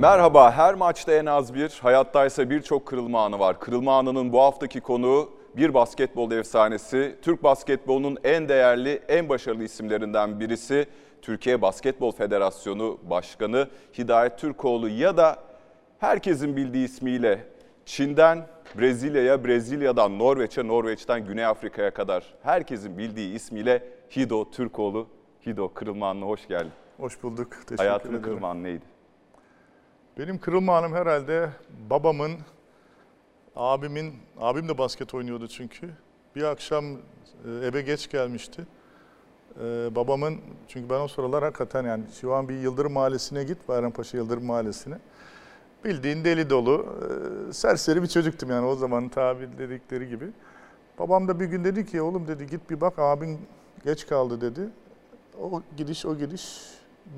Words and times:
Merhaba, 0.00 0.52
her 0.52 0.74
maçta 0.74 1.12
en 1.12 1.26
az 1.26 1.54
bir, 1.54 1.78
hayattaysa 1.82 2.50
birçok 2.50 2.86
kırılma 2.86 3.24
anı 3.24 3.38
var. 3.38 3.60
Kırılma 3.60 3.98
anının 3.98 4.32
bu 4.32 4.40
haftaki 4.40 4.80
konuğu 4.80 5.30
bir 5.56 5.74
basketbol 5.74 6.32
efsanesi, 6.32 7.16
Türk 7.22 7.42
basketbolunun 7.42 8.18
en 8.24 8.48
değerli, 8.48 9.02
en 9.08 9.28
başarılı 9.28 9.64
isimlerinden 9.64 10.40
birisi, 10.40 10.86
Türkiye 11.22 11.62
Basketbol 11.62 12.12
Federasyonu 12.12 12.98
Başkanı 13.10 13.68
Hidayet 13.98 14.38
Türkoğlu 14.38 14.88
ya 14.88 15.16
da 15.16 15.36
herkesin 15.98 16.56
bildiği 16.56 16.84
ismiyle 16.84 17.46
Çin'den 17.84 18.46
Brezilya'ya, 18.78 19.44
Brezilya'dan 19.44 20.18
Norveç'e, 20.18 20.66
Norveç'ten 20.66 21.26
Güney 21.26 21.46
Afrika'ya 21.46 21.90
kadar 21.90 22.24
herkesin 22.42 22.98
bildiği 22.98 23.34
ismiyle 23.34 23.88
Hido 24.16 24.50
Türkoğlu. 24.50 25.06
Hido 25.46 25.74
kırılma 25.74 26.10
anına 26.10 26.26
hoş 26.26 26.48
geldin. 26.48 26.72
Hoş 27.00 27.22
bulduk. 27.22 27.50
Teşekkür 27.52 27.76
Hayatının 27.76 28.12
ederim. 28.12 28.24
kırılma 28.24 28.48
anı 28.48 28.62
neydi? 28.62 28.99
Benim 30.18 30.38
kırılma 30.38 30.76
anım 30.76 30.94
herhalde 30.94 31.50
babamın, 31.90 32.32
abimin, 33.56 34.14
abim 34.40 34.68
de 34.68 34.78
basket 34.78 35.14
oynuyordu 35.14 35.48
çünkü. 35.48 35.90
Bir 36.36 36.42
akşam 36.42 36.84
e, 36.84 37.50
eve 37.62 37.82
geç 37.82 38.10
gelmişti. 38.10 38.66
E, 39.60 39.94
babamın, 39.94 40.36
çünkü 40.68 40.90
ben 40.90 41.00
o 41.00 41.08
sıralar 41.08 41.44
hakikaten 41.44 41.84
yani 41.84 42.04
şu 42.20 42.34
an 42.34 42.48
bir 42.48 42.54
Yıldırım 42.54 42.92
Mahallesi'ne 42.92 43.44
git, 43.44 43.68
Bayrampaşa 43.68 44.16
Yıldırım 44.16 44.44
Mahallesi'ne. 44.44 44.98
Bildiğin 45.84 46.24
deli 46.24 46.50
dolu, 46.50 46.86
e, 47.48 47.52
serseri 47.52 48.02
bir 48.02 48.08
çocuktum 48.08 48.50
yani 48.50 48.66
o 48.66 48.76
zaman 48.76 49.08
tabir 49.08 49.58
dedikleri 49.58 50.08
gibi. 50.08 50.26
Babam 50.98 51.28
da 51.28 51.40
bir 51.40 51.46
gün 51.46 51.64
dedi 51.64 51.86
ki 51.86 52.02
oğlum 52.02 52.28
dedi 52.28 52.46
git 52.46 52.70
bir 52.70 52.80
bak 52.80 52.98
abin 52.98 53.40
geç 53.84 54.06
kaldı 54.06 54.40
dedi. 54.40 54.68
O 55.42 55.62
gidiş 55.76 56.06
o 56.06 56.18
gidiş. 56.18 56.58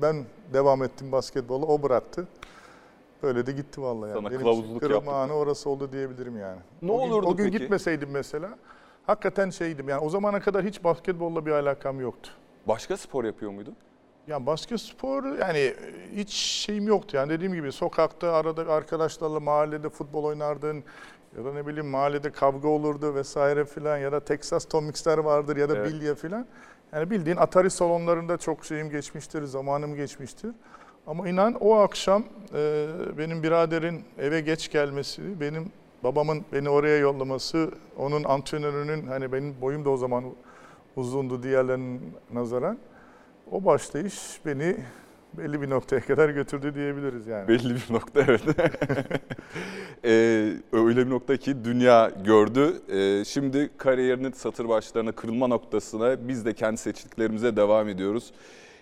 Ben 0.01 0.25
devam 0.53 0.83
ettim 0.83 1.11
basketbola, 1.11 1.65
o 1.65 1.83
bıraktı. 1.83 2.27
Böyle 3.23 3.45
de 3.45 3.51
gitti 3.51 3.81
vallahi. 3.81 4.09
Yani. 4.09 4.17
Sana 4.19 4.29
Benim 4.29 4.41
kılavuzluk 4.41 4.89
yaptı. 4.89 5.11
anı 5.11 5.33
orası 5.33 5.69
oldu 5.69 5.91
diyebilirim 5.91 6.37
yani. 6.37 6.59
Ne 6.81 6.91
o 6.91 7.03
gün, 7.03 7.11
olurdu 7.11 7.27
O 7.27 7.35
gün 7.35 7.45
peki? 7.45 7.57
gitmeseydim 7.59 8.09
mesela 8.11 8.49
hakikaten 9.05 9.49
şeydim 9.49 9.89
yani 9.89 9.99
o 10.01 10.09
zamana 10.09 10.39
kadar 10.39 10.63
hiç 10.65 10.83
basketbolla 10.83 11.45
bir 11.45 11.51
alakam 11.51 12.01
yoktu. 12.01 12.31
Başka 12.67 12.97
spor 12.97 13.23
yapıyor 13.23 13.51
muydun? 13.51 13.75
Yani 14.27 14.45
basket 14.45 14.81
spor 14.81 15.23
yani 15.39 15.73
hiç 16.15 16.33
şeyim 16.33 16.87
yoktu 16.87 17.17
yani 17.17 17.29
dediğim 17.29 17.53
gibi 17.53 17.71
sokakta 17.71 18.33
arada 18.33 18.73
arkadaşlarla 18.73 19.39
mahallede 19.39 19.89
futbol 19.89 20.23
oynardın 20.23 20.83
ya 21.37 21.45
da 21.45 21.53
ne 21.53 21.67
bileyim 21.67 21.87
mahallede 21.87 22.31
kavga 22.31 22.67
olurdu 22.67 23.15
vesaire 23.15 23.65
filan 23.65 23.97
ya 23.97 24.11
da 24.11 24.19
Texas 24.19 24.65
Tomix'ler 24.65 25.17
vardır 25.17 25.57
ya 25.57 25.69
da 25.69 25.77
Evet. 25.77 25.87
bilye 25.93 26.15
filan. 26.15 26.45
Yani 26.93 27.09
bildiğin 27.09 27.37
Atari 27.37 27.69
salonlarında 27.69 28.37
çok 28.37 28.65
şeyim 28.65 28.89
geçmiştir, 28.89 29.43
zamanım 29.43 29.95
geçmiştir. 29.95 30.51
Ama 31.07 31.29
inan 31.29 31.53
o 31.53 31.75
akşam 31.75 32.23
e, 32.53 32.87
benim 33.17 33.43
biraderin 33.43 34.01
eve 34.17 34.41
geç 34.41 34.71
gelmesi, 34.71 35.39
benim 35.39 35.71
babamın 36.03 36.45
beni 36.53 36.69
oraya 36.69 36.97
yollaması, 36.97 37.71
onun 37.97 38.23
antrenörünün 38.23 39.07
hani 39.07 39.31
benim 39.31 39.61
boyum 39.61 39.85
da 39.85 39.89
o 39.89 39.97
zaman 39.97 40.23
uzundu 40.95 41.43
diğerlerinin 41.43 42.01
nazaran. 42.33 42.77
O 43.51 43.65
başlayış 43.65 44.39
beni 44.45 44.75
belli 45.37 45.61
bir 45.61 45.69
noktaya 45.69 46.01
kadar 46.01 46.29
götürdü 46.29 46.75
diyebiliriz 46.75 47.27
yani. 47.27 47.47
Belli 47.47 47.75
bir 47.75 47.93
nokta 47.93 48.21
evet. 48.21 48.41
Ee, 50.05 50.53
öyle 50.73 51.05
bir 51.05 51.09
nokta 51.09 51.37
ki 51.37 51.65
dünya 51.65 52.11
gördü. 52.25 52.81
Ee, 52.89 53.25
şimdi 53.25 53.69
kariyerinin 53.77 54.31
satır 54.31 54.69
başlarına 54.69 55.11
kırılma 55.11 55.47
noktasına 55.47 56.27
biz 56.27 56.45
de 56.45 56.53
kendi 56.53 56.77
seçtiklerimize 56.77 57.55
devam 57.55 57.89
ediyoruz. 57.89 58.31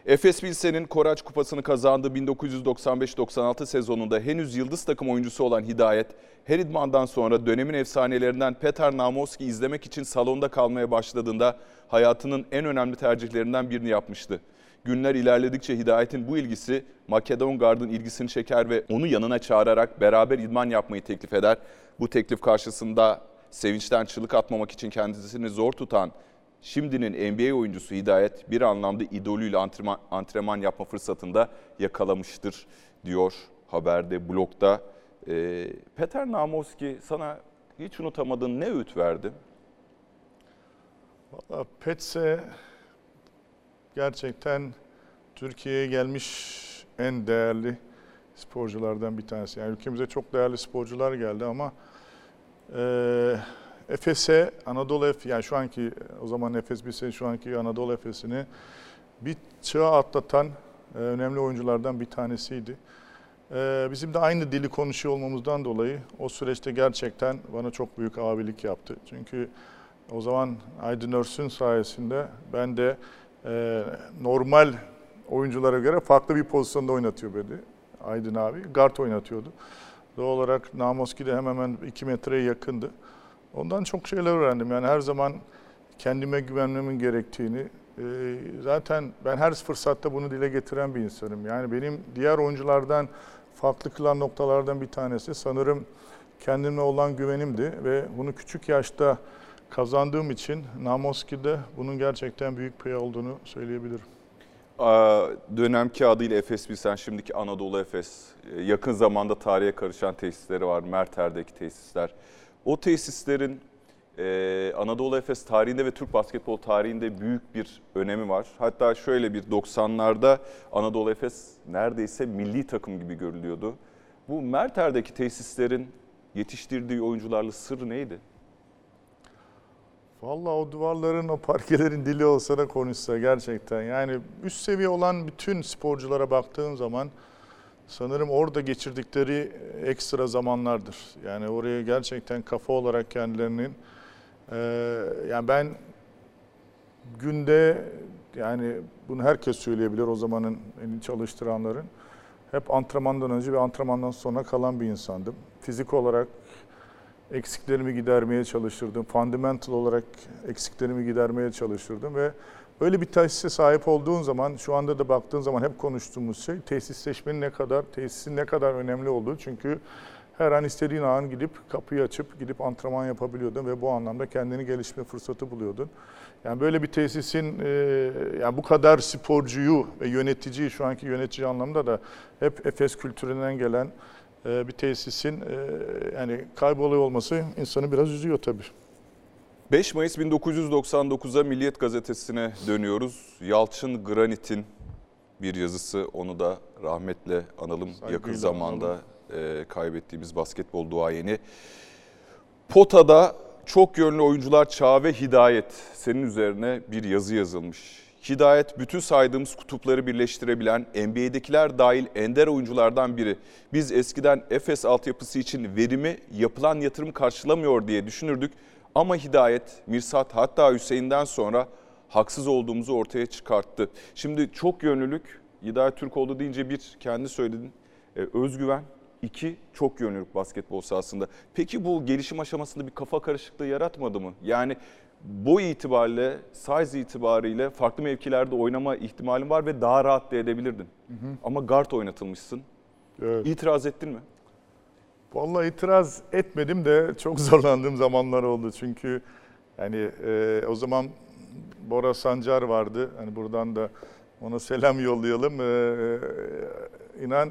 Efes 0.06 0.42
Pilsen'in 0.42 0.86
Koraç 0.86 1.22
Kupası'nı 1.22 1.64
kazandığı 1.64 2.08
1995-96 2.08 3.66
sezonunda 3.66 4.20
henüz 4.20 4.56
yıldız 4.56 4.84
takım 4.84 5.10
oyuncusu 5.10 5.44
olan 5.44 5.64
Hidayet, 5.64 6.08
her 6.46 6.60
idmandan 6.60 7.06
sonra 7.06 7.46
dönemin 7.46 7.74
efsanelerinden 7.74 8.54
Petar 8.54 8.98
Namovski 8.98 9.46
izlemek 9.46 9.86
için 9.86 10.04
salonda 10.04 10.48
kalmaya 10.48 10.92
başladığında 10.92 11.58
hayatının 11.88 12.46
en 12.52 12.66
önemli 12.66 12.96
tercihlerinden 12.96 13.70
birini 13.70 13.90
yapmıştı. 13.90 14.42
Günler 14.84 15.16
ilerledikçe 15.16 15.78
Hidayet'in 15.78 16.28
bu 16.28 16.38
ilgisi 16.38 16.86
Makedon 17.08 17.60
Guard'ın 17.60 17.90
ilgisini 17.90 18.30
çeker 18.30 18.70
ve 18.70 18.84
onu 18.90 19.08
yanına 19.08 19.40
çağırarak 19.40 20.02
beraber 20.02 20.40
idman 20.40 20.70
yapmayı 20.70 21.04
teklif 21.04 21.34
eder. 21.34 21.58
Bu 22.00 22.10
teklif 22.10 22.42
karşısında 22.42 23.22
sevinçten 23.52 24.06
çığlık 24.06 24.34
atmamak 24.34 24.72
için 24.72 24.90
kendisini 24.90 25.50
zor 25.50 25.72
tutan 25.72 26.12
şimdinin 26.62 27.34
NBA 27.34 27.56
oyuncusu 27.56 27.96
Hidayet 27.96 28.52
bir 28.52 28.62
anlamda 28.62 29.04
idolüyle 29.04 29.58
antrenman, 29.58 30.00
antrenman 30.12 30.58
yapma 30.62 30.86
fırsatında 30.86 31.50
yakalamıştır 31.80 32.68
diyor 33.06 33.34
haberde, 33.68 34.30
blogda. 34.30 34.82
Ee, 35.28 35.68
Peter 35.96 36.32
Namovski 36.32 36.98
sana 37.02 37.40
hiç 37.80 38.00
unutamadığın 38.00 38.60
ne 38.60 38.70
öğüt 38.70 38.98
verdi? 38.98 39.32
Valla 41.32 41.66
Petse 41.80 42.40
gerçekten 43.96 44.74
Türkiye'ye 45.36 45.88
gelmiş 45.88 46.62
en 47.00 47.28
değerli 47.28 47.78
sporculardan 48.36 49.18
bir 49.18 49.28
tanesi. 49.28 49.60
Yani 49.60 49.72
ülkemize 49.72 50.06
çok 50.06 50.34
değerli 50.34 50.58
sporcular 50.58 51.14
geldi 51.14 51.46
ama 51.46 51.74
e, 52.76 53.36
Efes'e, 53.92 54.52
Anadolu 54.66 55.08
Efes, 55.08 55.26
yani 55.26 55.44
şu 55.44 55.58
anki 55.58 55.92
o 56.22 56.28
zaman 56.28 56.54
Efes 56.54 56.86
bir 56.86 57.12
şu 57.12 57.28
anki 57.28 57.58
Anadolu 57.58 57.94
Efes'ini 57.94 58.46
bir 59.22 59.38
çağa 59.62 59.92
atlatan 59.92 60.48
e, 60.96 60.98
önemli 60.98 61.40
oyunculardan 61.40 62.00
bir 62.00 62.06
tanesiydi. 62.06 62.78
E, 63.52 63.88
bizim 63.92 64.14
de 64.14 64.20
aynı 64.20 64.52
dili 64.52 64.70
konuşuyor 64.70 65.16
olmamızdan 65.16 65.66
dolayı 65.66 66.00
o 66.20 66.30
süreçte 66.30 66.72
gerçekten 66.72 67.40
bana 67.54 67.72
çok 67.72 67.98
büyük 67.98 68.18
abilik 68.18 68.64
yaptı. 68.64 68.96
Çünkü 69.06 69.50
o 70.12 70.22
zaman 70.22 70.56
Aydın 70.82 71.12
Örsün 71.12 71.48
sayesinde 71.48 72.28
ben 72.54 72.78
de 72.78 72.98
e, 73.46 73.84
normal 74.22 74.74
oyunculara 75.30 75.80
göre 75.80 76.00
farklı 76.00 76.36
bir 76.36 76.44
pozisyonda 76.44 76.92
oynatıyor 76.92 77.34
beni 77.34 77.58
Aydın 78.04 78.36
abi. 78.36 78.62
Guard 78.62 78.98
oynatıyordu. 78.98 79.54
Doğal 80.18 80.28
olarak 80.28 80.74
Namoski 80.74 81.26
de 81.26 81.36
hemen 81.36 81.56
hemen 81.56 81.78
2 81.88 82.06
metreye 82.06 82.44
yakındı. 82.44 82.92
Ondan 83.54 83.84
çok 83.84 84.08
şeyler 84.08 84.38
öğrendim. 84.38 84.72
Yani 84.72 84.88
her 84.88 85.00
zaman 85.00 85.34
kendime 86.00 86.40
güvenmemin 86.40 87.00
gerektiğini, 87.00 87.68
e, 87.98 88.04
zaten 88.62 89.12
ben 89.26 89.38
her 89.38 89.54
fırsatta 89.54 90.14
bunu 90.14 90.32
dile 90.32 90.50
getiren 90.50 90.96
bir 90.96 91.00
insanım. 91.00 91.46
Yani 91.46 91.72
benim 91.72 92.04
diğer 92.16 92.38
oyunculardan 92.38 93.08
farklı 93.56 93.90
kılan 93.94 94.20
noktalardan 94.20 94.82
bir 94.82 94.88
tanesi 94.88 95.34
sanırım 95.36 95.86
kendime 96.40 96.82
olan 96.82 97.16
güvenimdi 97.16 97.74
ve 97.84 98.06
bunu 98.18 98.36
küçük 98.36 98.70
yaşta 98.70 99.18
kazandığım 99.70 100.32
için 100.32 100.64
Namoski'de 100.82 101.58
bunun 101.78 101.98
gerçekten 101.98 102.58
büyük 102.58 102.80
pay 102.80 102.96
olduğunu 102.96 103.38
söyleyebilirim. 103.46 104.06
Aa, 104.80 105.28
Dönemki 105.58 106.06
adıyla 106.06 106.38
Efes 106.38 106.68
Pilsen, 106.68 106.96
şimdiki 106.96 107.36
Anadolu 107.36 107.80
Efes. 107.80 108.26
Ee, 108.56 108.62
Yakın 108.62 108.92
zamanda 108.92 109.36
tarihe 109.40 109.72
karışan 109.72 110.14
tesisleri 110.14 110.66
var, 110.66 110.84
Merter'deki 110.84 111.54
tesisler. 111.54 112.14
O 112.66 112.80
tesislerin 112.80 113.62
e, 114.18 114.74
Anadolu 114.78 115.18
Efes 115.18 115.46
tarihinde 115.46 115.86
ve 115.86 115.92
Türk 115.92 116.14
basketbol 116.14 116.58
tarihinde 116.58 117.22
büyük 117.22 117.56
bir 117.56 117.82
önemi 117.96 118.30
var. 118.30 118.48
Hatta 118.58 118.96
şöyle 118.96 119.34
bir 119.34 119.44
90'larda 119.44 120.40
Anadolu 120.72 121.12
Efes 121.12 121.52
neredeyse 121.68 122.26
milli 122.26 122.68
takım 122.68 123.00
gibi 123.00 123.16
görülüyordu. 123.16 123.76
Bu 124.30 124.42
Merter'deki 124.42 125.14
tesislerin 125.14 125.88
yetiştirdiği 126.36 127.02
oyuncularla 127.02 127.52
sırrı 127.52 127.90
neydi? 127.90 128.20
Vallahi 130.22 130.54
o 130.54 130.72
duvarların, 130.72 131.28
o 131.28 131.38
parkelerin 131.38 132.06
dili 132.06 132.26
olsa 132.26 132.58
da 132.58 132.68
konuşsa 132.68 133.18
gerçekten. 133.18 133.82
Yani 133.82 134.20
üst 134.44 134.62
seviye 134.62 134.90
olan 134.90 135.28
bütün 135.28 135.62
sporculara 135.62 136.32
baktığın 136.32 136.76
zaman 136.76 137.10
sanırım 137.92 138.30
orada 138.30 138.62
geçirdikleri 138.62 139.52
ekstra 139.86 140.28
zamanlardır. 140.28 140.98
Yani 141.26 141.50
oraya 141.50 141.82
gerçekten 141.82 142.42
kafa 142.42 142.74
olarak 142.74 143.12
kendilerinin 143.12 143.74
eee, 144.52 144.58
yani 145.30 145.48
ben 145.48 145.68
günde 147.20 147.86
yani 148.36 148.74
bunu 149.10 149.24
herkes 149.24 149.58
söyleyebilir 149.58 150.02
o 150.02 150.16
zamanın 150.16 150.58
en 150.84 151.00
çalıştıranların. 151.00 151.86
Hep 152.52 152.74
antrenmandan 152.74 153.32
önce 153.32 153.54
ve 153.54 153.60
antrenmandan 153.60 154.12
sonra 154.12 154.44
kalan 154.44 154.80
bir 154.80 154.86
insandım. 154.86 155.36
Fizik 155.62 155.94
olarak 155.94 156.28
eksiklerimi 157.32 157.94
gidermeye 157.94 158.46
çalışırdım. 158.46 159.04
Fundamental 159.04 159.74
olarak 159.74 160.04
eksiklerimi 160.48 161.06
gidermeye 161.06 161.52
çalışırdım 161.52 162.16
ve 162.16 162.32
öyle 162.82 163.02
bir 163.02 163.06
tesise 163.06 163.50
sahip 163.50 163.88
olduğun 163.88 164.22
zaman 164.22 164.56
şu 164.56 164.76
anda 164.76 165.00
da 165.00 165.10
baktığın 165.10 165.42
zaman 165.42 165.62
hep 165.64 165.80
konuştuğumuz 165.80 166.46
şey 166.46 166.60
tesisleşmenin 166.60 167.42
ne 167.42 167.50
kadar, 167.50 167.84
tesisin 167.84 168.36
ne 168.36 168.46
kadar 168.46 168.74
önemli 168.74 169.10
olduğu. 169.10 169.38
Çünkü 169.38 169.80
her 170.38 170.52
an 170.52 170.64
istediğin 170.64 171.02
an 171.02 171.30
gidip 171.30 171.70
kapıyı 171.70 172.04
açıp 172.04 172.40
gidip 172.40 172.62
antrenman 172.62 173.06
yapabiliyordun 173.06 173.66
ve 173.66 173.82
bu 173.82 173.90
anlamda 173.90 174.26
kendini 174.26 174.66
gelişme 174.66 175.04
fırsatı 175.04 175.52
buluyordun. 175.52 175.90
Yani 176.44 176.60
böyle 176.60 176.84
bir 176.84 176.88
tesisin 176.88 177.60
e, 177.60 177.68
yani 178.42 178.58
bu 178.58 178.62
kadar 178.62 178.98
sporcuyu 178.98 179.88
ve 180.02 180.08
yöneticiyi 180.08 180.70
şu 180.70 180.86
anki 180.86 181.06
yönetici 181.06 181.48
anlamda 181.48 181.88
da 181.88 182.00
hep 182.40 182.66
Efes 182.66 182.96
kültüründen 182.96 183.58
gelen 183.58 183.92
e, 184.46 184.68
bir 184.68 184.72
tesisin 184.72 185.42
e, 185.42 185.56
yani 186.16 186.46
kayboluyor 186.56 187.02
olması 187.02 187.44
insanı 187.58 187.92
biraz 187.92 188.10
üzüyor 188.10 188.38
tabii. 188.38 188.81
5 189.72 189.96
Mayıs 189.96 190.18
1999'a 190.18 191.44
Milliyet 191.44 191.80
Gazetesi'ne 191.80 192.54
dönüyoruz. 192.68 193.38
Yalçın 193.42 194.04
Granit'in 194.04 194.66
bir 195.42 195.56
yazısı. 195.56 196.08
Onu 196.14 196.40
da 196.40 196.58
rahmetle 196.84 197.42
analım. 197.58 197.90
Saygıyla 197.90 198.12
Yakın 198.12 198.34
zamanda 198.34 199.00
e, 199.34 199.66
kaybettiğimiz 199.70 200.36
basketbol 200.36 200.92
duayeni. 200.92 201.40
Pota'da 202.70 203.36
çok 203.66 203.98
yönlü 203.98 204.22
oyuncular 204.22 204.70
çağı 204.70 205.04
ve 205.04 205.14
hidayet. 205.14 205.74
Senin 205.94 206.24
üzerine 206.24 206.82
bir 206.88 207.04
yazı 207.04 207.36
yazılmış. 207.36 208.02
Hidayet 208.30 208.80
bütün 208.80 209.00
saydığımız 209.00 209.56
kutupları 209.56 210.08
birleştirebilen 210.08 210.82
NBA'dekiler 210.96 211.78
dahil 211.78 212.06
ender 212.16 212.48
oyunculardan 212.48 213.18
biri. 213.18 213.38
Biz 213.74 213.92
eskiden 213.92 214.44
Efes 214.50 214.86
altyapısı 214.86 215.40
için 215.40 215.76
verimi 215.76 216.18
yapılan 216.34 216.80
yatırım 216.80 217.12
karşılamıyor 217.12 217.88
diye 217.88 218.06
düşünürdük. 218.06 218.52
Ama 218.96 219.16
Hidayet, 219.16 219.84
Mirsat 219.88 220.36
hatta 220.36 220.74
Hüseyin'den 220.74 221.24
sonra 221.24 221.68
haksız 222.10 222.48
olduğumuzu 222.48 222.94
ortaya 222.94 223.26
çıkarttı. 223.26 223.90
Şimdi 224.16 224.52
çok 224.52 224.84
yönlülük, 224.84 225.42
Hidayet 225.64 225.98
Türkoğlu 225.98 226.40
deyince 226.40 226.70
bir 226.70 226.98
kendi 227.00 227.30
söyledin, 227.30 227.72
e, 228.16 228.20
özgüven, 228.34 228.84
iki 229.22 229.56
çok 229.74 230.02
yönlülük 230.02 230.36
basketbol 230.36 230.82
sahasında. 230.82 231.28
Peki 231.54 231.86
bu 231.86 232.06
gelişim 232.06 232.40
aşamasında 232.40 232.88
bir 232.88 232.92
kafa 232.92 233.22
karışıklığı 233.22 233.66
yaratmadı 233.66 234.20
mı? 234.20 234.34
Yani 234.44 234.78
boy 235.24 235.72
itibariyle, 235.72 236.38
size 236.54 237.00
itibariyle 237.00 237.70
farklı 237.70 238.04
mevkilerde 238.04 238.56
oynama 238.56 238.96
ihtimalin 238.96 239.50
var 239.50 239.66
ve 239.66 239.82
daha 239.82 240.04
rahat 240.04 240.32
da 240.32 240.36
edebilirdin. 240.36 240.88
Ama 241.44 241.60
guard 241.60 241.92
oynatılmışsın. 241.92 242.62
Evet. 243.22 243.48
İtiraz 243.48 243.86
ettin 243.86 244.10
mi? 244.10 244.20
Vallahi 245.34 245.68
itiraz 245.68 246.22
etmedim 246.34 246.86
de 246.86 247.14
çok 247.18 247.40
zorlandığım 247.50 247.98
zamanlar 247.98 248.44
oldu. 248.44 248.72
Çünkü 248.72 249.22
yani 249.78 250.10
e, 250.26 250.62
o 250.68 250.76
zaman 250.76 251.08
Bora 251.90 252.14
Sancar 252.14 252.62
vardı. 252.62 253.12
Hani 253.18 253.36
buradan 253.36 253.76
da 253.76 253.90
ona 254.42 254.60
selam 254.60 255.00
yollayalım. 255.04 255.62
E, 255.62 255.64
e, 255.64 257.26
inan 257.26 257.50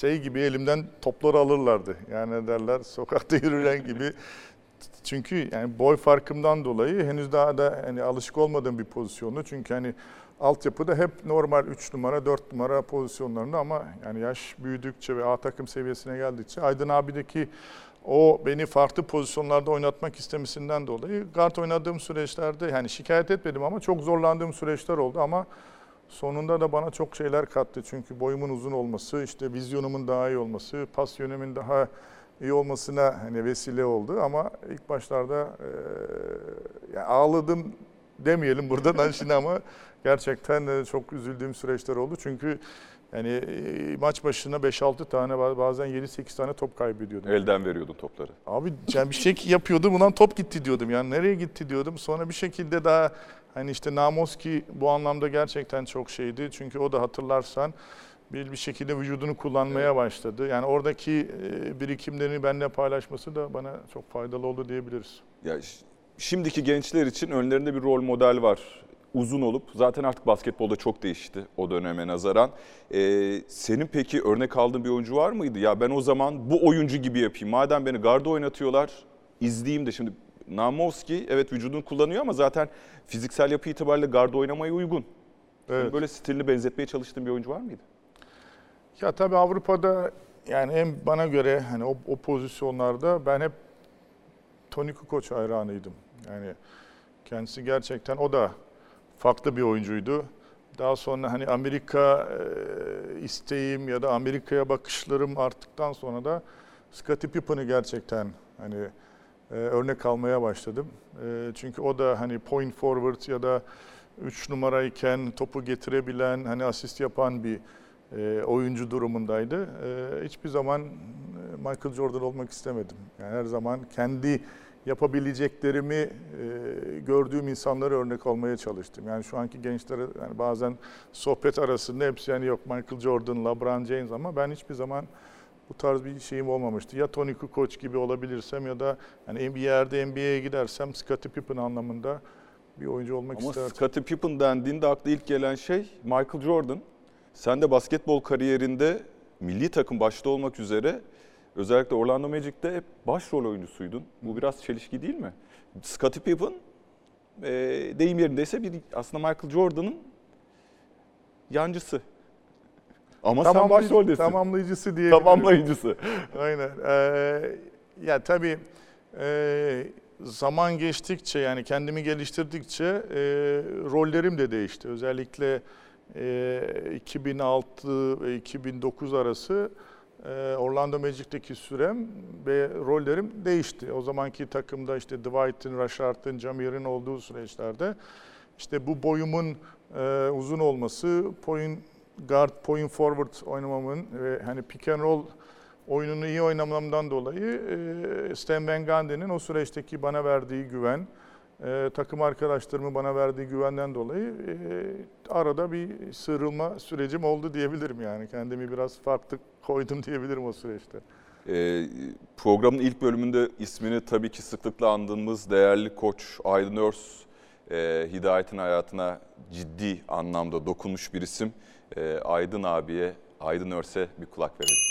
şey 0.00 0.20
gibi 0.22 0.40
elimden 0.40 0.84
topları 1.02 1.38
alırlardı. 1.38 1.96
Yani 2.10 2.46
derler 2.46 2.80
sokakta 2.84 3.36
yürüyen 3.36 3.86
gibi. 3.86 4.12
Çünkü 5.04 5.48
yani 5.52 5.78
boy 5.78 5.96
farkımdan 5.96 6.64
dolayı 6.64 7.04
henüz 7.04 7.32
daha 7.32 7.58
da 7.58 7.82
hani 7.84 8.02
alışık 8.02 8.38
olmadığım 8.38 8.78
bir 8.78 8.84
pozisyondu. 8.84 9.42
Çünkü 9.42 9.74
hani 9.74 9.94
altyapıda 10.40 10.94
hep 10.94 11.24
normal 11.26 11.66
3 11.66 11.94
numara 11.94 12.26
4 12.26 12.52
numara 12.52 12.82
pozisyonlarında 12.82 13.58
ama 13.58 13.84
yani 14.04 14.20
yaş 14.20 14.56
büyüdükçe 14.58 15.16
ve 15.16 15.24
A 15.24 15.36
takım 15.36 15.68
seviyesine 15.68 16.16
geldikçe 16.16 16.60
Aydın 16.60 16.88
abideki 16.88 17.48
o 18.04 18.40
beni 18.46 18.66
farklı 18.66 19.02
pozisyonlarda 19.02 19.70
oynatmak 19.70 20.16
istemesinden 20.16 20.86
dolayı 20.86 21.26
guard 21.34 21.56
oynadığım 21.56 22.00
süreçlerde 22.00 22.66
yani 22.66 22.88
şikayet 22.88 23.30
etmedim 23.30 23.62
ama 23.62 23.80
çok 23.80 24.00
zorlandığım 24.00 24.52
süreçler 24.52 24.98
oldu 24.98 25.20
ama 25.20 25.46
sonunda 26.08 26.60
da 26.60 26.72
bana 26.72 26.90
çok 26.90 27.16
şeyler 27.16 27.46
kattı. 27.46 27.82
Çünkü 27.82 28.20
boyumun 28.20 28.48
uzun 28.48 28.72
olması, 28.72 29.22
işte 29.22 29.52
vizyonumun 29.52 30.08
daha 30.08 30.28
iyi 30.28 30.38
olması, 30.38 30.86
pas 30.92 31.18
yönümün 31.20 31.56
daha 31.56 31.88
iyi 32.40 32.52
olmasına 32.52 33.14
hani 33.22 33.44
vesile 33.44 33.84
oldu 33.84 34.20
ama 34.22 34.50
ilk 34.70 34.88
başlarda 34.88 35.48
eee, 35.60 35.66
yani 36.94 37.06
ağladım 37.06 37.72
demeyelim 38.24 38.70
buradan 38.70 39.10
şimdi 39.10 39.34
ama 39.34 39.60
gerçekten 40.04 40.66
e, 40.66 40.84
çok 40.84 41.12
üzüldüğüm 41.12 41.54
süreçler 41.54 41.96
oldu. 41.96 42.14
Çünkü 42.18 42.58
yani 43.12 43.28
e, 43.28 43.96
maç 43.96 44.24
başına 44.24 44.56
5-6 44.56 45.08
tane 45.08 45.38
bazen 45.38 45.86
7-8 45.86 46.36
tane 46.36 46.52
top 46.52 46.76
kaybediyordum. 46.76 47.30
Elden 47.30 47.64
veriyordun 47.64 47.94
topları. 47.94 48.32
Abi 48.46 48.72
yani 48.94 49.10
bir 49.10 49.14
şey 49.14 49.34
yapıyordum 49.46 49.94
ulan 49.94 50.12
top 50.12 50.36
gitti 50.36 50.64
diyordum. 50.64 50.90
Yani 50.90 51.10
nereye 51.10 51.34
gitti 51.34 51.68
diyordum. 51.68 51.98
Sonra 51.98 52.28
bir 52.28 52.34
şekilde 52.34 52.84
daha 52.84 53.12
hani 53.54 53.70
işte 53.70 53.94
Namoski 53.94 54.64
bu 54.72 54.90
anlamda 54.90 55.28
gerçekten 55.28 55.84
çok 55.84 56.10
şeydi. 56.10 56.48
Çünkü 56.52 56.78
o 56.78 56.92
da 56.92 57.00
hatırlarsan 57.00 57.74
bir 58.32 58.52
bir 58.52 58.56
şekilde 58.56 58.98
vücudunu 58.98 59.36
kullanmaya 59.36 59.96
başladı. 59.96 60.46
Yani 60.46 60.66
oradaki 60.66 61.28
e, 61.42 61.80
birikimlerini 61.80 62.42
benimle 62.42 62.68
paylaşması 62.68 63.34
da 63.34 63.54
bana 63.54 63.76
çok 63.94 64.10
faydalı 64.10 64.46
oldu 64.46 64.68
diyebiliriz. 64.68 65.20
Ya 65.44 65.60
şimdiki 66.20 66.64
gençler 66.64 67.06
için 67.06 67.30
önlerinde 67.30 67.74
bir 67.74 67.82
rol 67.82 68.02
model 68.02 68.42
var. 68.42 68.60
Uzun 69.14 69.42
olup 69.42 69.62
zaten 69.74 70.04
artık 70.04 70.26
basketbolda 70.26 70.76
çok 70.76 71.02
değişti 71.02 71.46
o 71.56 71.70
döneme 71.70 72.06
nazaran. 72.06 72.50
Ee, 72.94 73.42
senin 73.48 73.86
peki 73.86 74.22
örnek 74.22 74.56
aldığın 74.56 74.84
bir 74.84 74.90
oyuncu 74.90 75.16
var 75.16 75.32
mıydı? 75.32 75.58
Ya 75.58 75.80
ben 75.80 75.90
o 75.90 76.00
zaman 76.00 76.50
bu 76.50 76.66
oyuncu 76.66 76.96
gibi 76.96 77.20
yapayım. 77.20 77.48
Madem 77.48 77.86
beni 77.86 77.98
garda 77.98 78.30
oynatıyorlar 78.30 78.90
izleyeyim 79.40 79.86
de 79.86 79.92
şimdi 79.92 80.12
Namovski 80.48 81.26
evet 81.30 81.52
vücudunu 81.52 81.84
kullanıyor 81.84 82.20
ama 82.20 82.32
zaten 82.32 82.68
fiziksel 83.06 83.50
yapı 83.50 83.70
itibariyle 83.70 84.06
garda 84.06 84.38
oynamaya 84.38 84.72
uygun. 84.72 85.04
Evet. 85.68 85.92
Böyle 85.92 86.08
stilini 86.08 86.48
benzetmeye 86.48 86.86
çalıştığın 86.86 87.26
bir 87.26 87.30
oyuncu 87.30 87.50
var 87.50 87.60
mıydı? 87.60 87.82
Ya 89.00 89.12
tabii 89.12 89.36
Avrupa'da 89.36 90.10
yani 90.48 90.72
en 90.72 91.06
bana 91.06 91.26
göre 91.26 91.60
hani 91.60 91.84
o, 91.84 91.96
o 92.06 92.16
pozisyonlarda 92.16 93.26
ben 93.26 93.40
hep 93.40 93.52
Toni 94.70 94.94
Kukoc 94.94 95.30
hayranıydım. 95.34 95.92
Yani 96.26 96.54
kendisi 97.24 97.64
gerçekten 97.64 98.16
o 98.16 98.32
da 98.32 98.52
farklı 99.18 99.56
bir 99.56 99.62
oyuncuydu. 99.62 100.24
Daha 100.78 100.96
sonra 100.96 101.32
hani 101.32 101.46
Amerika 101.46 102.28
e, 102.30 103.20
isteğim 103.20 103.88
ya 103.88 104.02
da 104.02 104.12
Amerika'ya 104.12 104.68
bakışlarım 104.68 105.38
arttıktan 105.38 105.92
sonra 105.92 106.24
da 106.24 106.42
Scottie 106.92 107.30
Pippen'ı 107.30 107.64
gerçekten 107.64 108.28
hani 108.58 108.88
örnek 109.50 110.06
almaya 110.06 110.42
başladım. 110.42 110.88
Çünkü 111.54 111.82
o 111.82 111.98
da 111.98 112.20
hani 112.20 112.38
point 112.38 112.74
forward 112.74 113.28
ya 113.28 113.42
da 113.42 113.62
3 114.22 114.50
numarayken 114.50 115.30
topu 115.30 115.64
getirebilen, 115.64 116.44
hani 116.44 116.64
asist 116.64 117.00
yapan 117.00 117.44
bir 117.44 117.60
e, 118.16 118.42
oyuncu 118.42 118.90
durumundaydı. 118.90 119.68
E, 119.84 120.24
hiçbir 120.24 120.48
zaman 120.48 120.80
Michael 121.56 121.94
Jordan 121.94 122.22
olmak 122.22 122.50
istemedim. 122.50 122.96
Yani 123.18 123.32
her 123.32 123.44
zaman 123.44 123.80
kendi 123.96 124.42
yapabileceklerimi 124.86 125.94
e, 125.94 126.10
gördüğüm 127.06 127.48
insanlara 127.48 127.94
örnek 127.94 128.26
olmaya 128.26 128.56
çalıştım. 128.56 129.08
Yani 129.08 129.24
şu 129.24 129.38
anki 129.38 129.62
gençlere 129.62 130.06
yani 130.20 130.38
bazen 130.38 130.78
sohbet 131.12 131.58
arasında 131.58 132.04
hepsi 132.04 132.30
yani 132.30 132.46
yok 132.46 132.66
Michael 132.66 133.00
Jordan, 133.00 133.44
LeBron 133.44 133.84
James 133.84 134.12
ama 134.12 134.36
ben 134.36 134.50
hiçbir 134.50 134.74
zaman 134.74 135.04
bu 135.70 135.74
tarz 135.74 136.04
bir 136.04 136.20
şeyim 136.20 136.48
olmamıştı. 136.48 136.96
Ya 136.96 137.06
Tony 137.06 137.34
Kukoc 137.34 137.78
gibi 137.78 137.96
olabilirsem 137.96 138.66
ya 138.66 138.80
da 138.80 138.96
yani 139.28 139.54
bir 139.54 139.60
yerde 139.60 140.06
NBA'ye 140.06 140.40
gidersem 140.40 140.94
Scottie 140.94 141.32
Pippen 141.32 141.56
anlamında 141.56 142.20
bir 142.80 142.86
oyuncu 142.86 143.16
olmak 143.16 143.38
Ama 143.38 143.48
isterdim. 143.48 143.76
Scottie 143.76 144.02
Pippen 144.02 144.40
dendiğinde 144.40 144.86
akla 144.86 145.10
ilk 145.10 145.26
gelen 145.26 145.54
şey 145.54 145.86
Michael 146.04 146.40
Jordan. 146.40 146.80
Sen 147.34 147.62
de 147.62 147.70
basketbol 147.70 148.20
kariyerinde 148.20 149.02
milli 149.40 149.68
takım 149.68 150.00
başta 150.00 150.30
olmak 150.30 150.60
üzere 150.60 151.00
özellikle 151.56 151.96
Orlando 151.96 152.28
Magic'te 152.28 152.82
başrol 153.06 153.44
oyuncusuydun. 153.44 154.02
Bu 154.22 154.36
biraz 154.36 154.62
çelişki 154.62 155.02
değil 155.02 155.14
mi? 155.14 155.32
Scottie 155.82 156.22
Pippen 156.22 156.52
e, 157.42 157.50
deyim 157.98 158.18
yerindeyse 158.18 158.62
bir 158.62 158.72
aslında 158.94 159.28
Michael 159.28 159.50
Jordan'ın 159.52 159.96
yancısı. 161.50 162.00
Ama 163.22 163.44
sen 163.44 163.52
Tamamlayıcı- 163.52 163.70
başroldesin. 163.70 164.16
Tamamlayıcısı 164.22 164.96
diyebilirim. 164.96 165.18
Tamamlayıcısı. 165.18 165.96
Aynen. 166.38 166.70
Ee, 166.86 167.56
ya 168.02 168.18
tabii 168.22 168.58
e, 169.20 169.86
zaman 170.22 170.78
geçtikçe 170.78 171.38
yani 171.38 171.64
kendimi 171.64 172.02
geliştirdikçe 172.02 172.84
e, 172.84 173.18
rollerim 173.90 174.38
de 174.38 174.50
değişti. 174.50 174.88
Özellikle 174.88 175.62
e, 176.16 176.92
2006 176.96 178.20
ve 178.20 178.36
2009 178.36 179.14
arası 179.14 179.70
Orlando 180.58 180.98
Magic'teki 180.98 181.54
sürem 181.54 182.08
ve 182.46 182.68
rollerim 182.68 183.32
değişti. 183.44 183.92
O 183.92 184.02
zamanki 184.02 184.46
takımda 184.46 184.96
işte 184.96 185.18
Dwight'ın, 185.18 185.78
Rashard'ın, 185.78 186.38
Jamir'in 186.38 186.84
olduğu 186.84 187.20
süreçlerde 187.20 187.94
işte 188.58 188.86
bu 188.86 189.02
boyumun 189.02 189.56
e, 189.96 190.28
uzun 190.28 190.58
olması, 190.58 191.24
point 191.42 191.78
guard, 192.28 192.50
point 192.62 192.90
forward 192.90 193.46
oynamamın 193.46 194.06
ve 194.12 194.42
hani 194.42 194.62
pick 194.62 194.88
and 194.88 195.00
roll 195.00 195.24
oyununu 195.88 196.26
iyi 196.26 196.42
oynamamdan 196.42 197.10
dolayı 197.10 197.60
e, 198.30 198.34
Stan 198.34 198.66
Van 198.66 198.86
Gundy'nin 198.86 199.28
o 199.28 199.38
süreçteki 199.38 200.02
bana 200.02 200.24
verdiği 200.24 200.64
güven 200.64 201.06
e, 201.64 201.90
takım 201.94 202.22
arkadaşlarımın 202.22 202.94
bana 202.94 203.14
verdiği 203.14 203.46
güvenden 203.46 203.94
dolayı 203.94 204.34
e, 204.48 204.54
arada 205.32 205.72
bir 205.72 206.12
sıyrılma 206.12 206.78
sürecim 206.78 207.24
oldu 207.24 207.54
diyebilirim 207.54 208.00
yani. 208.00 208.28
Kendimi 208.28 208.72
biraz 208.72 209.00
farklı 209.00 209.38
koydum 209.62 210.02
diyebilirim 210.06 210.44
o 210.44 210.52
süreçte. 210.52 210.98
Ee, 211.48 211.86
programın 212.36 212.78
ilk 212.78 213.02
bölümünde 213.02 213.48
ismini 213.58 214.04
tabii 214.04 214.30
ki 214.30 214.42
sıklıkla 214.42 214.90
andığımız 214.90 215.50
değerli 215.50 215.94
koç 215.94 216.40
Aydın 216.44 216.76
Örs, 216.76 217.20
e, 217.70 218.08
Hidayet'in 218.12 218.58
hayatına 218.58 219.20
ciddi 219.52 220.02
anlamda 220.08 220.66
dokunmuş 220.66 221.14
bir 221.14 221.22
isim. 221.22 221.52
E, 221.96 222.18
Aydın 222.18 222.62
abiye, 222.62 223.14
Aydın 223.40 223.70
Örs'e 223.70 224.08
bir 224.18 224.26
kulak 224.26 224.52
verelim. 224.60 224.90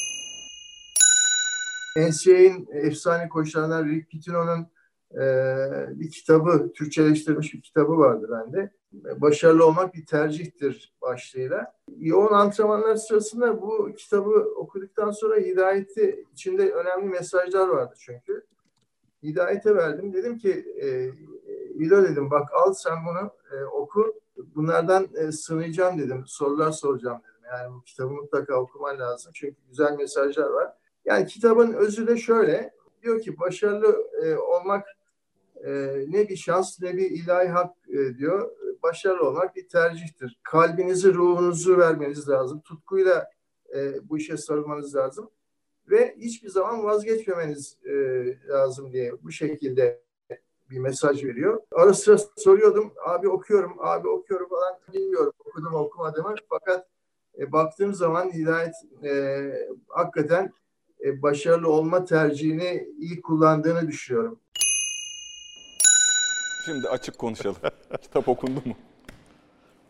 NCAA'nin 2.10 2.68
efsane 2.72 3.30
koçlarından 3.30 3.86
Rick 3.86 4.10
Pitino'nun 4.10 4.68
e, 5.14 5.20
bir 6.00 6.10
kitabı, 6.10 6.72
Türkçeleştirilmiş 6.74 7.54
bir 7.54 7.62
kitabı 7.62 7.98
vardı 7.98 8.30
bende. 8.32 8.72
Başarılı 9.22 9.66
olmak 9.66 9.94
bir 9.94 10.06
tercihtir 10.06 10.94
başlığıyla. 11.02 11.74
Yoğun 11.98 12.34
antrenmanlar 12.34 12.96
sırasında 12.96 13.62
bu 13.62 13.94
kitabı 13.98 14.54
okuduktan 14.56 15.12
sonra 15.12 15.36
Hidayet'i 15.36 16.26
içinde 16.34 16.72
önemli 16.72 17.10
mesajlar 17.10 17.68
vardı 17.68 17.96
çünkü. 17.98 18.46
Hidayet'e 19.24 19.76
verdim. 19.76 20.14
Dedim 20.14 20.38
ki 20.38 20.66
e, 20.82 21.10
İdo 21.80 22.04
dedim 22.04 22.32
bak 22.32 22.50
al 22.54 22.74
sen 22.74 22.98
bunu 23.08 23.32
e, 23.52 23.66
oku. 23.66 24.14
Bunlardan 24.56 25.08
e, 25.16 25.32
sınayacağım 25.32 26.00
dedim. 26.00 26.24
Sorular 26.28 26.72
soracağım 26.72 27.22
dedim. 27.24 27.50
Yani 27.52 27.74
bu 27.74 27.84
kitabı 27.84 28.14
mutlaka 28.14 28.56
okuman 28.56 29.00
lazım. 29.00 29.32
Çünkü 29.36 29.56
güzel 29.70 29.98
mesajlar 29.98 30.50
var. 30.50 30.74
Yani 31.06 31.26
kitabın 31.26 31.74
özü 31.74 32.08
de 32.08 32.18
şöyle. 32.18 32.74
Diyor 33.04 33.22
ki 33.22 33.40
başarılı 33.40 33.98
e, 34.24 34.36
olmak 34.36 34.88
e, 35.66 35.72
ne 36.08 36.30
bir 36.30 36.36
şans 36.36 36.82
ne 36.82 36.98
bir 36.98 37.12
ilahi 37.12 37.48
hak 37.48 37.76
e, 37.90 38.18
diyor. 38.18 38.52
Başarılı 38.84 39.30
olmak 39.30 39.56
bir 39.56 39.68
tercihtir. 39.68 40.40
Kalbinizi, 40.44 41.14
ruhunuzu 41.14 41.78
vermeniz 41.78 42.30
lazım. 42.30 42.62
Tutkuyla 42.62 43.30
e, 43.76 44.10
bu 44.10 44.18
işe 44.18 44.38
sarılmanız 44.38 44.96
lazım. 44.96 45.30
Ve 45.90 46.16
hiçbir 46.18 46.50
zaman 46.50 46.84
vazgeçmemeniz 46.84 47.78
e, 47.86 47.94
lazım 48.48 48.94
diye 48.94 49.24
bu 49.24 49.32
şekilde 49.32 50.02
bir 50.70 50.80
mesaj 50.80 51.24
veriyor. 51.24 51.62
Ara 51.72 51.94
sıra 51.94 52.18
soruyordum. 52.38 52.94
Abi 53.06 53.30
okuyorum, 53.30 53.76
abi 53.80 54.08
okuyorum 54.08 54.50
falan. 54.50 54.80
Bilmiyorum 54.94 55.34
okudum 55.40 55.74
okumadığımı. 55.74 56.36
Fakat 56.50 56.88
e, 57.40 57.52
baktığım 57.52 57.94
zaman 57.94 58.34
Hidayet 58.34 58.74
e, 59.04 59.68
hakikaten 59.88 60.54
e, 61.06 61.22
başarılı 61.22 61.70
olma 61.70 62.06
tercihini 62.06 62.90
iyi 63.00 63.22
kullandığını 63.22 63.88
düşünüyorum. 63.88 64.40
Şimdi 66.70 66.88
açık 66.88 67.18
konuşalım. 67.18 67.58
Kitap 68.02 68.28
okundu 68.28 68.62
mu? 68.66 68.76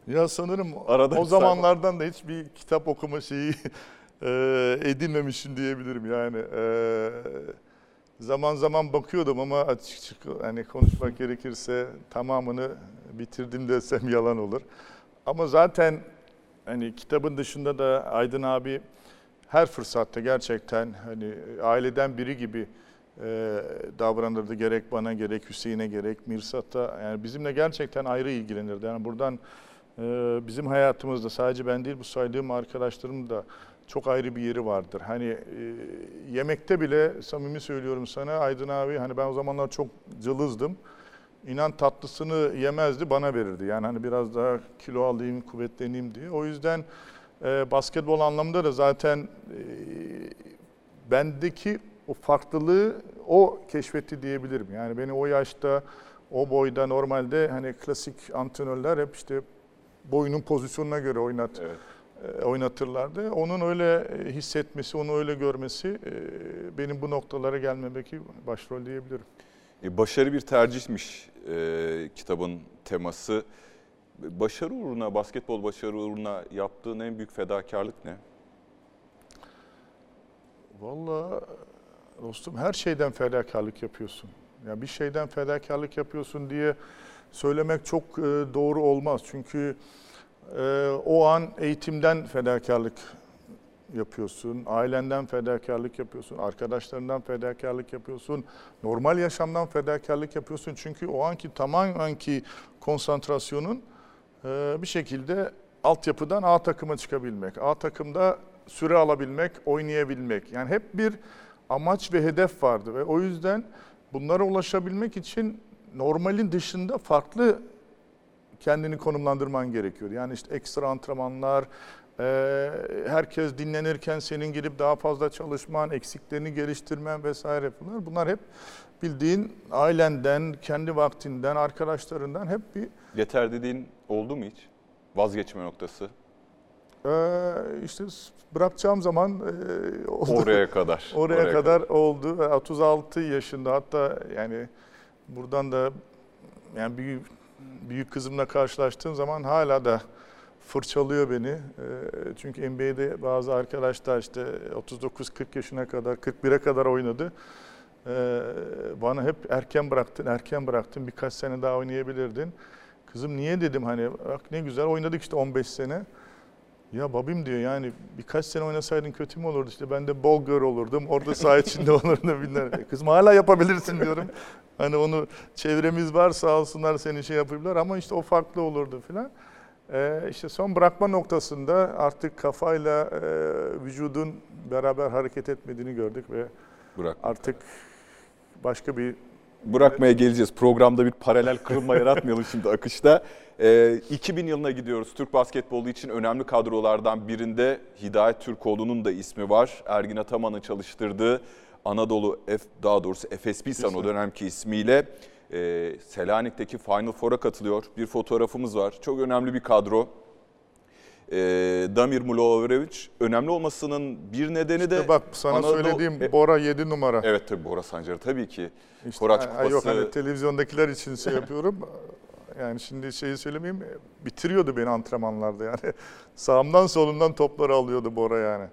Ya 0.07 0.27
sanırım 0.27 0.73
Arada 0.87 1.19
o 1.19 1.25
zamanlardan 1.25 1.99
da 1.99 2.03
hiçbir 2.03 2.49
kitap 2.49 2.87
okuma 2.87 3.21
şeyi 3.21 3.53
e, 4.21 4.29
edinmemişim 4.83 5.57
diyebilirim 5.57 6.11
yani. 6.11 6.37
e, 6.37 7.09
zaman 8.19 8.55
zaman 8.55 8.93
bakıyordum 8.93 9.39
ama 9.39 9.61
açık 9.61 10.17
hani 10.41 10.63
konuşmak 10.63 11.17
gerekirse 11.17 11.87
tamamını 12.09 12.71
bitirdim 13.13 13.69
desem 13.69 14.09
yalan 14.13 14.37
olur. 14.37 14.61
Ama 15.25 15.47
zaten 15.47 15.99
hani 16.65 16.95
kitabın 16.95 17.37
dışında 17.37 17.77
da 17.77 18.11
Aydın 18.11 18.43
abi 18.43 18.81
her 19.47 19.65
fırsatta 19.65 20.19
gerçekten 20.19 20.93
hani 21.05 21.33
aileden 21.63 22.17
biri 22.17 22.37
gibi 22.37 22.67
e, 23.23 23.63
davranırdı 23.99 24.53
gerek 24.53 24.91
bana 24.91 25.13
gerek 25.13 25.49
Hüseyin'e 25.49 25.87
gerek 25.87 26.27
Mirsat'a 26.27 26.99
yani 27.03 27.23
bizimle 27.23 27.51
gerçekten 27.51 28.05
ayrı 28.05 28.31
ilgilenirdi. 28.31 28.85
Yani 28.85 29.05
buradan 29.05 29.39
e, 29.99 30.01
bizim 30.47 30.67
hayatımızda 30.67 31.29
sadece 31.29 31.67
ben 31.67 31.85
değil 31.85 31.99
bu 31.99 32.03
saydığım 32.03 32.51
arkadaşlarım 32.51 33.29
da 33.29 33.43
çok 33.87 34.07
ayrı 34.07 34.35
bir 34.35 34.41
yeri 34.41 34.65
vardır. 34.65 35.01
Hani 35.01 35.25
e, 35.25 35.37
yemekte 36.31 36.81
bile 36.81 37.21
samimi 37.21 37.59
söylüyorum 37.59 38.07
sana 38.07 38.31
Aydın 38.31 38.67
abi 38.67 38.97
hani 38.97 39.17
ben 39.17 39.27
o 39.27 39.33
zamanlar 39.33 39.69
çok 39.69 39.87
cılızdım. 40.21 40.77
İnan 41.47 41.71
tatlısını 41.71 42.55
yemezdi 42.57 43.09
bana 43.09 43.33
verirdi. 43.33 43.65
Yani 43.65 43.85
hani 43.85 44.03
biraz 44.03 44.35
daha 44.35 44.59
kilo 44.79 45.03
alayım, 45.03 45.41
kuvvetleneyim 45.41 46.15
diye. 46.15 46.29
O 46.31 46.45
yüzden 46.45 46.85
e, 47.43 47.71
basketbol 47.71 48.19
anlamında 48.19 48.63
da 48.63 48.71
zaten 48.71 49.17
e, 49.19 49.59
bendeki 51.11 51.79
o 52.09 52.13
farklılığı 52.13 53.01
o 53.27 53.59
keşfetti 53.67 54.21
diyebilirim. 54.21 54.67
Yani 54.73 54.97
beni 54.97 55.13
o 55.13 55.25
yaşta, 55.25 55.83
o 56.31 56.49
boyda 56.49 56.87
normalde 56.87 57.47
hani 57.47 57.73
klasik 57.73 58.15
antrenörler 58.33 58.97
hep 58.97 59.15
işte 59.15 59.41
boyunun 60.03 60.41
pozisyonuna 60.41 60.99
göre 60.99 61.19
oynat 61.19 61.61
Evet. 61.61 61.77
e, 62.41 62.45
oynatırlardı. 62.45 63.31
Onun 63.31 63.61
öyle 63.61 63.95
e, 63.95 64.31
hissetmesi, 64.31 64.97
onu 64.97 65.13
öyle 65.13 65.33
görmesi 65.33 65.87
e, 66.05 66.77
benim 66.77 67.01
bu 67.01 67.09
noktalara 67.09 67.57
gelmemdeki 67.57 68.21
başrol 68.47 68.85
diyebilirim. 68.85 69.25
Başarı 69.83 70.33
bir 70.33 70.41
tercihmiş 70.41 71.29
e, 71.49 72.09
kitabın 72.15 72.59
teması. 72.85 73.43
Başarı 74.19 74.73
uğruna, 74.73 75.13
basketbol 75.13 75.63
başarı 75.63 75.97
uğruna 75.97 76.43
yaptığın 76.51 76.99
en 76.99 77.17
büyük 77.17 77.31
fedakarlık 77.31 78.05
ne? 78.05 78.15
Vallahi 80.81 81.43
dostum 82.21 82.57
her 82.57 82.73
şeyden 82.73 83.11
fedakarlık 83.11 83.83
yapıyorsun. 83.83 84.29
Ya 84.67 84.81
bir 84.81 84.87
şeyden 84.87 85.27
fedakarlık 85.27 85.97
yapıyorsun 85.97 86.49
diye 86.49 86.75
söylemek 87.31 87.85
çok 87.85 88.03
e, 88.03 88.21
doğru 88.53 88.81
olmaz. 88.83 89.21
Çünkü 89.25 89.75
e, 90.57 90.89
o 91.05 91.25
an 91.25 91.43
eğitimden 91.57 92.25
fedakarlık 92.25 92.93
yapıyorsun, 93.93 94.63
ailenden 94.65 95.25
fedakarlık 95.25 95.99
yapıyorsun, 95.99 96.37
arkadaşlarından 96.37 97.21
fedakarlık 97.21 97.93
yapıyorsun, 97.93 98.45
normal 98.83 99.17
yaşamdan 99.17 99.67
fedakarlık 99.67 100.35
yapıyorsun. 100.35 100.73
Çünkü 100.75 101.07
o 101.07 101.23
anki 101.23 101.53
tamamenki 101.53 102.43
konsantrasyonun 102.79 103.81
e, 104.45 104.77
bir 104.81 104.87
şekilde 104.87 105.51
altyapıdan 105.83 106.43
A 106.43 106.63
takıma 106.63 106.97
çıkabilmek, 106.97 107.57
A 107.57 107.75
takımda 107.75 108.39
süre 108.67 108.97
alabilmek, 108.97 109.51
oynayabilmek. 109.65 110.51
Yani 110.51 110.69
hep 110.69 110.83
bir 110.93 111.13
amaç 111.69 112.13
ve 112.13 112.23
hedef 112.23 112.63
vardı 112.63 112.95
ve 112.95 113.03
o 113.03 113.19
yüzden 113.19 113.63
bunlara 114.13 114.43
ulaşabilmek 114.43 115.17
için 115.17 115.61
normalin 115.95 116.51
dışında 116.51 116.97
farklı 116.97 117.61
kendini 118.59 118.97
konumlandırman 118.97 119.71
gerekiyor. 119.71 120.11
Yani 120.11 120.33
işte 120.33 120.55
ekstra 120.55 120.89
antrenmanlar, 120.89 121.65
e, 122.19 122.71
herkes 123.07 123.57
dinlenirken 123.57 124.19
senin 124.19 124.53
girip 124.53 124.79
daha 124.79 124.95
fazla 124.95 125.29
çalışman, 125.29 125.91
eksiklerini 125.91 126.53
geliştirmen 126.53 127.23
vesaire 127.23 127.71
bunlar. 127.81 128.05
Bunlar 128.05 128.29
hep 128.29 128.39
bildiğin 129.03 129.57
ailenden, 129.71 130.55
kendi 130.61 130.95
vaktinden, 130.95 131.55
arkadaşlarından 131.55 132.47
hep 132.47 132.75
bir 132.75 132.89
Yeter 133.15 133.51
dediğin 133.51 133.87
oldu 134.09 134.35
mu 134.35 134.45
hiç? 134.45 134.67
Vazgeçme 135.15 135.63
noktası. 135.63 136.09
E, 137.05 137.11
işte 137.83 138.03
bırakacağım 138.55 139.01
zaman 139.01 139.31
e, 139.31 140.07
oldu. 140.07 140.31
Oraya 140.31 140.69
kadar. 140.69 141.13
Oraya, 141.15 141.51
kadar 141.51 141.81
oldu. 141.81 142.37
Ve 142.37 142.47
36 142.47 143.19
yaşında 143.19 143.71
hatta 143.71 144.19
yani 144.35 144.67
buradan 145.27 145.71
da 145.71 145.91
yani 146.75 146.97
büyük 146.97 147.25
büyük 147.89 148.11
kızımla 148.11 148.45
karşılaştığım 148.45 149.15
zaman 149.15 149.43
hala 149.43 149.85
da 149.85 150.01
fırçalıyor 150.67 151.29
beni. 151.29 151.47
Ee, 151.47 151.59
Çünkü 152.37 152.69
NBA'de 152.69 153.21
bazı 153.21 153.53
arkadaşlar 153.53 154.19
işte 154.19 154.45
39-40 154.89 155.45
yaşına 155.55 155.87
kadar, 155.87 156.15
41'e 156.15 156.59
kadar 156.59 156.85
oynadı. 156.85 157.33
Ee, 158.07 158.41
Bana 159.01 159.23
hep 159.23 159.35
erken 159.49 159.91
bıraktın, 159.91 160.25
erken 160.25 160.67
bıraktın. 160.67 161.07
Birkaç 161.07 161.33
sene 161.33 161.61
daha 161.61 161.77
oynayabilirdin. 161.77 162.53
Kızım 163.05 163.37
niye 163.37 163.61
dedim 163.61 163.83
hani 163.83 164.09
bak 164.11 164.41
ne 164.51 164.59
güzel 164.59 164.85
oynadık 164.85 165.21
işte 165.21 165.35
15 165.35 165.67
sene. 165.67 166.05
Ya 166.93 167.13
babim 167.13 167.45
diyor 167.45 167.59
yani 167.59 167.91
birkaç 168.17 168.45
sene 168.45 168.63
oynasaydın 168.63 169.11
kötü 169.11 169.39
mü 169.39 169.47
olurdu 169.47 169.69
işte 169.69 169.91
ben 169.91 170.07
de 170.07 170.23
ball 170.23 170.45
girl 170.45 170.61
olurdum 170.61 171.07
orada 171.07 171.35
saha 171.35 171.57
içinde 171.57 171.91
olurdum 171.99 172.53
ne. 172.53 172.83
Kızım 172.83 173.07
hala 173.07 173.33
yapabilirsin 173.33 173.99
diyorum. 173.99 174.25
Hani 174.77 174.95
onu 174.97 175.27
çevremiz 175.55 176.13
var 176.13 176.31
sağ 176.31 176.59
olsunlar 176.59 176.97
seni 176.97 177.23
şey 177.23 177.37
yapabilirler 177.37 177.75
ama 177.75 177.97
işte 177.97 178.15
o 178.15 178.21
farklı 178.21 178.61
olurdu 178.61 179.01
filan. 179.07 179.31
Ee, 179.93 180.21
işte 180.29 180.49
son 180.49 180.75
bırakma 180.75 181.07
noktasında 181.07 181.73
artık 181.97 182.37
kafayla 182.37 183.01
e, 183.01 183.19
vücudun 183.85 184.35
beraber 184.71 185.09
hareket 185.09 185.49
etmediğini 185.49 185.95
gördük 185.95 186.25
ve 186.31 186.45
Bırak. 186.97 187.17
artık 187.23 187.55
başka 188.63 188.97
bir 188.97 189.15
Bırakmaya 189.65 190.11
geleceğiz. 190.11 190.53
Programda 190.53 191.05
bir 191.05 191.11
paralel 191.11 191.57
kırılma 191.57 191.95
yaratmayalım 191.95 192.45
şimdi 192.51 192.69
akışta. 192.69 193.23
Ee, 193.59 194.01
2000 194.09 194.47
yılına 194.47 194.71
gidiyoruz. 194.71 195.13
Türk 195.13 195.33
basketbolu 195.33 195.89
için 195.89 196.09
önemli 196.09 196.43
kadrolardan 196.43 197.27
birinde 197.27 197.79
Hidayet 198.01 198.41
Türkoğlu'nun 198.41 199.05
da 199.05 199.11
ismi 199.11 199.49
var. 199.49 199.83
Ergin 199.85 200.15
Ataman'ın 200.15 200.59
çalıştırdığı 200.59 201.41
Anadolu 201.85 202.39
F, 202.47 202.57
daha 202.83 203.03
doğrusu 203.03 203.27
FSB 203.27 203.71
san 203.73 203.93
o 203.93 204.03
dönemki 204.03 204.45
ismiyle. 204.45 205.05
e, 205.53 205.91
Selanik'teki 206.07 206.77
Final 206.77 207.11
Four'a 207.11 207.37
katılıyor. 207.37 207.83
Bir 207.97 208.05
fotoğrafımız 208.05 208.77
var. 208.77 208.93
Çok 209.01 209.19
önemli 209.19 209.53
bir 209.53 209.59
kadro. 209.59 210.07
E, 211.31 211.37
Damir 211.95 212.21
Muloverevic 212.21 212.97
önemli 213.19 213.49
olmasının 213.49 214.17
bir 214.33 214.53
nedeni 214.53 214.89
de... 214.89 214.95
İşte 214.95 215.07
bak 215.07 215.21
sana 215.31 215.57
Anadolu- 215.57 215.71
söylediğim 215.83 216.23
E, 216.23 216.31
Bora 216.31 216.57
7 216.57 216.89
numara. 216.89 217.21
Evet 217.23 217.47
tabii 217.47 217.63
Bora 217.65 217.83
Sancarı 217.83 218.17
tabii 218.17 218.47
ki. 218.47 218.69
İşte, 219.09 219.19
Koraç 219.19 219.41
ha, 219.47 219.63
Yok 219.63 219.71
Kupası- 219.83 219.99
hani 219.99 220.11
televizyondakiler 220.11 220.89
için 220.89 221.15
şey 221.15 221.33
yapıyorum. 221.41 221.79
Yani 222.59 222.79
şimdi 222.79 223.13
şeyi 223.13 223.37
söylemeyeyim 223.37 223.83
bitiriyordu 224.25 224.77
beni 224.77 224.89
antrenmanlarda 224.89 225.63
yani. 225.63 225.77
Sağımdan 226.35 226.87
solumdan 226.87 227.33
topları 227.35 227.73
alıyordu 227.73 228.15
Bora 228.15 228.39
yani. 228.39 228.65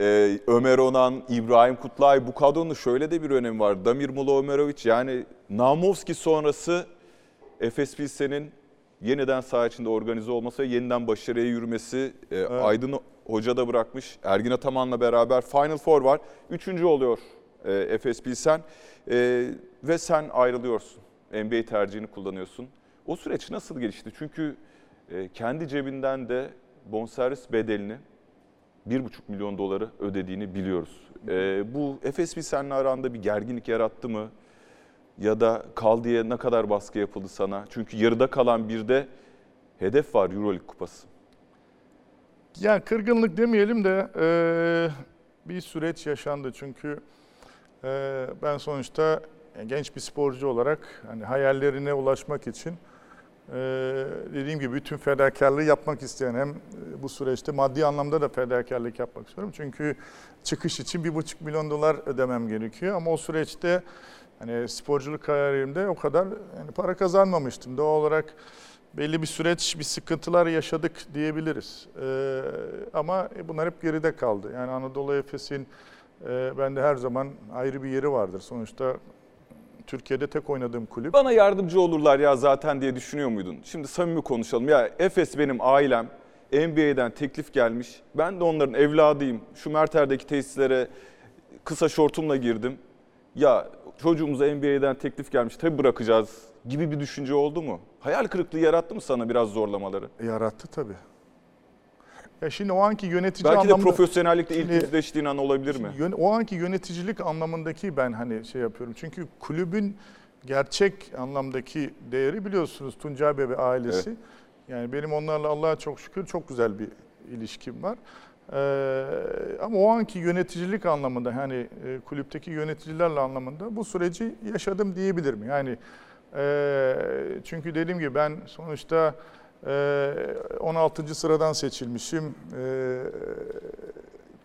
Ee, 0.00 0.38
Ömer 0.46 0.78
Onan, 0.78 1.22
İbrahim 1.28 1.76
Kutlay 1.76 2.26
bu 2.26 2.34
kadronun 2.34 2.74
şöyle 2.74 3.10
de 3.10 3.22
bir 3.22 3.30
önemi 3.30 3.60
var. 3.60 3.84
Damir 3.84 4.08
Muloverevic 4.10 4.74
yani 4.84 5.26
Namovski 5.50 6.14
sonrası 6.14 6.86
Efes 7.60 7.96
Pilsen'in 7.96 8.50
yeniden 9.02 9.40
saha 9.40 9.66
içinde 9.66 9.88
organize 9.88 10.30
olması 10.30 10.62
ve 10.62 10.66
yeniden 10.66 11.06
başarıya 11.06 11.46
yürümesi 11.46 12.12
e, 12.30 12.44
Aydın 12.44 13.00
Hoca 13.26 13.56
da 13.56 13.68
bırakmış. 13.68 14.18
Ergin 14.22 14.50
Ataman'la 14.50 15.00
beraber 15.00 15.40
Final 15.40 15.76
Four 15.76 16.02
var. 16.02 16.20
Üçüncü 16.50 16.84
oluyor 16.84 17.18
e, 17.64 17.72
Efes 17.72 18.22
Pilsen 18.22 18.60
E, 19.10 19.48
ve 19.84 19.98
sen 19.98 20.28
ayrılıyorsun. 20.32 21.02
NBA 21.32 21.62
tercihini 21.64 22.06
kullanıyorsun. 22.06 22.68
O 23.06 23.16
süreç 23.16 23.50
nasıl 23.50 23.80
gelişti? 23.80 24.10
Çünkü 24.18 24.56
e, 25.10 25.28
kendi 25.28 25.68
cebinden 25.68 26.28
de 26.28 26.50
bonservis 26.92 27.52
bedelini 27.52 27.96
1,5 28.88 29.08
milyon 29.28 29.58
doları 29.58 29.90
ödediğini 30.00 30.54
biliyoruz. 30.54 31.00
Ee, 31.28 31.74
bu 31.74 31.98
Efes 32.02 32.34
Pilsen'le 32.34 32.70
aranda 32.70 33.14
bir 33.14 33.22
gerginlik 33.22 33.68
yarattı 33.68 34.08
mı? 34.08 34.28
Ya 35.18 35.40
da 35.40 35.62
kal 35.74 36.04
diye 36.04 36.28
ne 36.28 36.36
kadar 36.36 36.70
baskı 36.70 36.98
yapıldı 36.98 37.28
sana? 37.28 37.64
Çünkü 37.70 37.96
yarıda 37.96 38.26
kalan 38.26 38.68
bir 38.68 38.88
de 38.88 39.06
hedef 39.78 40.14
var 40.14 40.30
Euroleague 40.30 40.66
kupası. 40.66 41.06
Yani 42.60 42.80
kırgınlık 42.80 43.36
demeyelim 43.36 43.84
de 43.84 44.08
eee, 44.18 44.90
bir 45.44 45.60
süreç 45.60 46.06
yaşandı 46.06 46.52
çünkü 46.54 47.00
eee, 47.84 48.26
ben 48.42 48.58
sonuçta 48.58 49.20
genç 49.66 49.96
bir 49.96 50.00
sporcu 50.00 50.48
olarak 50.48 51.02
hani 51.06 51.24
hayallerine 51.24 51.92
ulaşmak 51.94 52.46
için 52.46 52.70
eee, 52.70 53.56
dediğim 54.34 54.60
gibi 54.60 54.74
bütün 54.74 54.96
fedakarlığı 54.96 55.62
yapmak 55.62 56.02
isteyen 56.02 56.34
hem 56.34 56.48
e, 56.50 57.02
bu 57.02 57.08
süreçte 57.08 57.52
maddi 57.52 57.86
anlamda 57.86 58.20
da 58.20 58.28
fedakarlık 58.28 58.98
yapmak 58.98 59.28
istiyorum. 59.28 59.52
Çünkü 59.56 59.96
çıkış 60.44 60.80
için 60.80 61.04
bir 61.04 61.14
buçuk 61.14 61.40
milyon 61.40 61.70
dolar 61.70 61.96
ödemem 62.06 62.48
gerekiyor 62.48 62.96
ama 62.96 63.10
o 63.10 63.16
süreçte 63.16 63.82
hani 64.38 64.68
sporculuk 64.68 65.22
kariyerimde 65.22 65.88
o 65.88 65.94
kadar 65.94 66.26
yani 66.58 66.70
para 66.74 66.96
kazanmamıştım. 66.96 67.76
Doğal 67.76 68.00
olarak 68.00 68.34
belli 68.94 69.22
bir 69.22 69.26
süreç, 69.26 69.78
bir 69.78 69.84
sıkıntılar 69.84 70.46
yaşadık 70.46 70.92
diyebiliriz. 71.14 71.86
Ee, 72.02 72.40
ama 72.94 73.28
bunlar 73.48 73.66
hep 73.66 73.82
geride 73.82 74.16
kaldı. 74.16 74.52
Yani 74.54 74.70
Anadolu 74.70 75.14
Efes'in 75.14 75.66
e, 76.28 76.58
bende 76.58 76.82
her 76.82 76.96
zaman 76.96 77.28
ayrı 77.54 77.82
bir 77.82 77.88
yeri 77.88 78.12
vardır. 78.12 78.40
Sonuçta 78.40 78.96
Türkiye'de 79.86 80.26
tek 80.26 80.50
oynadığım 80.50 80.86
kulüp. 80.86 81.12
Bana 81.12 81.32
yardımcı 81.32 81.80
olurlar 81.80 82.18
ya 82.18 82.36
zaten 82.36 82.80
diye 82.80 82.96
düşünüyor 82.96 83.28
muydun? 83.28 83.58
Şimdi 83.64 83.88
samimi 83.88 84.22
konuşalım. 84.22 84.68
Ya 84.68 84.90
Efes 84.98 85.38
benim 85.38 85.56
ailem. 85.60 86.10
NBA'den 86.52 87.10
teklif 87.10 87.52
gelmiş. 87.52 88.00
Ben 88.14 88.40
de 88.40 88.44
onların 88.44 88.74
evladıyım. 88.74 89.40
Şu 89.54 89.70
Merter'deki 89.70 90.26
tesislere 90.26 90.88
kısa 91.64 91.88
şortumla 91.88 92.36
girdim. 92.36 92.78
Ya 93.36 93.68
çocuğumuza 94.02 94.46
NBA'den 94.46 94.94
teklif 94.94 95.32
gelmiş. 95.32 95.56
Tabii 95.56 95.78
bırakacağız 95.78 96.42
gibi 96.68 96.90
bir 96.90 97.00
düşünce 97.00 97.34
oldu 97.34 97.62
mu? 97.62 97.80
Hayal 98.00 98.26
kırıklığı 98.26 98.58
yarattı 98.58 98.94
mı 98.94 99.00
sana 99.00 99.28
biraz 99.28 99.48
zorlamaları? 99.48 100.08
Yarattı 100.24 100.66
tabii. 100.68 100.96
Ya 102.42 102.50
şimdi 102.50 102.72
o 102.72 102.78
anki 102.78 103.06
yönetici 103.06 103.44
Belki 103.44 103.68
de 103.68 103.74
anlamda... 103.74 103.84
profesyonellikle 103.90 104.56
ilk 104.56 104.70
yüzleştiğin 104.70 105.24
an 105.24 105.38
olabilir 105.38 105.80
mi? 105.80 105.88
Yön- 105.98 106.12
o 106.12 106.32
anki 106.32 106.54
yöneticilik 106.54 107.20
anlamındaki 107.20 107.96
ben 107.96 108.12
hani 108.12 108.44
şey 108.44 108.60
yapıyorum. 108.60 108.94
Çünkü 108.98 109.26
kulübün 109.40 109.96
gerçek 110.46 111.12
anlamdaki 111.18 111.94
değeri 112.12 112.44
biliyorsunuz 112.44 112.98
Tuncay 112.98 113.38
Bey 113.38 113.48
ve 113.48 113.56
ailesi. 113.56 114.16
Yani 114.68 114.92
benim 114.92 115.12
onlarla 115.12 115.48
Allah'a 115.48 115.76
çok 115.76 116.00
şükür 116.00 116.26
çok 116.26 116.48
güzel 116.48 116.78
bir 116.78 116.88
ilişkim 117.30 117.82
var. 117.82 117.98
Ee, 118.52 119.04
ama 119.62 119.78
o 119.78 119.88
anki 119.90 120.18
yöneticilik 120.18 120.86
anlamında 120.86 121.36
hani 121.36 121.54
e, 121.54 122.00
kulüpteki 122.04 122.50
yöneticilerle 122.50 123.20
anlamında 123.20 123.76
bu 123.76 123.84
süreci 123.84 124.34
yaşadım 124.52 124.94
diyebilirim. 124.94 125.44
Yani 125.44 125.76
e, 126.36 126.96
çünkü 127.44 127.74
dediğim 127.74 127.98
gibi 127.98 128.14
ben 128.14 128.36
sonuçta 128.46 129.14
e, 129.66 130.12
16. 130.60 131.14
sıradan 131.14 131.52
seçilmişim. 131.52 132.34
E, 132.58 133.02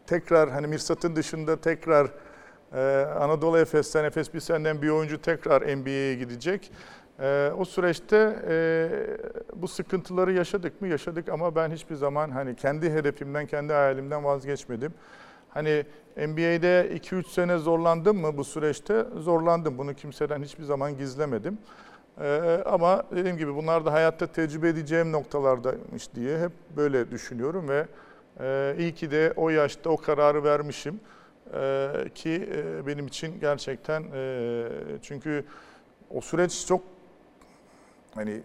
tekrar 0.08 0.50
hani 0.50 0.68
Mirsat'ın 0.68 1.16
dışında 1.16 1.62
tekrar 1.62 2.08
e, 2.74 3.06
Anadolu 3.06 3.58
Efes'ten, 3.58 4.04
Efes 4.04 4.30
Pilsen'den 4.30 4.82
bir 4.82 4.90
oyuncu 4.90 5.22
tekrar 5.22 5.78
NBA'ye 5.78 6.16
gidecek. 6.16 6.72
E, 7.22 7.52
o 7.58 7.66
süreçte 7.66 8.36
e, 8.50 8.90
bu 9.56 9.68
sıkıntıları 9.68 10.34
yaşadık 10.34 10.82
mı? 10.82 10.88
Yaşadık 10.88 11.30
ama 11.30 11.56
ben 11.56 11.72
hiçbir 11.72 11.96
zaman 11.96 12.30
hani 12.32 12.56
kendi 12.56 12.92
hedefimden, 12.92 13.46
kendi 13.46 13.74
hayalimden 13.74 14.24
vazgeçmedim. 14.24 14.94
Hani 15.50 15.86
NBA'de 16.18 16.90
2-3 16.96 17.28
sene 17.28 17.58
zorlandım 17.58 18.18
mı 18.18 18.38
bu 18.38 18.44
süreçte? 18.44 19.06
Zorlandım. 19.18 19.78
Bunu 19.78 19.94
kimseden 19.94 20.44
hiçbir 20.44 20.64
zaman 20.64 20.98
gizlemedim. 20.98 21.58
Ee, 22.22 22.64
ama 22.66 23.04
dediğim 23.16 23.38
gibi 23.38 23.56
bunlar 23.56 23.86
da 23.86 23.94
hayatta 23.94 24.28
tecrübe 24.28 24.70
edeceğim 24.70 25.12
noktalardaymış 25.12 26.16
diye 26.16 26.40
hep 26.40 26.52
böyle 26.78 27.12
düşünüyorum 27.12 27.70
ve 27.70 27.86
e, 28.40 28.76
iyi 28.80 28.96
ki 28.96 29.12
de 29.12 29.34
o 29.36 29.50
yaşta 29.50 29.90
o 29.90 29.98
kararı 29.98 30.44
vermişim 30.44 31.00
Ee, 31.54 31.90
ki 32.16 32.50
e, 32.56 32.88
benim 32.88 33.08
için 33.08 33.40
gerçekten 33.40 34.04
e, 34.14 34.68
çünkü 35.02 35.46
o 36.10 36.22
süreç 36.22 36.68
çok 36.68 36.82
hani 38.16 38.42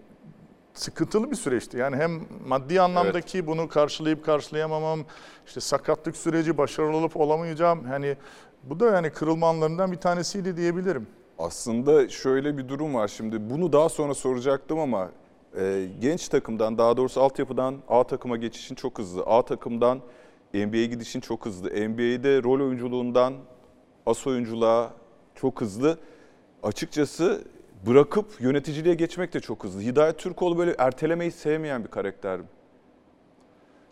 sıkıntılı 0.74 1.30
bir 1.30 1.36
süreçti. 1.36 1.78
Yani 1.78 1.96
hem 1.96 2.20
maddi 2.46 2.80
anlamdaki 2.80 3.46
bunu 3.46 3.68
karşılayıp 3.68 4.24
karşılayamamam, 4.24 5.00
işte 5.46 5.60
sakatlık 5.60 6.16
süreci 6.16 6.58
başarılı 6.58 6.96
olup 6.96 7.16
olamayacağım. 7.16 7.84
Hani 7.84 8.16
bu 8.62 8.80
da 8.80 8.86
yani 8.86 9.10
kırılma 9.10 9.48
anlarından 9.48 9.92
bir 9.92 9.96
tanesiydi 9.96 10.56
diyebilirim. 10.56 11.06
Aslında 11.38 12.08
şöyle 12.08 12.58
bir 12.58 12.68
durum 12.68 12.94
var 12.94 13.08
şimdi. 13.08 13.50
Bunu 13.50 13.72
daha 13.72 13.88
sonra 13.88 14.14
soracaktım 14.14 14.78
ama 14.78 15.10
e, 15.58 15.88
genç 16.00 16.28
takımdan 16.28 16.78
daha 16.78 16.96
doğrusu 16.96 17.22
altyapıdan 17.22 17.76
A 17.88 18.04
takıma 18.04 18.36
geçişin 18.36 18.74
çok 18.74 18.98
hızlı. 18.98 19.22
A 19.22 19.44
takımdan 19.44 20.00
NBA'ye 20.54 20.86
gidişin 20.86 21.20
çok 21.20 21.46
hızlı. 21.46 21.68
NBA'de 21.68 22.42
rol 22.42 22.60
oyunculuğundan 22.60 23.34
as 24.06 24.26
oyunculuğa 24.26 24.90
çok 25.34 25.60
hızlı. 25.60 25.98
Açıkçası 26.62 27.44
bırakıp 27.86 28.40
yöneticiliğe 28.40 28.94
geçmek 28.94 29.34
de 29.34 29.40
çok 29.40 29.64
hızlı. 29.64 29.80
Hidayet 29.80 30.18
Türkoğlu 30.18 30.58
böyle 30.58 30.74
ertelemeyi 30.78 31.30
sevmeyen 31.30 31.84
bir 31.84 31.90
karakter. 31.90 32.40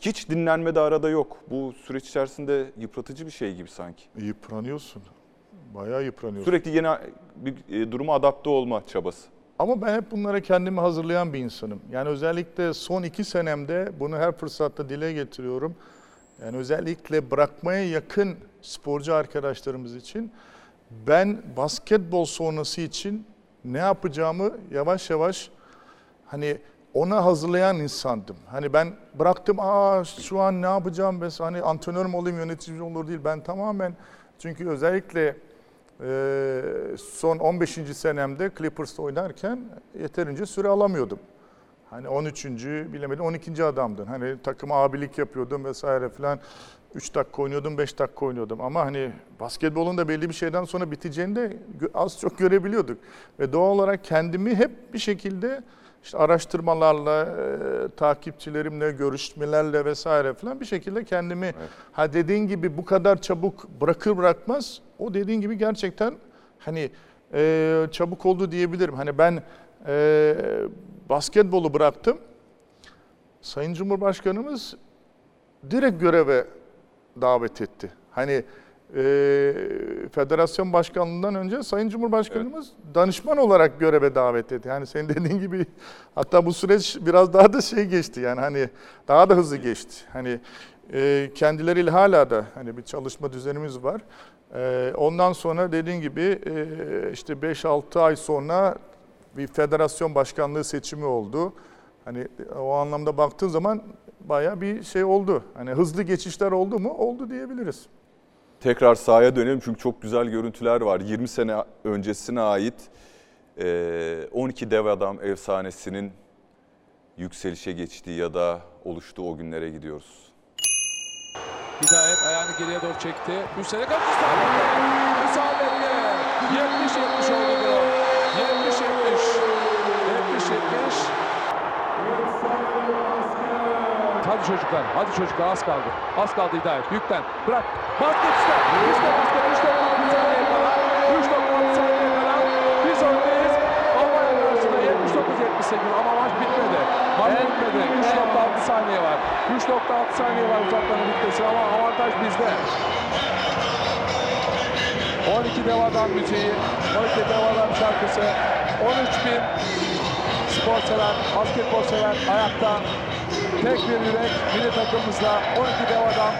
Hiç 0.01 0.29
dinlenme 0.29 0.75
de 0.75 0.81
arada 0.81 1.09
yok. 1.09 1.37
Bu 1.51 1.73
süreç 1.73 2.09
içerisinde 2.09 2.71
yıpratıcı 2.79 3.27
bir 3.27 3.31
şey 3.31 3.55
gibi 3.55 3.69
sanki. 3.71 4.05
Yıpranıyorsun. 4.19 5.03
Bayağı 5.75 6.05
yıpranıyorsun. 6.05 6.51
Sürekli 6.51 6.77
yeni 6.77 6.89
bir 7.37 7.81
e, 7.83 7.93
duruma 7.93 8.15
adapte 8.15 8.51
olma 8.51 8.87
çabası. 8.87 9.29
Ama 9.59 9.83
ben 9.83 9.95
hep 9.95 10.11
bunlara 10.11 10.41
kendimi 10.41 10.81
hazırlayan 10.81 11.33
bir 11.33 11.39
insanım. 11.39 11.81
Yani 11.93 12.09
özellikle 12.09 12.75
son 12.75 13.03
iki 13.03 13.25
senemde 13.25 13.93
bunu 14.01 14.17
her 14.17 14.33
fırsatta 14.33 14.89
dile 14.89 15.13
getiriyorum. 15.13 15.75
Yani 16.43 16.57
özellikle 16.57 17.31
bırakmaya 17.31 17.89
yakın 17.89 18.37
sporcu 18.63 19.15
arkadaşlarımız 19.15 19.97
için 19.97 20.33
ben 21.07 21.43
basketbol 21.57 22.25
sonrası 22.25 22.81
için 22.81 23.27
ne 23.65 23.79
yapacağımı 23.79 24.51
yavaş 24.71 25.11
yavaş 25.11 25.51
hani 26.27 26.59
ona 26.95 27.25
hazırlayan 27.25 27.77
insandım. 27.77 28.37
Hani 28.47 28.73
ben 28.73 28.93
bıraktım 29.19 29.57
aa 29.61 30.05
şu 30.05 30.41
an 30.41 30.63
ne 30.63 30.67
yapacağım 30.67 31.21
ben 31.21 31.31
hani 31.39 31.63
antrenör 31.63 32.07
mü 32.07 32.17
olayım 32.17 32.39
yönetici 32.39 32.83
olur 32.83 33.09
değil. 33.09 33.21
Ben 33.25 33.43
tamamen 33.43 33.95
çünkü 34.39 34.69
özellikle 34.69 35.37
ee, 36.01 36.63
son 37.13 37.39
15. 37.39 37.71
senemde 37.97 38.51
Clippers'ta 38.59 39.03
oynarken 39.03 39.61
yeterince 40.01 40.47
süre 40.47 40.69
alamıyordum. 40.69 41.19
Hani 41.95 42.09
13. 42.09 42.45
bilemedim 42.93 43.25
12. 43.25 43.65
adamdın. 43.65 44.07
Hani 44.07 44.43
takıma 44.43 44.75
abilik 44.75 45.19
yapıyordum 45.19 45.65
vesaire 45.65 46.09
filan. 46.09 46.39
3 46.95 47.15
dakika 47.15 47.43
oynuyordum, 47.43 47.79
5 47.79 47.99
dakika 47.99 48.27
oynuyordum. 48.27 48.61
Ama 48.61 48.85
hani 48.85 49.13
basketbolun 49.41 49.99
da 49.99 50.09
belli 50.09 50.29
bir 50.29 50.35
şeyden 50.35 50.65
sonra 50.65 50.91
biteceğini 50.91 51.37
de 51.37 51.57
az 51.95 52.21
çok 52.21 52.39
görebiliyorduk. 52.39 52.99
Ve 53.41 53.53
doğal 53.53 53.71
olarak 53.71 54.05
kendimi 54.05 54.55
hep 54.55 54.95
bir 54.95 54.99
şekilde 54.99 55.63
işte 56.05 56.19
araştırmalarla, 56.19 57.23
e, 57.23 57.89
takipçilerimle, 57.97 58.91
görüşmelerle 58.91 59.85
vesaire 59.85 60.35
falan 60.35 60.61
bir 60.61 60.67
şekilde 60.67 61.05
kendimi 61.05 61.53
ha 61.93 62.13
dediğin 62.13 62.49
gibi 62.49 62.77
bu 62.77 62.85
kadar 62.85 63.21
çabuk 63.21 63.69
bırakır 63.81 64.17
bırakmaz 64.17 64.81
o 64.99 65.15
dediğin 65.15 65.41
gibi 65.41 65.59
gerçekten 65.59 66.15
hani 66.59 66.91
e, 67.35 67.87
çabuk 67.93 68.27
oldu 68.27 68.53
diyebilirim. 68.53 68.95
Hani 68.95 69.19
ben 69.19 69.43
e, 69.87 70.35
basketbolu 71.09 71.75
bıraktım. 71.75 72.19
Sayın 73.41 73.75
Cumhurbaşkanımız 73.75 74.77
direkt 75.71 76.01
göreve 76.01 76.47
davet 77.21 77.61
etti. 77.61 77.91
Hani 78.11 78.45
e, 78.97 79.03
federasyon 80.13 80.73
başkanlığından 80.73 81.35
önce 81.35 81.63
Sayın 81.63 81.89
Cumhurbaşkanımız 81.89 82.73
danışman 82.95 83.39
olarak 83.39 83.81
göreve 83.81 84.15
davet 84.15 84.53
etti. 84.53 84.69
Yani 84.69 84.87
senin 84.87 85.09
dediğin 85.09 85.39
gibi 85.39 85.67
hatta 86.15 86.47
bu 86.47 86.53
süreç 86.53 86.99
biraz 87.01 87.33
daha 87.33 87.53
da 87.53 87.61
şey 87.61 87.85
geçti 87.85 88.21
yani 88.21 88.41
hani 88.41 88.69
daha 89.09 89.31
da 89.31 89.35
hızlı 89.35 89.57
geçti. 89.57 89.95
Hani 90.13 90.41
e, 90.93 91.31
kendileriyle 91.35 91.91
hala 91.91 92.31
da 92.31 92.47
hani 92.55 92.77
bir 92.77 92.83
çalışma 92.83 93.33
düzenimiz 93.33 93.85
var. 93.85 94.01
E, 94.55 94.93
ondan 94.97 95.33
sonra 95.33 95.73
dediğin 95.73 96.01
gibi 96.01 96.39
e, 96.47 97.13
işte 97.13 97.33
5-6 97.33 98.01
ay 98.01 98.17
sonra 98.17 98.75
bir 99.37 99.47
federasyon 99.47 100.15
başkanlığı 100.15 100.65
seçimi 100.65 101.05
oldu. 101.05 101.53
Hani 102.05 102.29
o 102.57 102.73
anlamda 102.73 103.17
baktığın 103.17 103.49
zaman 103.49 103.83
baya 104.21 104.61
bir 104.61 104.83
şey 104.83 105.05
oldu. 105.05 105.45
Hani 105.55 105.71
hızlı 105.71 106.03
geçişler 106.03 106.53
oldu 106.53 106.79
mu? 106.79 106.91
Oldu 106.91 107.31
diyebiliriz. 107.31 107.87
Tekrar 108.61 108.95
sahaya 108.95 109.37
dönelim 109.37 109.61
çünkü 109.65 109.79
çok 109.79 110.03
güzel 110.03 110.27
görüntüler 110.27 110.81
var. 110.81 111.01
20 111.01 111.29
sene 111.29 111.65
öncesine 111.85 112.41
ait 112.41 112.75
e, 113.59 114.29
12 114.33 114.71
dev 114.71 114.85
adam 114.87 115.19
efsanesinin 115.23 116.13
yükselişe 117.17 117.73
geçtiği 117.73 118.19
ya 118.19 118.35
da 118.35 118.61
oluştuğu 118.85 119.31
o 119.31 119.37
günlere 119.37 119.71
gidiyoruz. 119.71 120.33
Hidayet 121.83 122.19
ayağını 122.27 122.59
geriye 122.59 122.83
doğru 122.83 122.99
çekti. 122.99 123.33
Atış 123.33 123.57
müsabakte. 123.57 123.95
Müsabakte. 125.27 125.95
70-70 126.55 127.33
oldu 127.33 127.54
durum. 129.05 129.19
70-70. 130.07 131.11
70-70. 131.99 134.25
Hadi 134.27 134.45
çocuklar, 134.47 134.87
hadi 134.95 135.13
çocuklar 135.13 135.47
az 135.47 135.65
kaldı. 135.65 135.93
Az 136.17 136.35
kaldı 136.35 136.57
Hidayet. 136.57 136.93
Yüklen. 136.93 137.23
Bırak. 137.47 137.65
Basket 138.01 138.39
işte. 138.39 138.53
İşte 138.93 139.13
basket. 139.13 139.45
3.6 139.45 140.11
saniye 140.13 140.45
kala. 140.45 140.79
3.6 141.21 141.75
saniye 141.75 142.15
kala. 142.15 142.37
Biz 142.87 143.03
oradayız. 143.03 143.53
Almanya 143.99 144.43
karşısında 144.43 144.77
79-78 144.77 145.79
ama 146.01 146.15
maç 146.15 146.33
bitmedi. 146.41 146.79
Maç 147.19 147.33
bitmedi. 147.33 147.79
3.6 148.03 148.61
saniye 148.61 149.03
var. 149.03 149.19
3.6 149.51 150.13
saniye 150.13 150.49
var 150.49 150.61
uzatmanın 150.67 151.09
bitmesi 151.09 151.45
ama 151.45 151.61
avantaj 151.61 152.13
bizde. 152.25 152.51
12 155.39 155.67
dev 155.67 155.81
adam 155.81 156.11
müziği, 156.11 156.53
12 156.99 157.17
dev 157.31 157.43
adam 157.55 157.69
şarkısı, 157.81 158.23
13 158.83 159.09
bin 159.25 159.41
spor 160.49 160.81
sever, 160.89 161.15
basketbol 161.37 161.83
sever 161.83 162.17
ayakta. 162.35 162.81
Tek 163.63 163.79
bir 163.89 164.01
yürek 164.07 164.33
milli 164.55 164.71
takımımızda 164.71 165.33
12 165.59 165.93
dev 165.93 166.01
adam 166.01 166.35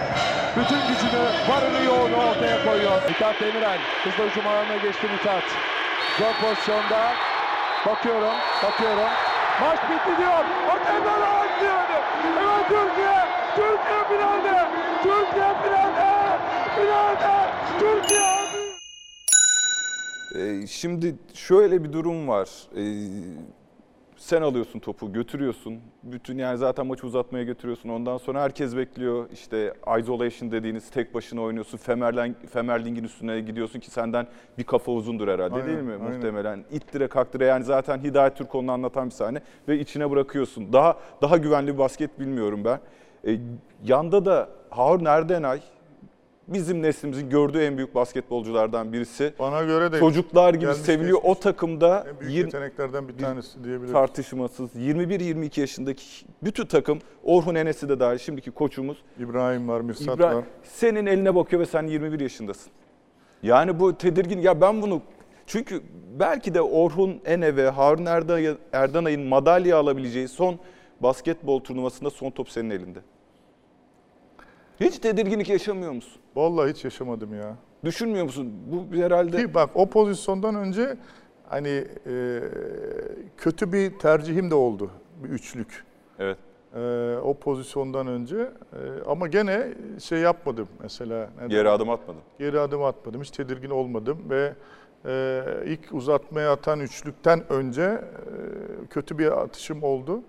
bütün 0.57 0.81
gücünü, 0.87 1.23
varını 1.49 1.85
yoğunu 1.85 2.15
ortaya 2.29 2.65
koyuyor. 2.65 3.01
Mithat 3.07 3.41
Demirel, 3.41 3.79
hızlı 4.03 4.29
hücum 4.29 4.47
alanına 4.47 4.77
geçti 4.77 5.07
Mithat. 5.11 5.43
Zor 6.19 6.33
pozisyonda. 6.41 7.11
Bakıyorum, 7.85 8.35
bakıyorum. 8.63 9.11
Maç 9.61 9.79
bitti 9.89 10.17
diyor. 10.17 10.45
Hakemler 10.67 11.21
ağaç 11.27 11.61
diyor. 11.61 11.75
Türkiye, 12.67 13.17
Türkiye 13.55 14.03
finalde. 14.09 14.67
Türkiye 15.03 15.53
finalde. 15.63 16.37
Finalde. 16.75 17.49
Türkiye. 17.79 18.44
E, 20.35 20.67
şimdi 20.67 21.15
şöyle 21.33 21.83
bir 21.83 21.93
durum 21.93 22.27
var. 22.27 22.49
E, 22.77 22.83
sen 24.17 24.41
alıyorsun 24.41 24.79
topu, 24.79 25.13
götürüyorsun. 25.13 25.79
Bütün 26.03 26.37
yani 26.37 26.57
zaten 26.57 26.87
maçı 26.87 27.07
uzatmaya 27.07 27.43
götürüyorsun. 27.43 27.89
Ondan 27.89 28.17
sonra 28.17 28.41
herkes 28.41 28.75
bekliyor. 28.75 29.29
İşte 29.33 29.73
isolation 29.99 30.51
dediğiniz 30.51 30.89
tek 30.89 31.13
başına 31.13 31.41
oynuyorsun. 31.41 31.77
Femerling, 31.77 32.35
Femerling'in 32.53 33.03
üstüne 33.03 33.41
gidiyorsun 33.41 33.79
ki 33.79 33.91
senden 33.91 34.27
bir 34.57 34.63
kafa 34.63 34.91
uzundur 34.91 35.27
herhalde 35.27 35.55
Aynen, 35.55 35.67
değil 35.67 35.79
mi? 35.79 35.91
aynen. 35.93 36.13
Muhtemelen. 36.15 36.65
İttire 36.71 37.07
kaktıre 37.07 37.45
yani 37.45 37.63
zaten 37.63 37.99
Hidayet 38.03 38.35
Türkoğlu'nu 38.35 38.71
anlatan 38.71 39.05
bir 39.05 39.13
sahne 39.13 39.41
ve 39.67 39.79
içine 39.79 40.11
bırakıyorsun. 40.11 40.73
Daha 40.73 40.99
daha 41.21 41.37
güvenli 41.37 41.73
bir 41.73 41.77
basket 41.77 42.19
bilmiyorum 42.19 42.61
ben. 42.65 42.79
E, 43.31 43.39
yanda 43.83 44.25
da 44.25 44.49
Harun 44.69 45.05
Erdenay 45.05 45.61
bizim 46.47 46.81
neslimizin 46.81 47.29
gördüğü 47.29 47.61
en 47.61 47.77
büyük 47.77 47.95
basketbolculardan 47.95 48.93
birisi. 48.93 49.33
Bana 49.39 49.63
göre 49.63 49.91
de 49.91 49.99
Çocuklar 49.99 50.53
gibi 50.53 50.73
seviliyor. 50.73 51.17
O 51.17 51.21
geçmiş. 51.21 51.39
takımda 51.43 52.05
en 52.09 52.19
büyük 52.19 52.33
20 52.33 52.45
yeteneklerden 52.45 53.07
bir 53.07 53.17
tanesi 53.17 53.63
diyebiliriz. 53.63 53.93
tartışmasız 53.93 54.75
21-22 54.75 55.59
yaşındaki 55.59 56.03
bütün 56.43 56.65
takım 56.65 56.99
Orhun 57.23 57.55
Enes'i 57.55 57.89
de 57.89 57.99
dahil 57.99 58.17
şimdiki 58.17 58.51
koçumuz 58.51 58.97
İbrahim 59.19 59.67
var, 59.69 59.81
Mirsat 59.81 60.15
İbrahim 60.15 60.37
var. 60.37 60.45
senin 60.63 61.05
eline 61.05 61.35
bakıyor 61.35 61.61
ve 61.61 61.65
sen 61.65 61.87
21 61.87 62.19
yaşındasın. 62.19 62.71
Yani 63.43 63.79
bu 63.79 63.97
tedirgin 63.97 64.39
ya 64.39 64.61
ben 64.61 64.81
bunu 64.81 65.01
çünkü 65.47 65.81
belki 66.19 66.53
de 66.53 66.61
Orhun 66.61 67.21
Ene 67.25 67.55
ve 67.55 67.69
Harun 67.69 68.05
Erdanay'ın 68.73 69.21
madalya 69.27 69.77
alabileceği 69.77 70.27
son 70.27 70.59
basketbol 70.99 71.59
turnuvasında 71.59 72.09
son 72.09 72.31
top 72.31 72.49
senin 72.49 72.69
elinde. 72.69 72.99
Hiç 74.79 74.99
tedirginlik 74.99 75.49
yaşamıyor 75.49 75.91
musun? 75.91 76.21
Vallahi 76.35 76.69
hiç 76.71 76.83
yaşamadım 76.83 77.33
ya. 77.35 77.55
Düşünmüyor 77.83 78.23
musun? 78.25 78.53
Bu 78.71 78.95
herhalde 78.97 79.37
Ki 79.37 79.53
bak 79.53 79.69
o 79.75 79.89
pozisyondan 79.89 80.55
önce 80.55 80.97
hani 81.49 81.83
e, 82.07 82.39
kötü 83.37 83.73
bir 83.73 83.99
tercihim 83.99 84.51
de 84.51 84.55
oldu. 84.55 84.91
Bir 85.23 85.29
üçlük. 85.29 85.83
evet. 86.19 86.37
E, 86.75 86.79
o 87.23 87.33
pozisyondan 87.33 88.07
önce 88.07 88.37
E, 88.37 88.49
ama 89.07 89.27
gene 89.27 89.67
şey 90.03 90.19
yapmadım 90.19 90.67
mesela. 90.83 91.29
ne 91.41 91.47
Geri 91.47 91.69
adım 91.69 91.89
atmadın. 91.89 92.21
geri 92.39 92.59
adım 92.59 92.83
atmadım. 92.83 93.21
Hiç 93.21 93.31
tedirgin 93.31 93.69
olmadım 93.69 94.17
ve 94.29 94.53
e, 95.05 95.43
ilk 95.65 95.93
uzatmaya 95.93 96.51
atan 96.51 96.79
üçlükten 96.79 97.43
önce 97.51 97.81
e, 97.81 98.01
kötü 98.89 99.17
bir 99.17 99.41
atışım 99.41 99.83
oldu. 99.83 100.21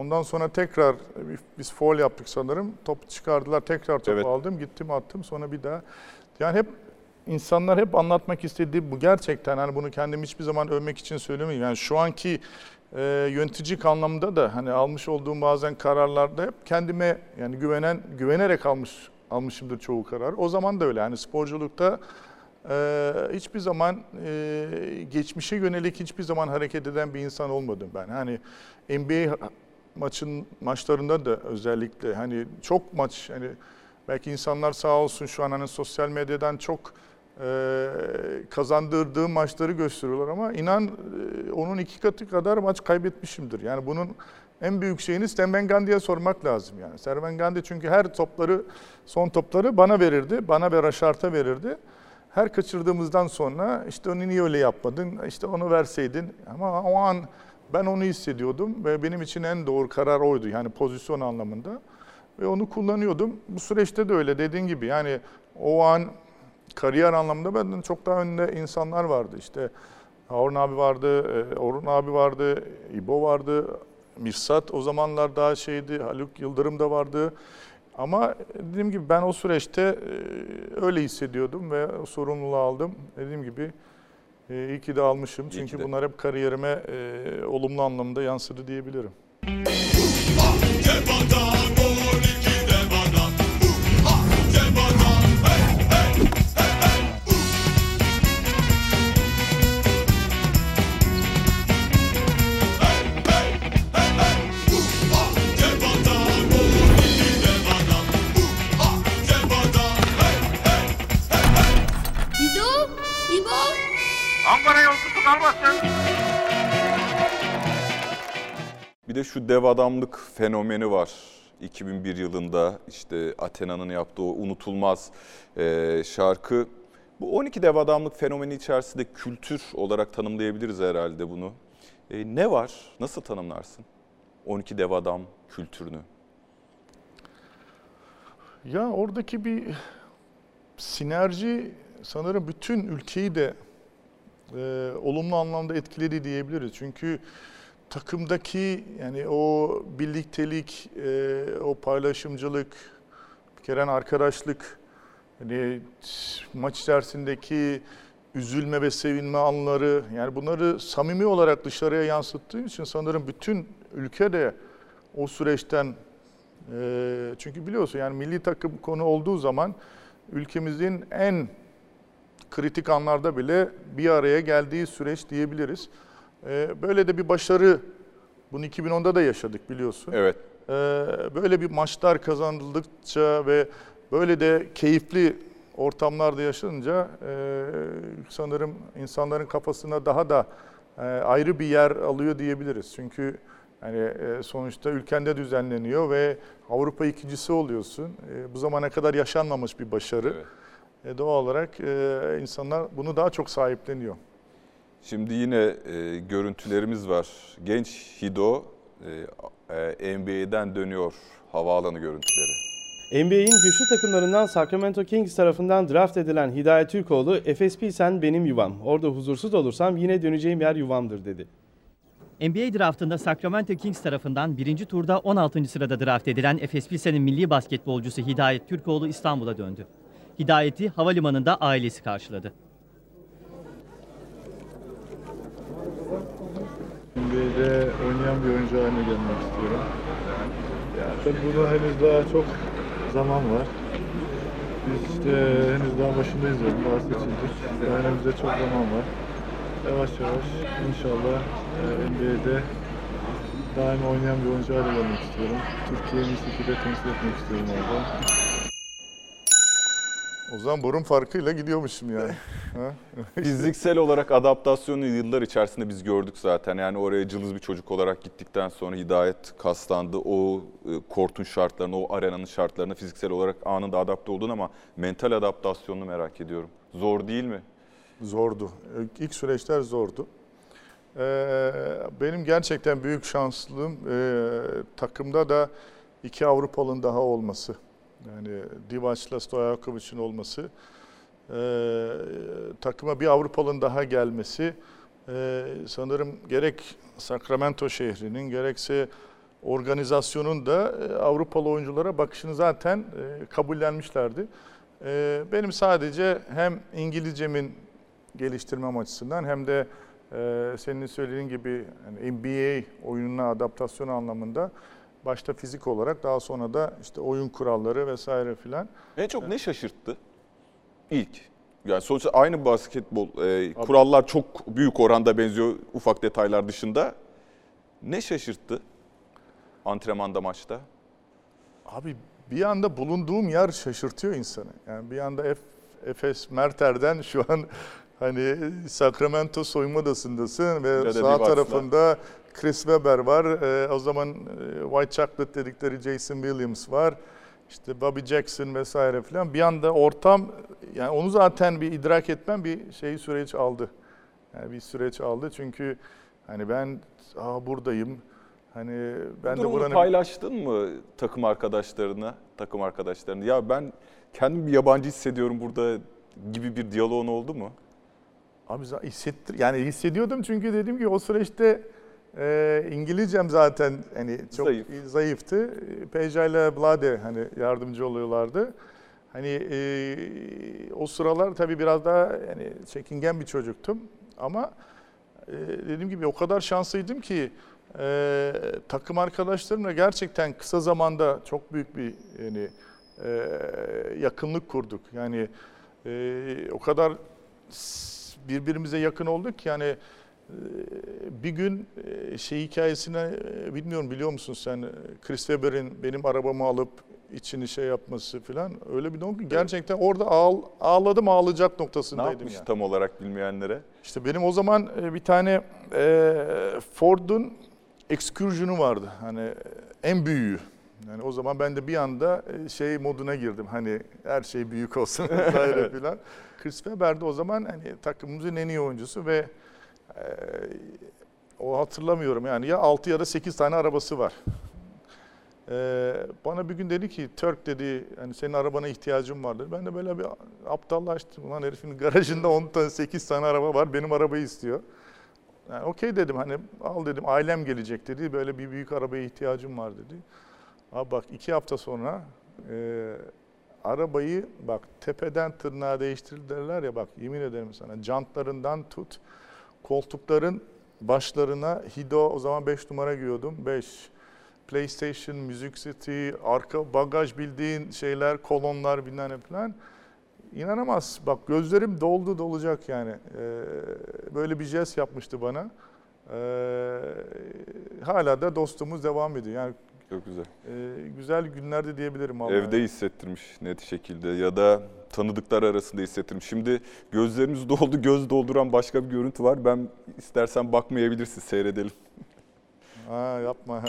Ondan 0.00 0.22
sonra 0.22 0.48
tekrar 0.48 0.96
bir- 1.16 1.38
biz 1.58 1.72
foul 1.72 1.98
yaptık 1.98 2.28
sanırım. 2.28 2.74
Topu 2.84 3.08
çıkardılar. 3.08 3.60
Tekrar 3.60 3.98
topu 3.98 4.10
Evet. 4.10 4.24
aldım. 4.26 4.58
Gittim 4.58 4.90
attım. 4.90 5.24
Sonra 5.24 5.52
bir 5.52 5.62
daha. 5.62 5.82
Yani 6.40 6.58
hep 6.58 6.66
insanlar 7.26 7.78
hep 7.78 7.94
anlatmak 7.94 8.44
istediği 8.44 8.90
bu 8.90 8.98
gerçekten. 8.98 9.58
Hani 9.58 9.74
bunu 9.74 9.90
kendim 9.90 10.22
hiçbir 10.22 10.44
zaman 10.44 10.68
övmek 10.70 10.98
için 10.98 11.16
söylemiyorum. 11.16 11.62
Yani 11.62 11.76
şu 11.76 11.98
anki 11.98 12.40
e, 12.96 13.02
yöneticilik 13.30 13.86
anlamda 13.86 14.36
da 14.36 14.54
hani 14.54 14.70
almış 14.70 15.08
olduğum 15.08 15.40
bazen 15.40 15.74
kararlarda 15.74 16.42
hep 16.42 16.66
kendime 16.66 17.18
yani 17.40 17.56
güvenen 17.56 18.02
güvenerek 18.18 18.66
almış 18.66 19.08
almışımdır 19.30 19.78
çoğu 19.78 20.04
karar. 20.04 20.34
O 20.36 20.48
zaman 20.48 20.80
da 20.80 20.84
öyle. 20.84 21.00
Yani 21.00 21.16
sporculukta 21.16 22.00
e, 22.70 23.12
hiçbir 23.32 23.60
zaman 23.60 24.00
e, 24.24 24.66
geçmişe 25.10 25.56
yönelik 25.56 26.00
hiçbir 26.00 26.22
zaman 26.22 26.48
hareket 26.48 26.86
eden 26.86 27.14
bir 27.14 27.20
insan 27.20 27.50
olmadım 27.50 27.90
ben. 27.94 28.08
Hani 28.08 28.38
NBA 28.88 29.36
maçın 29.96 30.46
maçlarında 30.60 31.24
da 31.24 31.36
özellikle 31.36 32.14
hani 32.14 32.46
çok 32.62 32.94
maç 32.94 33.30
hani 33.30 33.50
belki 34.08 34.30
insanlar 34.30 34.72
sağ 34.72 34.96
olsun 34.96 35.26
şu 35.26 35.44
an 35.44 35.50
hani 35.50 35.68
sosyal 35.68 36.08
medyadan 36.08 36.56
çok 36.56 36.92
e, 37.40 37.88
kazandırdığı 38.50 39.28
maçları 39.28 39.72
gösteriyorlar 39.72 40.28
ama 40.28 40.52
inan 40.52 40.90
e, 41.48 41.52
onun 41.52 41.78
iki 41.78 42.00
katı 42.00 42.28
kadar 42.28 42.58
maç 42.58 42.84
kaybetmişimdir. 42.84 43.60
Yani 43.60 43.86
bunun 43.86 44.08
en 44.62 44.80
büyük 44.80 45.00
şeyini 45.00 45.28
Serven 45.28 45.68
Gandhi'ye 45.68 46.00
sormak 46.00 46.44
lazım 46.44 46.78
yani. 46.78 46.98
Serven 46.98 47.38
Gandhi 47.38 47.62
çünkü 47.62 47.88
her 47.88 48.14
topları, 48.14 48.62
son 49.06 49.28
topları 49.28 49.76
bana 49.76 50.00
verirdi. 50.00 50.48
Bana 50.48 50.72
ve 50.72 50.82
Raşart'a 50.82 51.32
verirdi. 51.32 51.76
Her 52.30 52.52
kaçırdığımızdan 52.52 53.26
sonra 53.26 53.84
işte 53.88 54.10
onu 54.10 54.28
niye 54.28 54.42
öyle 54.42 54.58
yapmadın, 54.58 55.20
işte 55.26 55.46
onu 55.46 55.70
verseydin. 55.70 56.34
Ama 56.54 56.82
o 56.82 56.94
an 56.96 57.16
ben 57.74 57.86
onu 57.86 58.02
hissediyordum 58.02 58.84
ve 58.84 59.02
benim 59.02 59.22
için 59.22 59.42
en 59.42 59.66
doğru 59.66 59.88
karar 59.88 60.20
oydu. 60.20 60.48
Yani 60.48 60.68
pozisyon 60.68 61.20
anlamında. 61.20 61.80
Ve 62.38 62.46
onu 62.46 62.68
kullanıyordum. 62.68 63.36
Bu 63.48 63.60
süreçte 63.60 64.08
de 64.08 64.12
öyle 64.12 64.38
dediğin 64.38 64.66
gibi 64.66 64.86
yani 64.86 65.20
o 65.60 65.82
an 65.82 66.04
kariyer 66.74 67.12
anlamında 67.12 67.54
benden 67.54 67.80
çok 67.80 68.06
daha 68.06 68.20
önde 68.20 68.52
insanlar 68.60 69.04
vardı. 69.04 69.36
İşte 69.38 69.70
Harun 70.28 70.54
abi 70.54 70.76
vardı, 70.76 71.40
e, 71.40 71.56
Orhun 71.56 71.86
abi 71.86 72.12
vardı, 72.12 72.64
İbo 72.94 73.22
vardı, 73.22 73.80
Mirsat 74.18 74.74
o 74.74 74.82
zamanlar 74.82 75.36
daha 75.36 75.54
şeydi, 75.54 75.98
Haluk 75.98 76.40
Yıldırım 76.40 76.78
da 76.78 76.90
vardı. 76.90 77.34
Ama 77.98 78.34
dediğim 78.54 78.90
gibi 78.90 79.08
ben 79.08 79.22
o 79.22 79.32
süreçte 79.32 79.82
e, 79.82 80.84
öyle 80.84 81.02
hissediyordum 81.02 81.70
ve 81.70 81.88
sorumluluğu 82.06 82.56
aldım. 82.56 82.94
Dediğim 83.16 83.42
gibi 83.42 83.72
e, 84.50 84.68
iyi 84.68 84.80
ki 84.80 84.96
de 84.96 85.00
almışım. 85.00 85.48
İyi 85.48 85.50
Çünkü 85.50 85.78
de. 85.78 85.84
bunlar 85.84 86.04
hep 86.04 86.18
kariyerime 86.18 86.68
e, 86.68 87.44
olumlu 87.44 87.82
anlamda 87.82 88.22
yansıdı 88.22 88.68
diyebilirim. 88.68 89.10
İbo! 89.42 91.59
Şu 119.32 119.48
dev 119.48 119.64
adamlık 119.64 120.18
fenomeni 120.34 120.90
var. 120.90 121.12
2001 121.60 122.16
yılında 122.16 122.78
işte 122.88 123.34
Athena'nın 123.38 123.90
yaptığı 123.90 124.22
o 124.22 124.26
unutulmaz 124.26 125.10
e, 125.56 126.02
şarkı. 126.06 126.66
Bu 127.20 127.36
12 127.36 127.62
dev 127.62 127.76
adamlık 127.76 128.16
fenomeni 128.16 128.54
içerisinde 128.54 129.04
kültür 129.14 129.62
olarak 129.74 130.12
tanımlayabiliriz 130.12 130.80
herhalde 130.80 131.30
bunu. 131.30 131.52
E, 132.10 132.34
ne 132.34 132.50
var? 132.50 132.72
Nasıl 133.00 133.20
tanımlarsın 133.20 133.84
12 134.46 134.78
dev 134.78 134.90
adam 134.90 135.22
kültürünü? 135.48 136.00
Ya 138.64 138.90
oradaki 138.90 139.44
bir 139.44 139.74
sinerji 140.76 141.74
sanırım 142.02 142.48
bütün 142.48 142.86
ülkeyi 142.86 143.34
de 143.34 143.54
e, 144.56 144.92
olumlu 145.02 145.36
anlamda 145.36 145.74
etkiledi 145.74 146.24
diyebiliriz. 146.24 146.72
Çünkü 146.74 147.20
takımdaki 147.90 148.84
yani 149.00 149.28
o 149.28 149.70
birliktelik, 149.98 150.90
e, 150.96 151.44
o 151.60 151.74
paylaşımcılık, 151.74 152.76
bir 153.58 153.62
kere 153.62 153.82
arkadaşlık, 153.82 154.78
hani 155.38 155.80
maç 156.54 156.80
içerisindeki 156.80 157.82
üzülme 158.34 158.82
ve 158.82 158.90
sevinme 158.90 159.38
anları 159.38 160.04
yani 160.14 160.34
bunları 160.34 160.80
samimi 160.80 161.26
olarak 161.26 161.64
dışarıya 161.64 162.02
yansıttığı 162.02 162.60
için 162.60 162.84
sanırım 162.84 163.26
bütün 163.28 163.68
ülke 163.94 164.32
de 164.32 164.54
o 165.16 165.26
süreçten 165.26 165.94
e, 166.74 167.34
çünkü 167.38 167.66
biliyorsun 167.66 167.98
yani 167.98 168.16
milli 168.16 168.40
takım 168.40 168.78
konu 168.78 169.04
olduğu 169.04 169.38
zaman 169.38 169.74
ülkemizin 170.32 171.04
en 171.10 171.48
kritik 172.50 172.88
anlarda 172.88 173.36
bile 173.36 173.68
bir 173.96 174.10
araya 174.10 174.40
geldiği 174.40 174.86
süreç 174.86 175.28
diyebiliriz. 175.30 175.88
E, 176.46 176.82
böyle 176.82 177.08
de 177.08 177.18
bir 177.18 177.28
başarı 177.28 177.80
bunu 178.52 178.66
2010'da 178.66 179.14
da 179.14 179.22
yaşadık 179.22 179.70
biliyorsun. 179.70 180.12
Evet. 180.12 180.36
Ee, 180.68 180.72
böyle 181.34 181.60
bir 181.60 181.70
maçlar 181.70 182.22
kazanıldıkça 182.22 183.46
ve 183.46 183.68
böyle 184.12 184.40
de 184.40 184.66
keyifli 184.74 185.36
ortamlarda 185.76 186.42
yaşanınca 186.42 187.08
e, 187.26 187.64
sanırım 188.28 188.74
insanların 188.96 189.46
kafasına 189.46 190.06
daha 190.06 190.30
da 190.30 190.46
e, 190.98 191.02
ayrı 191.02 191.58
bir 191.58 191.66
yer 191.66 191.90
alıyor 191.90 192.38
diyebiliriz. 192.38 192.92
Çünkü 192.94 193.38
hani 193.80 193.98
e, 193.98 194.42
sonuçta 194.42 194.90
ülkende 194.90 195.36
düzenleniyor 195.36 196.10
ve 196.10 196.36
Avrupa 196.70 197.06
ikincisi 197.06 197.52
oluyorsun. 197.52 198.16
Bu 198.54 198.58
zamana 198.58 198.90
kadar 198.90 199.14
yaşanmamış 199.14 199.80
bir 199.80 199.90
başarı. 199.90 200.34
Evet. 201.04 201.18
Doğal 201.18 201.42
olarak 201.44 201.80
insanlar 202.40 202.96
bunu 202.96 203.16
daha 203.16 203.30
çok 203.30 203.50
sahipleniyor. 203.50 204.16
Şimdi 205.02 205.34
yine 205.34 205.56
e, 205.56 206.18
görüntülerimiz 206.28 207.08
var. 207.08 207.26
Genç 207.64 207.88
Hido 208.22 208.64
e, 209.70 209.74
e, 210.00 210.18
NBA'den 210.18 210.74
dönüyor 210.74 211.12
havaalanı 211.52 211.98
görüntüleri. 211.98 212.70
NBA'in 213.12 213.62
güçlü 213.64 213.88
takımlarından 213.88 214.46
Sacramento 214.46 215.04
Kings 215.04 215.34
tarafından 215.36 215.88
draft 215.88 216.16
edilen 216.16 216.52
Hidayet 216.52 216.90
Türkoğlu, 216.90 217.36
Efes 217.36 217.78
Pilsen 217.78 218.22
benim 218.22 218.46
yuvam. 218.46 218.80
Orada 218.80 219.08
huzursuz 219.08 219.54
olursam 219.54 219.96
yine 219.96 220.22
döneceğim 220.22 220.60
yer 220.60 220.76
yuvamdır 220.76 221.24
dedi. 221.24 221.46
NBA 222.40 222.78
draftında 222.78 223.18
Sacramento 223.18 223.74
Kings 223.74 224.02
tarafından 224.02 224.56
birinci 224.56 224.86
turda 224.86 225.18
16. 225.18 225.64
sırada 225.64 226.00
draft 226.00 226.28
edilen 226.28 226.58
Efes 226.58 226.88
Pilsen'in 226.88 227.22
milli 227.22 227.50
basketbolcusu 227.50 228.26
Hidayet 228.26 228.68
Türkoğlu 228.68 229.08
İstanbul'a 229.08 229.58
döndü. 229.58 229.86
Hidayet'i 230.38 230.88
havalimanında 230.88 231.56
ailesi 231.56 232.02
karşıladı. 232.02 232.52
NBA'de 237.60 237.90
oynayan 238.06 238.44
bir 238.44 238.48
oyuncu 238.54 238.76
haline 238.76 239.02
gelmek 239.10 239.38
istiyorum. 239.46 239.82
Ya 240.98 241.06
tabii 241.24 241.42
buna 241.46 241.68
henüz 241.68 242.00
daha 242.02 242.32
çok 242.32 242.44
zaman 243.12 243.42
var. 243.54 243.66
Biz 244.86 245.00
işte 245.14 245.32
henüz 245.72 245.98
daha 245.98 246.16
başındayız 246.16 246.60
yani 246.66 246.80
daha 246.86 247.00
seçildik. 247.00 247.54
Daha 247.86 247.96
önümüzde 247.98 248.32
çok 248.32 248.52
zaman 248.62 248.84
var. 248.94 249.04
Yavaş 249.88 250.10
yavaş 250.20 250.46
inşallah 250.88 251.38
e, 251.80 251.84
NBA'de 252.10 252.56
daim 253.76 254.02
oynayan 254.10 254.38
bir 254.44 254.50
oyuncu 254.50 254.74
haline 254.74 254.92
gelmek 254.92 255.20
istiyorum. 255.22 255.60
Türkiye'yi 255.88 256.30
bir 256.30 256.36
şekilde 256.36 256.78
temsil 256.78 257.08
etmek 257.08 257.36
istiyorum 257.36 257.68
orada. 257.78 258.04
O 260.54 260.58
zaman 260.58 260.82
burun 260.82 261.02
farkıyla 261.02 261.52
gidiyormuşum 261.52 262.18
yani. 262.18 262.32
Fiziksel 263.34 263.98
olarak 263.98 264.30
adaptasyonu 264.30 265.06
yıllar 265.06 265.42
içerisinde 265.42 265.88
biz 265.88 266.02
gördük 266.02 266.38
zaten. 266.38 266.78
Yani 266.78 266.98
oraya 266.98 267.28
cılız 267.28 267.54
bir 267.54 267.58
çocuk 267.58 267.90
olarak 267.90 268.22
gittikten 268.22 268.68
sonra 268.68 268.96
Hidayet 268.96 269.54
kaslandı. 269.58 270.16
O 270.16 270.60
e, 270.84 270.90
kortun 271.08 271.44
şartlarına, 271.44 271.96
o 271.96 272.14
arenanın 272.14 272.44
şartlarına 272.44 272.94
fiziksel 272.94 273.30
olarak 273.30 273.56
anında 273.64 273.98
adapte 273.98 274.32
oldun 274.32 274.50
ama 274.50 274.70
mental 274.96 275.32
adaptasyonunu 275.32 276.04
merak 276.04 276.40
ediyorum. 276.40 276.68
Zor 276.94 277.28
değil 277.28 277.44
mi? 277.44 277.62
Zordu. 278.20 278.70
İlk 279.18 279.34
süreçler 279.34 279.80
zordu. 279.80 280.26
Ee, 281.16 281.72
benim 282.20 282.44
gerçekten 282.44 283.04
büyük 283.04 283.24
şanslığım 283.24 283.98
e, 284.10 284.60
takımda 284.96 285.48
da 285.48 285.70
iki 286.24 286.46
Avrupalı'nın 286.46 287.02
daha 287.02 287.20
olması. 287.20 287.74
Yani 288.28 288.62
Divaç'la 288.90 289.40
Stojakovic'in 289.40 290.18
olması. 290.18 290.70
Ee, 291.50 292.08
takıma 292.80 293.20
bir 293.20 293.26
Avrupalı'nın 293.26 293.82
daha 293.82 294.04
gelmesi. 294.04 294.74
Ee, 295.28 295.64
sanırım 295.86 296.48
gerek 296.48 296.96
Sacramento 297.18 297.88
şehrinin 297.88 298.50
gerekse 298.50 299.08
organizasyonun 299.62 300.66
da 300.66 300.92
e, 300.92 301.14
Avrupalı 301.14 301.68
oyunculara 301.68 302.18
bakışını 302.18 302.54
zaten 302.54 302.98
e, 302.98 303.46
kabullenmişlerdi. 303.46 304.46
Ee, 305.04 305.42
benim 305.52 305.72
sadece 305.72 306.38
hem 306.54 306.80
İngilizcemin 306.96 307.74
geliştirmem 308.36 308.98
açısından 308.98 309.44
hem 309.44 309.66
de 309.66 309.86
e, 310.32 310.74
senin 310.78 311.06
söylediğin 311.06 311.48
gibi 311.48 311.84
yani 312.06 312.32
NBA 312.32 312.86
oyununa 313.08 313.50
adaptasyon 313.50 314.08
anlamında 314.08 314.70
başta 315.24 315.52
fizik 315.52 315.86
olarak 315.86 316.22
daha 316.22 316.40
sonra 316.40 316.74
da 316.74 316.92
işte 317.02 317.20
oyun 317.20 317.48
kuralları 317.48 318.06
vesaire 318.06 318.54
filan. 318.54 318.88
En 319.16 319.28
çok 319.28 319.48
ne 319.48 319.58
şaşırttı? 319.58 320.16
İlk. 321.10 321.50
Yani 321.84 322.00
sonuçta 322.00 322.30
aynı 322.30 322.64
basketbol 322.64 323.42
e, 323.44 323.74
kurallar 323.74 324.26
çok 324.26 324.66
büyük 324.66 325.00
oranda 325.00 325.38
benziyor 325.38 325.74
ufak 325.94 326.22
detaylar 326.22 326.68
dışında. 326.68 327.14
Ne 328.02 328.20
şaşırttı 328.20 328.82
antrenmanda 329.84 330.40
maçta? 330.40 330.80
Abi 331.86 332.16
bir 332.50 332.62
anda 332.62 332.96
bulunduğum 332.96 333.48
yer 333.48 333.68
şaşırtıyor 333.68 334.34
insanı. 334.34 334.70
Yani 334.86 335.10
bir 335.10 335.18
anda 335.18 335.42
F, 335.42 335.60
Efes 336.06 336.50
Merter'den 336.50 337.22
şu 337.22 337.44
an 337.48 337.64
hani 338.18 338.56
Sacramento 338.88 339.64
soyunma 339.64 339.98
odasındasın 339.98 340.84
ve 340.84 340.88
Ya 340.88 341.12
sağ 341.12 341.38
tarafında 341.38 342.18
Chris 342.52 342.82
Webber 342.82 343.18
var. 343.18 343.44
Ee, 343.44 343.88
o 343.88 343.98
zaman 343.98 344.28
e, 344.28 344.34
White 344.82 345.10
Chocolate 345.10 345.54
dedikleri 345.54 346.00
Jason 346.00 346.34
Williams 346.34 346.90
var. 346.90 347.14
İşte 347.70 348.00
Bobby 348.00 348.20
Jackson 348.20 348.74
vesaire 348.74 349.22
filan. 349.22 349.54
Bir 349.54 349.60
anda 349.60 349.92
ortam 349.92 350.52
yani 350.94 351.10
onu 351.10 351.30
zaten 351.30 351.80
bir 351.80 351.92
idrak 351.92 352.30
etmem 352.30 352.64
bir 352.64 352.92
şey 352.92 353.18
süreç 353.18 353.54
aldı. 353.54 353.90
Yani 354.54 354.72
bir 354.72 354.80
süreç 354.80 355.20
aldı 355.20 355.50
çünkü 355.50 355.98
hani 356.46 356.68
ben 356.68 357.00
Aa, 357.36 357.66
buradayım. 357.66 358.18
Hani 358.74 359.14
ben 359.44 359.56
Bu 359.58 359.62
de 359.62 359.72
buranın 359.72 359.94
paylaştın 359.94 360.54
mı 360.54 360.88
takım 361.16 361.44
arkadaşlarına, 361.44 362.34
takım 362.56 362.82
arkadaşlarına? 362.82 363.44
Ya 363.44 363.68
ben 363.68 363.92
kendimi 364.32 364.66
bir 364.66 364.72
yabancı 364.72 365.08
hissediyorum 365.08 365.60
burada 365.60 365.98
gibi 366.52 366.76
bir 366.76 366.92
diyaloğun 366.92 367.26
oldu 367.26 367.54
mu? 367.54 367.70
Abi 368.68 368.84
hissettir 369.02 369.58
yani 369.58 369.78
hissediyordum 369.78 370.42
çünkü 370.42 370.72
dediğim 370.72 370.98
gibi 370.98 371.08
o 371.08 371.18
süreçte 371.18 371.82
e, 372.38 372.88
İngilizcem 372.90 373.50
zaten 373.50 373.98
hani 374.14 374.38
çok 374.56 374.66
Zayıf. 374.66 374.86
zayıftı. 375.06 375.74
Peja 376.12 376.44
ile 376.44 376.76
Blade 376.76 377.16
hani 377.16 377.44
yardımcı 377.56 378.06
oluyorlardı. 378.06 378.74
Hani 379.32 379.68
e, 379.70 380.92
o 380.94 381.06
sıralar 381.06 381.54
tabii 381.54 381.78
biraz 381.78 382.04
daha 382.04 382.36
yani 382.48 382.72
çekingen 382.86 383.40
bir 383.40 383.46
çocuktum 383.46 384.00
ama 384.38 384.72
e, 385.48 385.52
dediğim 385.88 386.08
gibi 386.10 386.26
o 386.26 386.32
kadar 386.34 386.60
şanslıydım 386.60 387.20
ki 387.20 387.52
e, 387.98 388.52
takım 388.88 389.18
arkadaşlarımla 389.18 389.92
gerçekten 389.92 390.52
kısa 390.52 390.80
zamanda 390.80 391.40
çok 391.44 391.72
büyük 391.72 391.96
bir 391.96 392.14
yani 392.44 392.68
e, 393.24 393.48
yakınlık 394.18 394.68
kurduk. 394.68 395.00
Yani 395.12 395.48
e, 396.06 396.68
o 396.72 396.78
kadar 396.78 397.12
birbirimize 398.48 398.98
yakın 398.98 399.26
olduk 399.26 399.58
ki 399.58 399.68
yani 399.68 399.96
bir 401.42 401.50
gün 401.50 401.86
e, 402.32 402.38
şey 402.38 402.60
hikayesine 402.64 403.30
e, 403.66 403.74
bilmiyorum 403.74 404.10
biliyor 404.10 404.30
musun 404.32 404.54
sen 404.54 404.82
e, 404.82 404.88
Chris 405.22 405.46
Webber'in 405.46 406.02
benim 406.02 406.26
arabamı 406.26 406.64
alıp 406.64 406.88
içini 407.32 407.68
şey 407.68 407.84
yapması 407.84 408.40
falan 408.40 408.72
öyle 408.94 409.14
bir 409.14 409.20
ki 409.20 409.48
gerçekten 409.48 409.94
orada 409.94 410.24
ağl- 410.24 410.62
ağladım 410.80 411.28
ağlayacak 411.28 411.78
Ne 411.80 411.84
noktasındaydım 411.84 412.32
yapmış 412.32 412.54
yani. 412.54 412.64
tam 412.64 412.82
olarak 412.82 413.20
bilmeyenlere? 413.22 413.78
İşte 414.02 414.24
benim 414.24 414.44
o 414.44 414.52
zaman 414.52 414.88
bir 415.14 415.20
tane 415.24 415.60
e, 415.92 416.34
Ford'un 416.94 417.52
Excursion'u 418.10 418.78
vardı. 418.78 419.12
Hani 419.20 419.54
en 420.02 420.26
büyüğü. 420.26 420.58
Yani 421.08 421.22
o 421.22 421.32
zaman 421.32 421.58
ben 421.58 421.76
de 421.76 421.86
bir 421.86 421.96
anda 421.96 422.42
şey 422.68 422.98
moduna 422.98 423.34
girdim. 423.34 423.66
Hani 423.66 424.00
her 424.24 424.42
şey 424.42 424.70
büyük 424.70 424.96
olsun 424.96 425.28
vesaire 425.30 425.90
filan. 425.92 426.18
Chris 426.62 426.76
Webber 426.76 427.20
de 427.20 427.24
o 427.24 427.32
zaman 427.32 427.64
hani 427.64 427.94
takımımızın 428.02 428.56
en 428.56 428.68
iyi 428.68 428.80
oyuncusu 428.80 429.26
ve 429.26 429.46
e, 430.16 430.24
o 431.58 431.78
hatırlamıyorum 431.78 432.46
yani 432.46 432.66
ya 432.66 432.78
6 432.78 433.10
ya 433.10 433.20
da 433.20 433.24
8 433.24 433.56
tane 433.56 433.76
arabası 433.76 434.18
var. 434.18 434.32
E, 435.70 436.16
bana 436.44 436.68
bir 436.68 436.74
gün 436.74 436.90
dedi 436.90 437.08
ki 437.08 437.28
Turk 437.36 437.66
dedi 437.66 438.06
hani 438.16 438.34
senin 438.34 438.52
arabana 438.52 438.88
ihtiyacım 438.88 439.44
var 439.44 439.58
dedi. 439.58 439.72
Ben 439.72 439.86
de 439.86 439.94
böyle 439.94 440.18
bir 440.18 440.26
aptallaştım. 440.66 441.50
Lan 441.50 441.62
herifin 441.62 441.98
garajında 441.98 442.48
10 442.48 442.66
tane 442.66 442.90
8 442.90 443.26
tane 443.26 443.46
araba 443.46 443.74
var 443.74 443.92
benim 443.92 444.12
arabayı 444.12 444.44
istiyor. 444.44 444.80
Yani 445.70 445.84
okey 445.84 446.16
dedim 446.16 446.36
hani 446.36 446.58
al 446.80 447.06
dedim 447.06 447.28
ailem 447.28 447.64
gelecek 447.64 448.08
dedi. 448.08 448.32
Böyle 448.32 448.58
bir 448.58 448.70
büyük 448.70 448.92
arabaya 448.92 449.24
ihtiyacım 449.24 449.78
var 449.78 449.92
dedi. 449.92 450.14
Abi 450.92 451.10
bak 451.10 451.24
iki 451.32 451.52
hafta 451.52 451.76
sonra 451.76 452.24
e, 452.70 453.16
arabayı 453.84 454.46
bak 454.68 454.88
tepeden 455.00 455.52
tırnağa 455.58 456.00
değiştirdiler 456.00 456.82
ya 456.82 456.94
bak 456.94 457.08
yemin 457.20 457.40
ederim 457.40 457.74
sana 457.74 458.02
jantlarından 458.02 458.82
tut 458.82 459.20
koltukların 459.82 460.62
başlarına 461.00 461.82
Hido 461.96 462.28
o 462.28 462.38
zaman 462.38 462.66
5 462.66 462.90
numara 462.90 463.14
giyiyordum 463.14 463.56
5 463.66 464.10
PlayStation, 464.68 465.36
Music 465.36 465.72
City, 465.74 466.30
arka 466.44 466.94
bagaj 466.94 467.38
bildiğin 467.38 467.90
şeyler, 467.90 468.42
kolonlar 468.42 469.06
bilmem 469.06 469.30
ne 469.30 469.38
falan. 469.38 469.74
İnanamaz. 470.54 471.20
Bak 471.26 471.46
gözlerim 471.46 472.00
doldu 472.00 472.38
dolacak 472.38 472.88
yani. 472.88 473.10
Ee, 473.10 473.64
böyle 474.34 474.58
bir 474.58 474.64
jest 474.64 474.98
yapmıştı 474.98 475.40
bana. 475.40 475.70
Ee, 476.32 477.00
hala 478.02 478.42
da 478.42 478.56
dostluğumuz 478.56 479.04
devam 479.04 479.36
ediyor. 479.36 479.56
Yani 479.56 479.74
Çok 480.10 480.24
güzel. 480.24 480.44
e, 480.44 481.08
güzel 481.16 481.46
günlerde 481.46 481.96
diyebilirim 481.96 482.40
vallahi. 482.40 482.54
Evde 482.54 482.82
hissettirmiş 482.82 483.62
net 483.62 483.80
şekilde 483.80 484.28
ya 484.28 484.56
da 484.56 484.82
tanıdıklar 485.12 485.62
arasında 485.62 486.02
hissettirmiş. 486.02 486.46
Şimdi 486.46 486.82
gözlerimiz 487.12 487.68
doldu, 487.68 488.02
göz 488.02 488.30
dolduran 488.30 488.72
başka 488.72 489.04
bir 489.04 489.10
görüntü 489.10 489.44
var. 489.44 489.64
Ben 489.64 489.88
istersen 490.18 490.72
bakmayabilirsin, 490.72 491.40
seyredelim. 491.40 491.92
Ha, 493.08 493.40
yapma. 493.44 493.82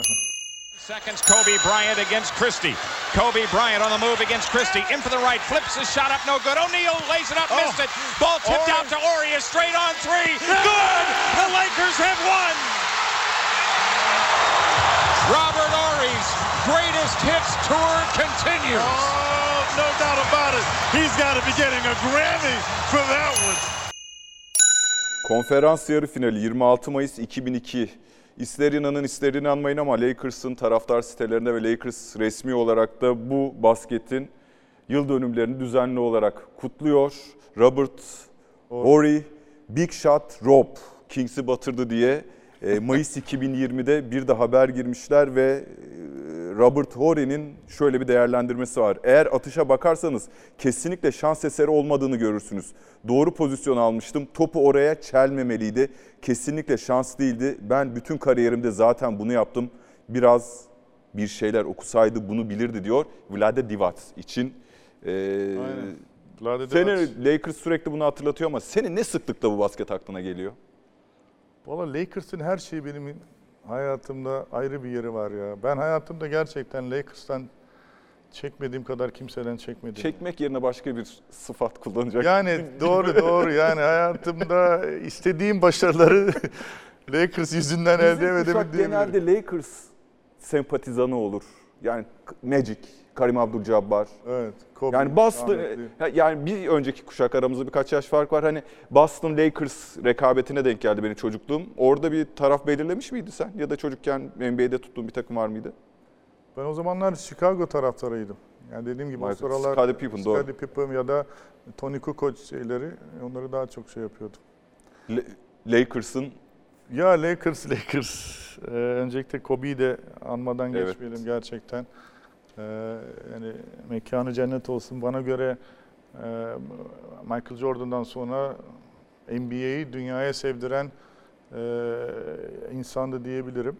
Seconds, 0.78 1.22
Kobe 1.22 1.54
Bryant 1.62 1.98
against 1.98 2.34
Christie. 2.34 2.74
Kobe 3.14 3.46
Bryant 3.54 3.82
on 3.86 3.90
the 3.94 4.02
move 4.06 4.18
against 4.18 4.50
Christie. 4.50 4.82
In 4.90 4.98
for 4.98 5.10
the 5.10 5.22
right, 5.22 5.38
flips 5.38 5.78
his 5.78 5.86
shot 5.94 6.10
up, 6.10 6.26
no 6.26 6.42
good. 6.42 6.58
O'Neal 6.58 6.98
lays 7.06 7.30
it 7.30 7.38
up, 7.38 7.46
missed 7.54 7.78
it. 7.78 7.90
Ball 8.18 8.42
tipped 8.42 8.66
out 8.66 8.90
to 8.90 8.98
Ori, 9.14 9.30
is 9.38 9.44
straight 9.46 9.76
on 9.78 9.94
three. 10.02 10.32
Good! 10.42 11.04
The 11.38 11.48
Lakers 11.54 11.96
have 12.02 12.18
won! 12.26 12.54
Robert 15.30 15.70
Ory's 15.86 16.28
greatest 16.66 17.18
hits 17.22 17.52
tour 17.70 17.94
continues. 18.18 18.82
Oh, 18.82 19.78
no. 19.78 20.01
Be 21.46 21.50
getting 21.50 21.86
a 21.86 21.94
Grammy 21.94 22.56
for 22.90 22.98
that 22.98 23.34
one. 23.46 23.56
Konferans 25.28 25.90
yarı 25.90 26.06
finali 26.06 26.38
26 26.38 26.90
Mayıs 26.90 27.18
2002. 27.18 27.90
İster 28.38 28.72
inanın 28.72 29.04
ister 29.04 29.34
inanmayın 29.34 29.76
ama 29.76 30.00
Lakers'ın 30.00 30.54
taraftar 30.54 31.02
sitelerinde 31.02 31.54
ve 31.54 31.62
Lakers 31.70 32.16
resmi 32.16 32.54
olarak 32.54 33.00
da 33.02 33.30
bu 33.30 33.54
basketin 33.62 34.30
yıl 34.88 35.08
dönümlerini 35.08 35.60
düzenli 35.60 36.00
olarak 36.00 36.56
kutluyor. 36.56 37.12
Robert 37.58 38.00
Horry, 38.68 39.22
Big 39.68 39.92
Shot 39.92 40.42
Rob 40.44 40.76
Kings'i 41.08 41.46
batırdı 41.46 41.90
diye 41.90 42.24
Mayıs 42.80 43.16
2020'de 43.16 44.10
bir 44.10 44.28
de 44.28 44.32
haber 44.32 44.68
girmişler 44.68 45.34
ve 45.34 45.42
e, 45.42 45.92
Robert 46.54 46.96
Horry'nin 46.96 47.54
şöyle 47.68 48.00
bir 48.00 48.08
değerlendirmesi 48.08 48.80
var. 48.80 48.98
Eğer 49.04 49.26
atışa 49.26 49.68
bakarsanız 49.68 50.28
kesinlikle 50.58 51.12
şans 51.12 51.44
eseri 51.44 51.70
olmadığını 51.70 52.16
görürsünüz. 52.16 52.72
Doğru 53.08 53.34
pozisyon 53.34 53.76
almıştım. 53.76 54.28
Topu 54.34 54.66
oraya 54.66 55.00
çelmemeliydi. 55.00 55.88
Kesinlikle 56.22 56.76
şans 56.76 57.18
değildi. 57.18 57.58
Ben 57.60 57.96
bütün 57.96 58.18
kariyerimde 58.18 58.70
zaten 58.70 59.18
bunu 59.18 59.32
yaptım. 59.32 59.70
Biraz 60.08 60.64
bir 61.14 61.26
şeyler 61.26 61.64
okusaydı 61.64 62.28
bunu 62.28 62.50
bilirdi 62.50 62.84
diyor. 62.84 63.04
Vlade 63.30 63.70
Divac 63.70 63.96
için. 64.16 64.54
Ee, 65.06 65.10
Aynen. 65.10 65.96
Vlade 66.40 66.70
Divac. 66.70 67.08
seni 67.08 67.24
Lakers 67.24 67.56
sürekli 67.56 67.92
bunu 67.92 68.04
hatırlatıyor 68.04 68.50
ama 68.50 68.60
senin 68.60 68.96
ne 68.96 69.04
sıklıkla 69.04 69.50
bu 69.50 69.58
basket 69.58 69.90
aklına 69.90 70.20
geliyor? 70.20 70.52
Valla 71.66 71.92
Lakers'ın 71.92 72.40
her 72.40 72.58
şeyi 72.58 72.84
benim 72.84 73.16
hayatımda 73.66 74.46
ayrı 74.52 74.84
bir 74.84 74.90
yeri 74.90 75.14
var 75.14 75.30
ya. 75.30 75.62
Ben 75.62 75.76
hayatımda 75.76 76.26
gerçekten 76.26 76.90
Lakers'tan 76.90 77.42
çekmediğim 78.30 78.84
kadar 78.84 79.10
kimseden 79.10 79.56
çekmedim. 79.56 80.02
Çekmek 80.02 80.40
yerine 80.40 80.62
başka 80.62 80.96
bir 80.96 81.20
sıfat 81.30 81.78
kullanacak. 81.78 82.24
Yani 82.24 82.64
doğru 82.80 83.16
doğru 83.16 83.52
yani 83.52 83.80
hayatımda 83.80 84.86
istediğim 84.90 85.62
başarıları 85.62 86.32
Lakers 87.12 87.52
yüzünden 87.52 87.98
elde 87.98 88.12
Bizim 88.12 88.24
edemedim 88.26 88.52
kuşak 88.52 88.72
diyebilirim. 88.72 88.90
genelde 88.90 89.34
Lakers 89.36 89.84
sempatizanı 90.38 91.16
olur. 91.16 91.42
Yani 91.82 92.04
Magic, 92.42 92.78
Karim 93.14 93.36
Abdul-Jabbar. 93.38 94.06
Evet. 94.28 94.54
Kobe, 94.74 94.96
Yani 94.96 95.16
Boston, 95.16 95.54
rahmetli. 95.58 95.88
ya- 96.00 96.08
yani 96.08 96.46
bir 96.46 96.68
önceki 96.68 97.04
kuşak 97.04 97.34
aramızda 97.34 97.66
birkaç 97.66 97.92
yaş 97.92 98.06
fark 98.06 98.32
var. 98.32 98.44
Hani 98.44 98.62
Boston 98.90 99.36
Lakers 99.36 99.98
rekabetine 100.04 100.64
denk 100.64 100.80
geldi 100.80 101.02
benim 101.02 101.14
çocukluğum. 101.14 101.62
Orada 101.76 102.12
bir 102.12 102.26
taraf 102.36 102.66
belirlemiş 102.66 103.12
miydi 103.12 103.32
sen? 103.32 103.52
Ya 103.56 103.70
da 103.70 103.76
çocukken 103.76 104.30
NBA'de 104.40 104.78
tuttuğun 104.78 105.08
bir 105.08 105.12
takım 105.12 105.36
var 105.36 105.46
mıydı? 105.48 105.72
Ben 106.56 106.64
o 106.64 106.72
zamanlar 106.74 107.14
Chicago 107.14 107.66
taraftarıydım. 107.66 108.36
Yani 108.72 108.86
dediğim 108.86 109.08
gibi 109.10 109.16
Michael, 109.18 109.32
o 109.32 109.36
sıralar 109.36 109.72
Scottie 109.72 109.94
Pippen. 109.96 110.16
Scottie 110.22 110.54
Pippen 110.54 110.92
ya 110.92 111.08
da 111.08 111.26
Tony 111.76 112.00
Kukoc 112.00 112.38
şeyleri 112.48 112.90
onları 113.22 113.52
daha 113.52 113.66
çok 113.66 113.88
şey 113.90 114.02
yapıyordum. 114.02 114.40
La- 115.10 115.22
Lakers'ın 115.66 116.26
Ya 116.92 117.06
Lakers, 117.22 117.70
Lakers. 117.70 118.42
Ee, 118.68 118.70
öncelikle 118.70 119.42
Kobe'yi 119.42 119.78
de 119.78 119.96
anmadan 120.24 120.72
Evet. 120.72 120.86
geçmeyelim 120.86 121.24
gerçekten. 121.24 121.86
Ee, 122.58 122.62
yani 123.32 123.52
mekanı 123.90 124.32
cennet 124.32 124.68
olsun. 124.70 125.02
Bana 125.02 125.20
göre 125.20 125.56
e, 126.14 126.26
Michael 127.22 127.56
Jordan'dan 127.56 128.02
sonra 128.02 128.56
NBA'yi 129.30 129.92
dünyaya 129.92 130.32
sevdiren 130.32 130.92
e, 131.56 131.62
insandı 132.72 133.24
diyebilirim. 133.24 133.76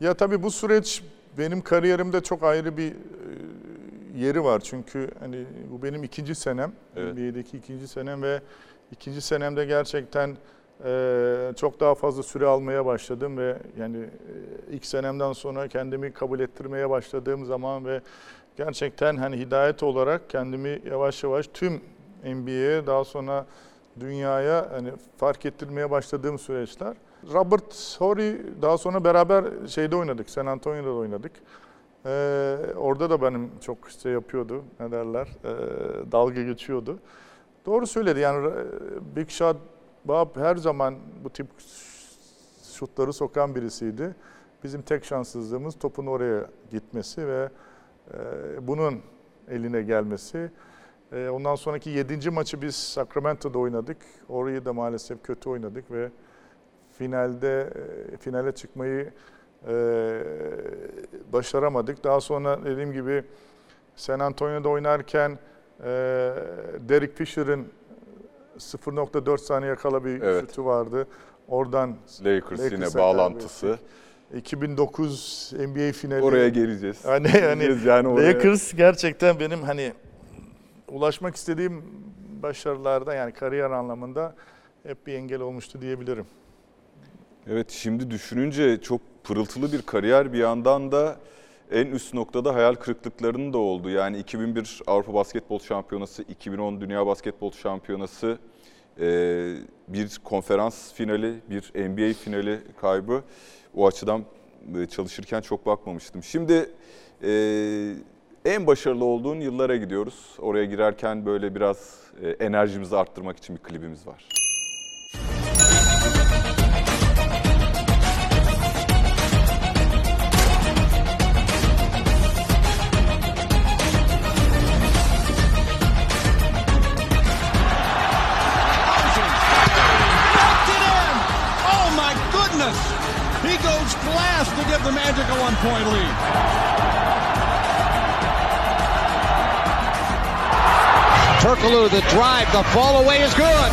Ya 0.00 0.14
tabii 0.14 0.42
bu 0.42 0.50
süreç 0.50 1.02
benim 1.38 1.60
kariyerimde 1.60 2.20
çok 2.20 2.42
ayrı 2.42 2.76
bir 2.76 2.92
e, 2.92 2.96
yeri 4.16 4.44
var. 4.44 4.60
Çünkü 4.60 5.10
hani 5.20 5.44
bu 5.70 5.82
benim 5.82 6.04
ikinci 6.04 6.34
senem. 6.34 6.72
Evet. 6.96 7.14
NBA'deki 7.14 7.56
ikinci 7.56 7.88
senem 7.88 8.22
ve 8.22 8.40
ikinci 8.92 9.20
senemde 9.20 9.64
gerçekten 9.64 10.36
ee, 10.84 11.52
çok 11.56 11.80
daha 11.80 11.94
fazla 11.94 12.22
süre 12.22 12.46
almaya 12.46 12.86
başladım 12.86 13.38
ve 13.38 13.58
yani 13.78 13.96
e, 13.96 14.74
ilk 14.74 14.86
senemden 14.86 15.32
sonra 15.32 15.68
kendimi 15.68 16.12
kabul 16.12 16.40
ettirmeye 16.40 16.90
başladığım 16.90 17.44
zaman 17.44 17.86
ve 17.86 18.00
gerçekten 18.56 19.16
hani 19.16 19.36
hidayet 19.36 19.82
olarak 19.82 20.30
kendimi 20.30 20.80
yavaş 20.90 21.24
yavaş 21.24 21.46
tüm 21.54 21.80
NBA'ye 22.24 22.86
daha 22.86 23.04
sonra 23.04 23.46
dünyaya 24.00 24.68
hani 24.72 24.92
fark 25.16 25.46
ettirmeye 25.46 25.90
başladığım 25.90 26.38
süreçler. 26.38 26.96
Robert 27.32 27.96
Horry 27.98 28.40
daha 28.62 28.78
sonra 28.78 29.04
beraber 29.04 29.44
şeyde 29.68 29.96
oynadık, 29.96 30.30
San 30.30 30.46
Antonio'da 30.46 30.86
da 30.86 30.92
oynadık. 30.92 31.32
Ee, 32.06 32.56
orada 32.76 33.10
da 33.10 33.22
benim 33.22 33.50
çok 33.60 33.78
şey 34.02 34.12
yapıyordu, 34.12 34.64
ne 34.80 34.92
derler, 34.92 35.28
ee, 35.44 36.12
dalga 36.12 36.42
geçiyordu. 36.42 36.98
Doğru 37.66 37.86
söyledi 37.86 38.20
yani 38.20 38.48
e, 38.48 39.16
Big 39.16 39.28
Shot 39.28 39.56
Bob 40.04 40.36
her 40.36 40.56
zaman 40.56 40.98
bu 41.24 41.30
tip 41.30 41.46
şutları 42.74 43.12
sokan 43.12 43.54
birisiydi. 43.54 44.14
Bizim 44.64 44.82
tek 44.82 45.04
şanssızlığımız 45.04 45.78
topun 45.78 46.06
oraya 46.06 46.46
gitmesi 46.70 47.26
ve 47.26 47.48
e, 48.14 48.18
bunun 48.66 49.00
eline 49.48 49.82
gelmesi. 49.82 50.50
E, 51.12 51.28
ondan 51.28 51.54
sonraki 51.54 51.90
yedinci 51.90 52.30
maçı 52.30 52.62
biz 52.62 52.74
Sacramento'da 52.74 53.58
oynadık. 53.58 53.96
Orayı 54.28 54.64
da 54.64 54.72
maalesef 54.72 55.22
kötü 55.22 55.50
oynadık 55.50 55.90
ve 55.90 56.10
finalde 56.98 57.72
e, 58.12 58.16
finale 58.16 58.52
çıkmayı 58.52 59.12
başaramadık. 61.32 62.04
Daha 62.04 62.20
sonra 62.20 62.64
dediğim 62.64 62.92
gibi 62.92 63.24
San 63.96 64.20
Antonio'da 64.20 64.68
oynarken 64.68 65.38
Derek 66.88 67.16
Fisher'ın 67.16 67.68
0.4 68.58 69.38
saniye 69.38 69.74
kala 69.74 70.04
bir 70.04 70.22
Evet. 70.22 70.40
şutu 70.40 70.64
vardı. 70.64 71.06
Oradan 71.48 71.96
Lakers, 72.24 72.60
yine 72.60 72.70
Lakers'a 72.70 72.98
bağlantısı. 72.98 73.78
2009 74.36 75.52
NBA 75.58 75.92
finali. 75.92 76.22
Oraya 76.22 76.48
geleceğiz. 76.48 76.96
Hani 77.04 77.28
hani 77.28 77.40
Geleceğiz 77.42 77.84
yani 77.84 78.08
oraya. 78.08 78.28
Lakers 78.28 78.74
gerçekten 78.74 79.40
benim 79.40 79.62
hani 79.62 79.92
ulaşmak 80.88 81.36
istediğim 81.36 81.84
başarılarda 82.42 83.14
yani 83.14 83.32
kariyer 83.32 83.70
anlamında 83.70 84.34
hep 84.82 85.06
bir 85.06 85.14
engel 85.14 85.40
olmuştu 85.40 85.80
diyebilirim. 85.80 86.26
Evet 87.46 87.70
şimdi 87.70 88.10
düşününce 88.10 88.80
çok 88.80 89.00
pırıltılı 89.24 89.72
bir 89.72 89.82
kariyer 89.82 90.32
bir 90.32 90.38
yandan 90.38 90.92
da 90.92 91.16
en 91.72 91.86
üst 91.86 92.14
noktada 92.14 92.54
hayal 92.54 92.74
kırıklıklarının 92.74 93.52
da 93.52 93.58
oldu. 93.58 93.90
Yani 93.90 94.18
2001 94.18 94.82
Avrupa 94.86 95.14
Basketbol 95.14 95.58
Şampiyonası, 95.58 96.22
2010 96.22 96.80
Dünya 96.80 97.06
Basketbol 97.06 97.52
Şampiyonası, 97.52 98.38
e, 99.00 99.06
bir 99.88 100.18
konferans 100.24 100.92
finali, 100.92 101.34
bir 101.50 101.88
NBA 101.90 102.14
finali 102.14 102.58
kaybı. 102.80 103.22
O 103.74 103.86
açıdan 103.86 104.24
e, 104.78 104.86
çalışırken 104.86 105.40
çok 105.40 105.66
bakmamıştım. 105.66 106.22
Şimdi 106.22 106.70
e, 107.22 107.32
en 108.44 108.66
başarılı 108.66 109.04
olduğun 109.04 109.40
yıllara 109.40 109.76
gidiyoruz. 109.76 110.36
Oraya 110.38 110.64
girerken 110.64 111.26
böyle 111.26 111.54
biraz 111.54 112.00
enerjimizi 112.40 112.96
arttırmak 112.96 113.36
için 113.36 113.56
bir 113.56 113.62
klibimiz 113.62 114.06
var. 114.06 114.41
Give 134.82 134.92
the 134.92 134.92
Magic 134.92 135.26
a 135.26 135.40
one-point 135.40 135.86
lead. 135.92 136.14
Turkaloo, 141.40 141.90
the 141.90 142.00
drive, 142.10 142.50
the 142.52 142.62
fall 142.70 143.02
away 143.02 143.22
is 143.22 143.34
good. 143.34 143.72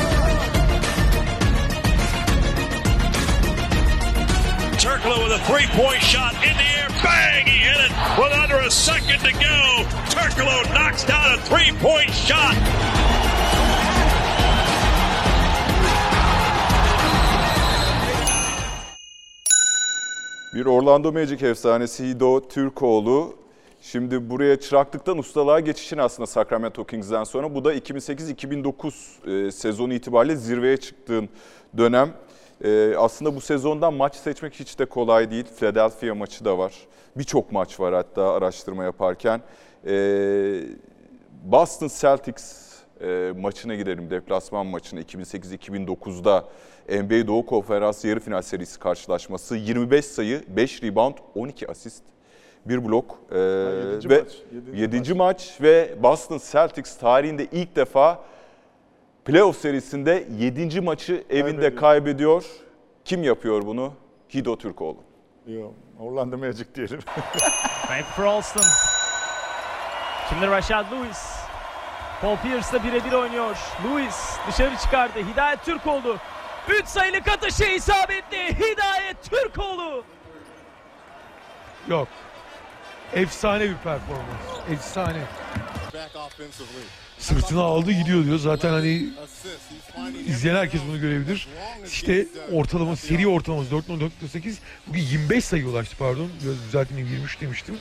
Turkle 4.80 5.24
with 5.24 5.34
a 5.34 5.40
three-point 5.46 6.02
shot 6.02 6.34
in 6.36 6.56
the 6.58 6.64
air. 6.78 6.90
Bang! 7.04 7.46
He 7.46 7.60
hit 7.60 7.78
it 7.78 7.92
with 8.18 8.34
under 8.34 8.58
a 8.58 8.72
second 8.72 9.20
to 9.20 9.32
go. 9.34 9.86
Turkle 10.10 10.74
knocks 10.74 11.06
down 11.06 11.34
a 11.34 11.42
three-point 11.42 12.12
shot. 12.12 13.29
Bir 20.60 20.66
Orlando 20.66 21.12
Magic 21.12 21.48
efsanesi 21.48 22.08
Hido 22.08 22.48
Türkoğlu. 22.48 23.36
Şimdi 23.82 24.30
buraya 24.30 24.60
çıraklıktan 24.60 25.18
ustalığa 25.18 25.60
geçişin 25.60 25.98
aslında 25.98 26.28
Sacramento 26.28 26.86
Kings'den 26.86 27.24
sonra. 27.24 27.56
Bu 27.56 27.66
da 27.66 27.74
2008-2009 27.74 29.48
e, 29.48 29.52
sezonu 29.52 29.94
itibariyle 29.94 30.36
zirveye 30.36 30.78
çıktığın 30.78 31.30
dönem. 31.78 32.14
E, 32.64 32.96
aslında 32.98 33.36
bu 33.36 33.42
sezondan 33.42 33.94
maç 33.94 34.16
seçmek 34.16 34.54
hiç 34.54 34.80
de 34.80 34.86
kolay 34.86 35.32
değil. 35.32 35.46
Philadelphia 35.60 36.16
maçı 36.16 36.46
da 36.46 36.58
var. 36.58 36.74
Birçok 37.16 37.52
maç 37.52 37.80
var 37.80 37.94
hatta 37.94 38.34
araştırma 38.34 38.84
yaparken. 38.84 39.42
E, 39.88 39.94
Boston 41.44 41.90
Celtics 42.00 42.69
e, 43.02 43.34
maçına 43.40 43.76
gidelim, 43.76 44.10
deplasman 44.10 44.66
maçına 44.66 45.02
2008-2009'da 45.02 46.46
NBA 46.90 47.28
Doğu 47.28 47.46
Konferansı 47.46 48.08
yarı 48.08 48.20
final 48.20 48.42
serisi 48.42 48.80
karşılaşması. 48.80 49.56
25 49.56 50.06
sayı, 50.06 50.44
5 50.48 50.84
rebound, 50.84 51.14
12 51.36 51.72
asist, 51.72 52.04
1 52.66 52.86
blok 52.86 53.20
e, 53.32 53.38
yedinci 53.40 54.10
ve 54.10 54.20
maç, 54.20 54.38
yedinci 54.74 55.12
7. 55.12 55.14
maç. 55.14 55.58
ve 55.62 55.96
Boston 56.04 56.40
Celtics 56.52 56.98
tarihinde 56.98 57.46
ilk 57.52 57.76
defa 57.76 58.24
playoff 59.26 59.58
serisinde 59.58 60.28
7. 60.40 60.82
maçı 60.82 61.24
evinde 61.30 61.46
Kaybediyor. 61.46 61.76
kaybediyor. 61.80 62.46
Kim 63.06 63.24
yapıyor 63.24 63.66
bunu? 63.66 63.94
Hido 64.36 64.56
Türkoğlu. 64.58 64.98
Diyor. 65.48 65.70
Orlando 66.00 66.38
Magic 66.38 66.66
diyelim. 66.76 67.00
Frank 67.88 68.06
Frolston. 68.06 68.64
Şimdi 70.30 70.48
Rashad 70.48 70.86
Lewis. 70.92 71.39
Paul 72.22 72.38
Pierce'la 72.38 72.84
birebir 72.84 73.12
oynuyor. 73.12 73.58
Lewis 73.84 74.38
dışarı 74.48 74.78
çıkardı. 74.78 75.20
Hidayet 75.34 75.66
Türkoğlu. 75.66 76.18
3 76.68 76.88
sayılık 76.88 77.28
atışı 77.28 77.64
isabetli. 77.64 78.56
Hidayet 78.60 79.24
Türkoğlu. 79.30 80.04
Yok. 81.88 82.08
Efsane 83.14 83.64
bir 83.64 83.76
performans. 83.78 84.70
Efsane. 84.72 85.22
Sırtına 87.20 87.62
aldı 87.62 87.92
gidiyor 87.92 88.26
diyor. 88.26 88.38
Zaten 88.38 88.70
hani 88.70 89.06
izleyen 90.28 90.56
herkes 90.56 90.82
bunu 90.88 91.02
görebilir. 91.02 91.48
İşte 91.88 92.26
ortalama 92.52 92.96
seri 92.96 93.28
ortalaması 93.28 93.76
4.8 93.76 94.54
bugün 94.88 95.02
25 95.02 95.46
sayı 95.46 95.68
ulaştı 95.68 95.96
pardon. 96.00 96.28
Biraz 96.44 96.64
düzeltmeyeyim 96.68 97.14
23 97.14 97.42
demiştim. 97.42 97.78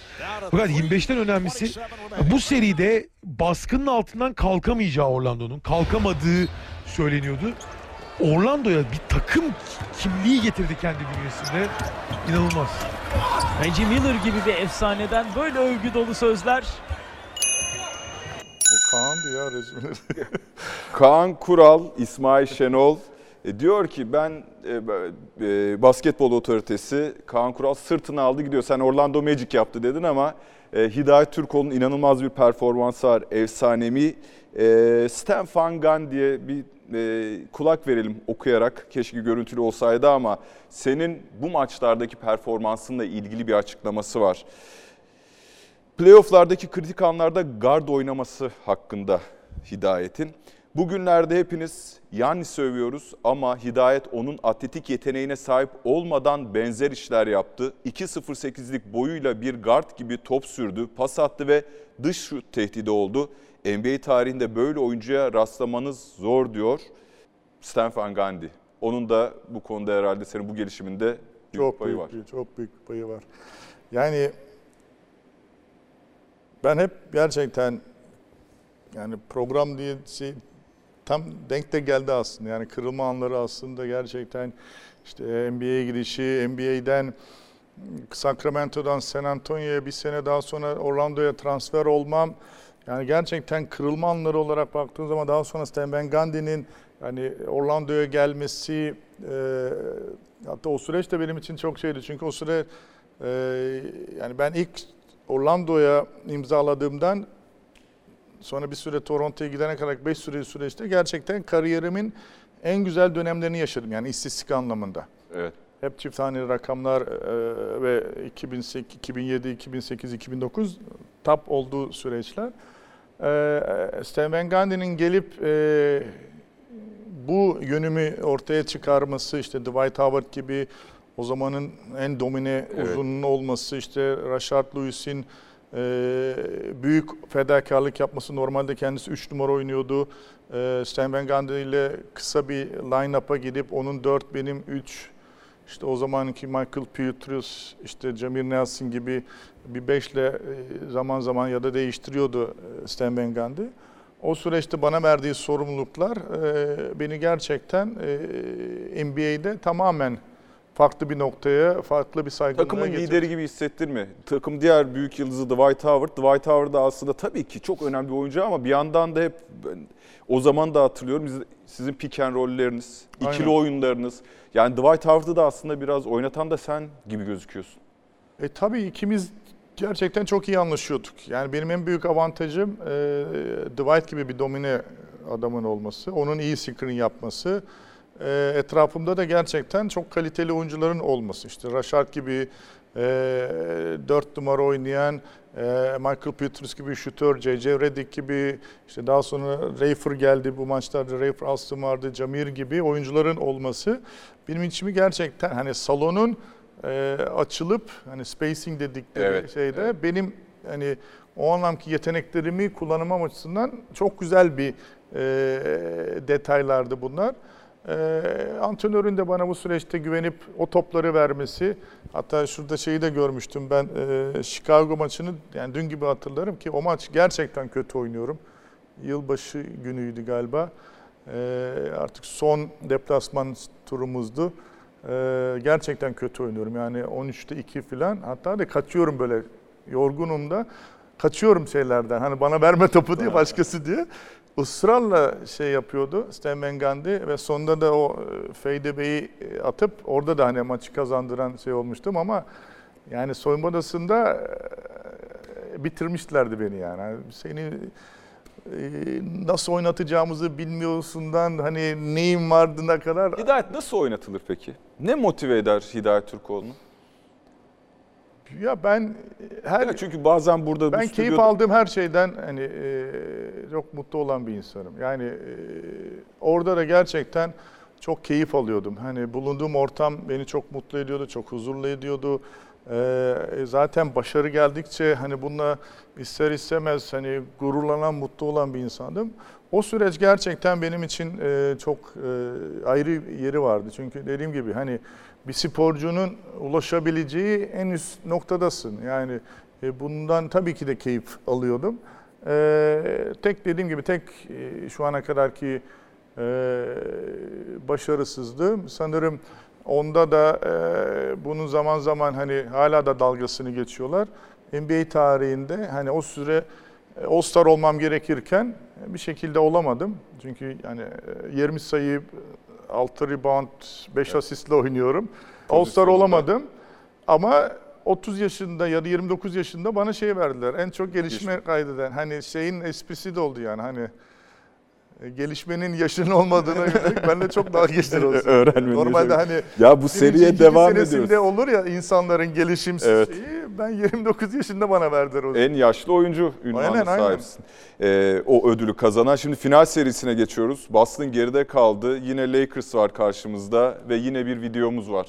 Fakat 0.51 0.71
25'ten 0.71 1.19
önemlisi 1.19 1.71
bu 2.31 2.41
seride 2.41 3.09
baskının 3.25 3.87
altından 3.87 4.33
kalkamayacağı 4.35 5.07
Orlando'nun 5.07 5.61
kalkamadığı 5.61 6.49
söyleniyordu. 6.87 7.53
Orlando'ya 8.21 8.79
bir 8.79 9.01
takım 9.09 9.45
kimliği 10.01 10.43
getirdi 10.43 10.77
kendi 10.81 10.99
bünyesinde. 10.99 11.69
İnanılmaz. 12.29 12.69
Reggie 13.65 13.87
Miller 13.87 14.15
gibi 14.15 14.37
bir 14.47 14.55
efsaneden 14.55 15.27
böyle 15.37 15.59
övgü 15.59 15.95
dolu 15.95 16.15
sözler. 16.15 16.65
Kaan'dı 18.91 19.37
ya 19.37 19.51
resmen. 19.51 19.93
Kaan 20.93 21.35
Kural, 21.35 21.85
İsmail 21.99 22.47
Şenol 22.47 22.97
e, 23.45 23.61
diyor 23.61 23.87
ki 23.87 24.13
ben 24.13 24.45
e, 24.65 24.75
e, 25.41 25.83
basketbol 25.83 26.33
otoritesi 26.33 27.15
Kaan 27.27 27.53
Kural 27.53 27.75
sırtını 27.75 28.21
aldı 28.21 28.43
gidiyor. 28.43 28.63
Sen 28.63 28.81
Orlando 28.81 29.23
Magic 29.23 29.57
yaptı 29.57 29.83
dedin 29.83 30.03
ama 30.03 30.35
e, 30.73 30.89
Hidayet 30.89 31.33
Türkoğlu'nun 31.33 31.71
inanılmaz 31.71 32.23
bir 32.23 32.29
performansı 32.29 33.07
var. 33.07 33.25
Efsanemi. 33.31 34.15
E, 34.59 35.07
Stan 35.11 35.49
Van 35.55 35.81
Gunn 35.81 36.11
diye 36.11 36.49
bir 36.49 36.65
kulak 37.53 37.89
verelim 37.89 38.21
okuyarak. 38.27 38.87
Keşke 38.91 39.21
görüntülü 39.21 39.61
olsaydı 39.61 40.11
ama 40.11 40.39
senin 40.69 41.23
bu 41.43 41.51
maçlardaki 41.51 42.17
performansınla 42.17 43.05
ilgili 43.05 43.47
bir 43.47 43.53
açıklaması 43.53 44.21
var. 44.21 44.45
Playoff'lardaki 45.99 46.69
kritik 46.69 47.03
anlarda 47.03 47.43
guard 47.43 47.89
oynaması 47.89 48.51
hakkında 48.67 49.21
Hidayet'in. 49.71 50.31
Bugünlerde 50.75 51.39
hepiniz 51.39 52.01
Yannis'i 52.13 52.63
övüyoruz 52.63 53.15
ama 53.25 53.65
Hidayet 53.65 54.03
onun 54.13 54.39
atletik 54.43 54.91
yeteneğine 54.91 55.37
sahip 55.37 55.71
olmadan 55.85 56.55
benzer 56.55 56.91
işler 56.91 57.27
yaptı. 57.27 57.73
2.08'lik 57.87 58.93
boyuyla 58.93 59.41
bir 59.41 59.63
guard 59.63 59.97
gibi 59.97 60.23
top 60.23 60.45
sürdü, 60.45 60.89
pas 60.97 61.19
attı 61.19 61.49
ve 61.49 61.65
dış 62.03 62.17
şut 62.17 62.53
tehdidi 62.53 62.91
oldu. 62.91 63.31
NBA 63.65 64.01
tarihinde 64.01 64.57
böyle 64.57 64.79
oyuncuya 64.79 65.33
rastlamanız 65.33 66.01
zor 66.01 66.55
diyor 66.55 66.81
Stan 67.61 67.93
Van 67.97 68.15
Gundy. 68.15 68.47
Onun 68.81 69.09
da 69.09 69.35
bu 69.49 69.61
konuda 69.61 69.93
herhalde 69.93 70.25
senin 70.25 70.49
bu 70.49 70.57
gelişiminde 70.57 71.07
büyük 71.07 71.55
çok 71.55 71.79
payı 71.79 71.97
büyük, 71.97 72.15
var. 72.15 72.27
çok 72.31 72.59
büyük 72.59 72.87
payı 72.87 73.09
var. 73.09 73.25
Yani 73.93 74.31
ben 76.65 76.79
hep 76.79 76.91
gerçekten 77.13 77.81
yani 78.95 79.15
program 79.29 79.79
diye 79.79 79.97
şey 80.07 80.35
tam 81.05 81.23
denk 81.51 81.73
de 81.73 81.81
geldi 81.81 82.13
aslında. 82.13 82.51
Yani 82.51 82.69
kırılma 82.69 83.09
anları 83.09 83.39
aslında 83.39 83.87
gerçekten 83.87 84.53
işte 85.05 85.51
NBA'ye 85.51 85.85
gidişi, 85.85 86.47
NBA'den 86.49 87.15
Sacramento'dan 88.13 88.99
San 88.99 89.25
Antonio'ya 89.25 89.87
bir 89.87 89.91
sene 89.91 90.27
daha 90.27 90.43
sonra 90.43 90.75
Orlando'ya 90.75 91.37
transfer 91.37 91.87
olmam. 91.87 92.35
Yani 92.87 93.07
gerçekten 93.07 93.67
kırılma 93.67 94.11
anları 94.11 94.39
olarak 94.39 94.75
baktığın 94.75 95.07
zaman 95.07 95.29
daha 95.29 95.45
sonra 95.45 95.67
Stan 95.67 95.93
Van 95.93 96.11
Gundy'nin 96.11 96.67
yani 97.03 97.33
Orlando'ya 97.49 98.05
gelmesi 98.05 98.95
e, 99.31 99.69
hatta 100.47 100.71
o 100.71 100.79
süreç 100.79 101.13
de 101.13 101.21
benim 101.21 101.37
için 101.37 101.57
çok 101.57 101.79
şeydi. 101.79 102.03
Çünkü 102.03 102.25
o 102.25 102.33
süre 102.33 102.65
e, 103.21 103.29
yani 104.21 104.39
ben 104.39 104.53
ilk 104.53 104.71
Orlando'ya 105.29 106.07
imzaladığımdan 106.29 107.27
sonra 108.41 108.71
bir 108.71 108.77
süre 108.77 109.01
Toronto'ya 109.01 109.51
gidene 109.51 109.77
kadar 109.77 110.05
5 110.05 110.19
süre 110.19 110.45
süreçte 110.45 110.89
gerçekten 110.89 111.43
kariyerimin 111.43 112.13
en 112.63 112.85
güzel 112.85 113.15
dönemlerini 113.15 113.59
yaşadım. 113.59 113.93
Yani 113.93 114.09
istatistik 114.09 114.51
anlamında. 114.51 115.07
Evet. 115.35 115.53
Hep 115.81 115.99
çift 115.99 116.19
haneli 116.19 116.49
rakamlar 116.49 117.03
e, 117.03 117.83
ve 117.83 118.05
2008, 118.27 118.97
2007, 118.97 119.51
2008, 119.51 120.13
2009 120.13 120.79
top 121.25 121.41
olduğu 121.47 121.93
süreçler. 121.93 122.51
E, 123.21 124.05
Stan 124.05 124.33
Van 124.33 124.51
Gundy'nin 124.51 124.97
gelip 124.97 125.43
e, 125.43 126.03
bu 127.29 127.59
yönümü 127.63 128.23
ortaya 128.23 128.63
çıkarması 128.63 129.39
işte 129.39 129.61
Dwight 129.61 129.99
Howard 129.99 130.33
gibi 130.33 130.67
o 131.19 131.25
zamanın 131.25 131.71
en 131.99 132.21
domine 132.21 132.69
Evet. 132.75 132.89
uzunluğu 132.89 133.27
olması, 133.27 133.77
işte 133.77 134.17
Rashard 134.17 134.77
Lewis'in 134.77 135.27
e, 135.75 136.35
büyük 136.83 137.31
fedakarlık 137.33 138.01
yapması. 138.01 138.37
Normalde 138.37 138.75
kendisi 138.75 139.11
3 139.11 139.33
numara 139.33 139.53
oynuyordu. 139.53 140.09
E, 140.53 140.83
Stan 140.87 141.13
Van 141.13 141.27
Gundy 141.27 141.63
ile 141.63 141.97
kısa 142.15 142.49
bir 142.49 142.67
line-up'a 142.67 143.37
gidip 143.37 143.73
onun 143.73 144.05
4 144.05 144.35
benim 144.35 144.65
3 144.69 145.11
işte 145.67 145.87
o 145.87 145.97
zamanki 145.97 146.47
Michael 146.47 146.87
Pietrus, 146.95 147.75
işte 147.85 148.17
Jamir 148.17 148.43
Nelson 148.43 148.91
gibi 148.91 149.23
bir 149.67 149.89
beşle 149.89 150.27
e, 150.27 150.91
zaman 150.91 151.21
zaman 151.21 151.49
ya 151.49 151.63
da 151.63 151.75
değiştiriyordu 151.75 152.55
e, 152.85 152.89
Stan 152.89 153.17
Van 153.17 153.35
Gundy. 153.35 153.63
O 154.23 154.35
süreçte 154.35 154.83
bana 154.83 155.03
verdiği 155.03 155.35
sorumluluklar 155.35 156.17
e, 156.17 157.01
beni 157.01 157.21
gerçekten 157.21 157.89
NBA'de 159.05 159.59
tamamen 159.59 160.19
farklı 160.79 161.11
bir 161.11 161.19
noktaya, 161.19 161.83
farklı 161.83 162.27
bir 162.27 162.31
saygınlığa 162.31 162.65
Takımın 162.65 162.91
getirdi. 162.91 163.07
lideri 163.07 163.29
gibi 163.29 163.43
hissettirme. 163.43 164.07
Takım 164.27 164.61
diğer 164.61 164.95
büyük 164.95 165.19
yıldızı 165.19 165.45
Dwight 165.51 165.85
Howard. 165.85 166.11
Dwight 166.11 166.47
Howard 166.47 166.73
da 166.73 166.81
aslında 166.81 167.13
tabii 167.13 167.45
ki 167.45 167.61
çok 167.61 167.83
önemli 167.83 168.09
bir 168.09 168.15
oyuncu 168.15 168.45
ama 168.45 168.65
bir 168.65 168.71
yandan 168.71 169.17
da 169.17 169.21
hep 169.21 169.33
o 170.29 170.41
zaman 170.41 170.75
da 170.75 170.83
hatırlıyorum 170.83 171.45
sizin 171.67 171.93
pick 171.93 172.21
and 172.21 172.35
roll'leriniz, 172.35 173.05
ikili 173.17 173.29
Aynen. 173.29 173.47
oyunlarınız. 173.47 174.21
Yani 174.55 174.77
Dwight 174.77 175.07
Howard'ı 175.07 175.37
da 175.37 175.45
aslında 175.45 175.81
biraz 175.81 176.07
oynatan 176.07 176.51
da 176.51 176.57
sen 176.57 176.89
gibi 177.09 177.25
gözüküyorsun. 177.25 177.81
E, 178.43 178.49
tabii 178.49 178.83
ikimiz 178.83 179.33
gerçekten 179.77 180.25
çok 180.25 180.49
iyi 180.49 180.59
anlaşıyorduk. 180.59 181.29
Yani 181.29 181.53
benim 181.53 181.71
en 181.71 181.87
büyük 181.87 182.07
avantajım 182.07 182.71
e, 182.71 183.25
Dwight 183.77 184.09
gibi 184.09 184.29
bir 184.29 184.39
domine 184.39 184.83
adamın 185.31 185.65
olması, 185.65 186.13
onun 186.13 186.39
iyi 186.39 186.57
screen 186.57 186.91
yapması. 186.93 187.63
E, 188.21 188.53
etrafımda 188.57 189.17
da 189.17 189.25
gerçekten 189.25 189.89
çok 189.89 190.11
kaliteli 190.11 190.53
oyuncuların 190.53 190.99
olması. 190.99 191.49
İşte 191.49 191.73
Rashard 191.73 192.13
gibi 192.13 192.49
e, 192.97 193.01
4 194.09 194.37
numara 194.37 194.63
oynayan, 194.63 195.21
e, 195.57 195.61
Michael 195.99 196.33
Pietrus 196.39 196.75
gibi 196.75 196.95
şutör, 196.97 197.41
J.J. 197.41 197.81
Redick 197.81 198.13
gibi, 198.13 198.59
işte 198.89 199.07
daha 199.07 199.23
sonra 199.23 199.59
Rayfer 199.81 200.11
geldi 200.11 200.57
bu 200.57 200.67
maçlarda, 200.67 201.21
Rayfer 201.21 201.47
Alston 201.47 201.83
vardı, 201.83 202.15
Jamir 202.15 202.47
gibi 202.47 202.83
oyuncuların 202.83 203.37
olması 203.37 204.01
benim 204.49 204.63
içimi 204.63 204.93
gerçekten 204.93 205.51
hani 205.51 205.75
salonun 205.75 206.37
e, 206.85 207.19
açılıp 207.37 207.91
hani 208.05 208.25
spacing 208.25 208.81
dedikleri 208.81 209.25
Evet, 209.25 209.55
şeyde 209.55 209.81
evet. 209.81 209.97
benim 210.03 210.37
hani 210.69 210.97
o 211.37 211.53
anlamki 211.53 211.91
yeteneklerimi 211.91 212.73
kullanmam 212.73 213.23
açısından 213.23 213.73
çok 213.95 214.21
güzel 214.21 214.59
bir 214.59 214.75
e, 215.15 216.29
detaylardı 216.29 217.01
bunlar. 217.01 217.35
E, 217.89 218.23
antrenörün 218.63 219.17
de 219.17 219.29
bana 219.29 219.49
bu 219.49 219.55
süreçte 219.55 219.99
güvenip 219.99 220.35
o 220.59 220.67
topları 220.67 221.15
vermesi. 221.15 221.77
Hatta 222.13 222.47
şurada 222.47 222.77
şeyi 222.77 223.03
de 223.03 223.09
görmüştüm 223.09 223.71
ben 223.71 223.89
e, 223.97 224.43
Chicago 224.43 224.97
maçını 224.97 225.31
yani 225.55 225.75
dün 225.75 225.89
gibi 225.89 226.05
hatırlarım 226.05 226.57
ki 226.57 226.71
o 226.71 226.83
maç 226.83 227.11
gerçekten 227.13 227.69
kötü 227.69 227.99
oynuyorum. 227.99 228.39
Yılbaşı 229.03 229.59
günüydü 229.85 230.25
galiba. 230.25 230.71
E, 231.35 231.39
artık 231.99 232.27
son 232.27 232.69
deplasman 232.83 233.57
turumuzdu. 233.87 234.53
Ee, 235.09 235.59
gerçekten 235.65 236.13
kötü 236.13 236.43
oynuyorum. 236.43 236.77
Yani 236.77 236.99
13'te 236.99 237.57
2 237.57 237.83
falan. 237.83 238.17
Hatta 238.17 238.59
da 238.59 238.69
kaçıyorum 238.69 239.19
böyle 239.19 239.43
yorgunum 239.91 240.51
da. 240.51 240.67
Kaçıyorum 241.19 241.69
şeylerden. 241.69 242.21
Hani 242.21 242.41
bana 242.41 242.61
verme 242.61 242.89
topu 242.89 243.21
diye 243.21 243.35
başkası 243.35 243.85
diye. 243.85 244.07
Israrla 244.59 245.47
şey 245.47 245.71
yapıyordu 245.71 246.27
Van 246.45 246.79
Gundy 246.79 247.27
ve 247.27 247.37
sonunda 247.37 247.81
da 247.81 247.95
o 247.95 248.17
e, 248.51 248.53
fadeaway'i 248.53 249.31
e, 249.41 249.61
atıp 249.61 249.93
orada 250.05 250.39
da 250.39 250.47
hani 250.47 250.63
maçı 250.63 250.93
kazandıran 250.93 251.57
şey 251.57 251.73
olmuştum 251.73 252.17
ama 252.17 252.45
yani 253.11 253.35
soyunma 253.35 253.69
odasında 253.69 254.35
e, 255.75 255.85
bitirmişlerdi 255.85 256.61
beni 256.61 256.77
yani. 256.77 257.01
Hani 257.01 257.17
Seni 257.31 257.73
nasıl 259.47 259.73
oynatacağımızı 259.73 260.59
bilmiyorsundan 260.59 261.59
hani 261.59 262.15
neyin 262.15 262.51
vardığına 262.51 263.01
kadar 263.01 263.33
Hidayet 263.33 263.71
nasıl 263.71 263.97
oynatılır 263.97 264.41
peki? 264.49 264.75
Ne 265.01 265.15
motive 265.15 265.59
eder 265.59 265.81
Hidayet 265.81 266.27
Türkoğlu'nu? 266.27 266.73
Ya 268.63 268.83
ben 268.83 269.15
her 269.65 269.87
Ya 269.87 269.97
çünkü 269.97 270.25
bazen 270.25 270.67
burada 270.67 270.89
bu 270.89 270.93
ben 270.93 271.07
keyif 271.09 271.33
stüdyoda- 271.33 271.43
aldığım 271.43 271.71
her 271.71 271.87
şeyden 271.87 272.31
hani 272.47 272.61
e, 272.61 273.11
çok 273.71 273.95
mutlu 273.95 274.19
olan 274.19 274.47
bir 274.47 274.53
insanım. 274.53 274.93
Yani 275.01 275.25
e, 275.25 275.33
orada 276.41 276.77
da 276.77 276.85
gerçekten 276.85 277.53
çok 278.01 278.25
keyif 278.25 278.55
alıyordum. 278.55 278.97
Hani 278.97 279.33
bulunduğum 279.35 279.77
ortam 279.77 280.15
beni 280.29 280.47
çok 280.47 280.73
mutlu 280.73 280.99
ediyordu, 280.99 281.27
çok 281.29 281.53
huzurlu 281.53 281.89
ediyordu. 281.89 282.41
E, 282.91 283.35
zaten 283.65 284.15
başarı 284.15 284.49
geldikçe 284.49 285.15
hani 285.15 285.43
bununla 285.43 285.77
ister 286.19 286.51
istemez 286.51 287.13
hani 287.13 287.41
gururlanan, 287.61 288.15
mutlu 288.15 288.47
olan 288.47 288.75
bir 288.75 288.79
insandım. 288.81 289.33
O 289.73 289.83
süreç 289.83 290.19
gerçekten 290.19 290.83
benim 290.83 291.03
için 291.03 291.39
e, 291.43 291.75
çok 291.79 291.99
e, 291.99 292.29
ayrı 292.87 293.11
yeri 293.43 293.63
vardı. 293.63 293.89
Çünkü 293.97 294.27
dediğim 294.27 294.53
gibi 294.53 294.73
hani 294.73 294.99
bir 295.49 295.53
sporcunun 295.53 296.37
ulaşabileceği 296.61 297.63
en 297.65 297.91
üst 297.91 298.27
noktadasın. 298.27 299.03
Yani 299.07 299.41
e, 299.83 300.01
bundan 300.01 300.49
tabii 300.49 300.75
ki 300.75 300.87
de 300.87 300.97
keyif 300.97 301.39
alıyordum. 301.47 301.97
E, 302.47 303.33
tek 303.43 303.65
dediğim 303.65 303.89
gibi 303.89 304.03
tek 304.03 304.23
e, 304.51 304.89
şu 304.89 305.05
ana 305.05 305.23
kadarki 305.23 305.83
e, 306.39 306.43
başarısızlığım 307.89 308.89
sanırım 308.89 309.41
onda 309.85 310.33
da 310.33 310.61
bunun 311.45 311.67
zaman 311.67 311.99
zaman 311.99 312.35
hani 312.35 312.63
hala 312.63 313.07
da 313.07 313.21
dalgasını 313.21 313.71
geçiyorlar. 313.71 314.29
NBA 314.73 315.09
tarihinde 315.09 315.87
hani 315.87 316.11
o 316.11 316.23
süre 316.23 316.65
All-Star 317.27 317.67
olmam 317.67 317.99
gerekirken 317.99 318.75
bir 319.07 319.19
şekilde 319.19 319.59
olamadım. 319.59 320.17
Çünkü 320.43 320.77
yani 320.85 321.01
e, 321.53 321.61
20 321.61 321.81
sayı, 321.81 322.23
6 322.89 323.29
rebound, 323.29 323.69
5 324.17 324.35
asistle 324.35 324.75
oynuyorum. 324.75 325.29
All-Star 325.71 326.07
olamadım. 326.07 326.63
Ama 327.27 327.71
30 328.05 328.41
yaşında 328.41 328.89
ya 328.89 329.05
da 329.05 329.09
29 329.09 329.57
yaşında 329.57 329.95
bana 329.95 330.13
şey 330.13 330.37
verdiler. 330.37 330.75
En 330.75 330.91
çok 330.91 331.13
gelişme 331.13 331.61
kaydeden. 331.61 332.11
Hani 332.13 332.43
şeyin 332.43 332.81
esprisi 332.81 333.35
de 333.35 333.41
oldu 333.41 333.61
yani 333.61 333.83
hani 333.83 334.09
gelişmenin 335.37 335.95
yaşının 335.95 336.31
olmadığına 336.31 336.77
yönelik 336.87 337.29
ben 337.29 337.41
de 337.41 337.49
çok 337.49 337.73
daha 337.73 337.87
geçtir 337.87 338.23
olsun. 338.23 338.43
Öğrenmenin 338.49 338.95
Normalde 338.97 339.35
hani 339.35 339.53
Ya 339.79 340.03
bu 340.03 340.09
seriye 340.09 340.59
devam 340.59 340.97
ediyoruz. 340.97 341.33
olur 341.33 341.69
ya 341.69 341.85
insanların 341.87 342.55
gelişim 342.55 342.97
Evet. 343.05 343.29
şeyi. 343.35 343.79
Ben 343.79 343.89
29 343.89 344.55
yaşında 344.55 344.91
bana 344.91 345.13
verdiler 345.13 345.43
o 345.43 345.57
En 345.57 345.73
yaşlı 345.75 346.13
oyuncu 346.13 346.53
Aynen, 346.65 346.93
aynen. 346.93 347.05
sahipsin. 347.05 347.65
Ee, 348.01 348.43
o 348.47 348.69
ödülü 348.71 348.97
kazanan. 348.97 349.37
Şimdi 349.37 349.57
final 349.57 349.85
serisine 349.85 350.35
geçiyoruz. 350.35 350.87
Boston 350.91 351.33
geride 351.33 351.65
kaldı. 351.67 352.19
Yine 352.19 352.53
Lakers 352.53 352.95
var 352.95 353.13
karşımızda 353.13 353.99
ve 354.09 354.17
yine 354.17 354.47
bir 354.47 354.63
videomuz 354.63 355.13
var. 355.13 355.27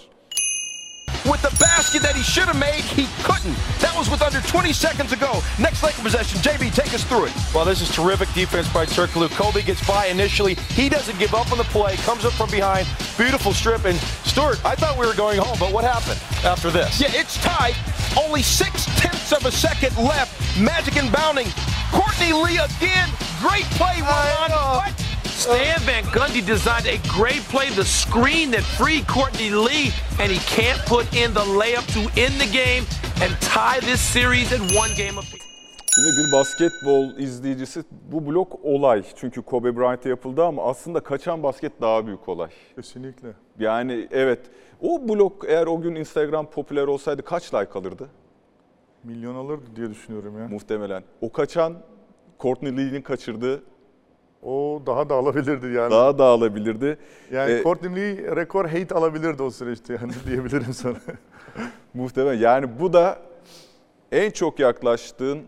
With 1.29 1.41
the 1.41 1.55
basket 1.59 2.01
that 2.01 2.15
he 2.15 2.23
should 2.23 2.45
have 2.45 2.59
made, 2.59 2.81
he 2.81 3.07
couldn't. 3.23 3.55
That 3.79 3.93
was 3.95 4.09
with 4.09 4.21
under 4.21 4.41
20 4.41 4.73
seconds 4.73 5.13
ago. 5.13 5.41
Next 5.59 5.83
Laker 5.83 6.01
possession, 6.01 6.39
JB, 6.39 6.73
take 6.73 6.93
us 6.93 7.03
through 7.03 7.25
it. 7.25 7.33
Well, 7.53 7.65
this 7.65 7.81
is 7.81 7.89
terrific 7.93 8.33
defense 8.33 8.71
by 8.73 8.85
Turkoglu. 8.85 9.29
Kobe 9.31 9.61
gets 9.61 9.85
by 9.87 10.07
initially. 10.07 10.55
He 10.55 10.89
doesn't 10.89 11.17
give 11.19 11.33
up 11.33 11.51
on 11.51 11.57
the 11.57 11.65
play, 11.65 11.95
comes 11.97 12.25
up 12.25 12.33
from 12.33 12.49
behind. 12.49 12.87
Beautiful 13.17 13.53
strip. 13.53 13.85
And 13.85 13.97
Stewart, 14.25 14.63
I 14.65 14.75
thought 14.75 14.97
we 14.97 15.05
were 15.05 15.13
going 15.13 15.39
home, 15.39 15.57
but 15.59 15.71
what 15.71 15.83
happened 15.83 16.19
after 16.43 16.71
this? 16.71 16.99
Yeah, 16.99 17.09
it's 17.11 17.37
tied. 17.37 17.75
Only 18.17 18.41
six 18.41 18.85
tenths 18.99 19.31
of 19.31 19.45
a 19.45 19.51
second 19.51 19.95
left. 19.97 20.59
Magic 20.59 20.95
inbounding. 20.95 21.47
Courtney 21.91 22.33
Lee 22.33 22.57
again. 22.57 23.09
Great 23.39 23.65
play, 23.77 24.01
Ron. 24.01 24.51
What? 24.51 25.08
Stan 25.39 25.79
Van 25.87 26.03
Gundy 26.11 26.41
designed 26.41 26.85
a 26.85 26.97
great 27.17 27.41
play, 27.51 27.69
the 27.69 27.85
screen 27.85 28.51
that 28.51 28.63
freed 28.77 29.07
Courtney 29.07 29.49
Lee, 29.49 29.93
and 30.19 30.29
he 30.31 30.39
can't 30.55 30.79
put 30.85 31.05
in 31.15 31.33
the 31.33 31.45
layup 31.59 31.85
to 31.93 32.01
end 32.25 32.33
the 32.41 32.49
game 32.61 32.83
and 33.23 33.31
tie 33.41 33.79
this 33.79 34.01
series 34.01 34.51
at 34.51 34.59
one 34.59 34.91
game 34.97 35.17
apiece. 35.17 35.43
Şimdi 35.95 36.09
bir 36.17 36.31
basketbol 36.31 37.17
izleyicisi 37.17 37.83
bu 38.11 38.25
blok 38.25 38.65
olay. 38.65 39.03
Çünkü 39.15 39.41
Kobe 39.41 39.77
Bryant'a 39.77 40.09
yapıldı 40.09 40.43
ama 40.43 40.63
aslında 40.63 40.99
kaçan 40.99 41.43
basket 41.43 41.81
daha 41.81 42.07
büyük 42.07 42.29
olay. 42.29 42.49
Kesinlikle. 42.75 43.27
Yani 43.59 44.07
evet 44.11 44.39
o 44.81 45.09
blok 45.09 45.45
eğer 45.47 45.67
o 45.67 45.81
gün 45.81 45.95
Instagram 45.95 46.49
popüler 46.49 46.87
olsaydı 46.87 47.21
kaç 47.21 47.53
like 47.53 47.79
alırdı? 47.79 48.09
Milyon 49.03 49.35
alırdı 49.35 49.65
diye 49.75 49.89
düşünüyorum 49.89 50.39
ya. 50.39 50.47
Muhtemelen. 50.47 51.03
O 51.21 51.31
kaçan 51.31 51.73
Courtney 52.39 52.77
Lee'nin 52.77 53.01
kaçırdığı 53.01 53.63
O 54.43 54.81
daha 54.85 55.09
da 55.09 55.15
alabilirdi 55.15 55.67
yani. 55.67 55.91
daha 55.91 56.17
da 56.17 56.25
alabilirdi. 56.25 56.97
yani 57.31 57.51
Ee, 57.51 57.63
Courtney 57.63 57.95
Lee 57.95 58.35
rekor 58.35 58.65
hate 58.65 58.95
alabilirdi 58.95 59.43
o 59.43 59.49
süreçte 59.51 59.93
yani 60.01 60.11
diyebilirim 60.27 60.73
sana. 60.73 60.95
Muhtemelen. 61.93 62.39
Yani 62.39 62.79
bu 62.79 62.93
da 62.93 63.19
en 64.11 64.31
çok 64.31 64.59
yaklaştığın 64.59 65.41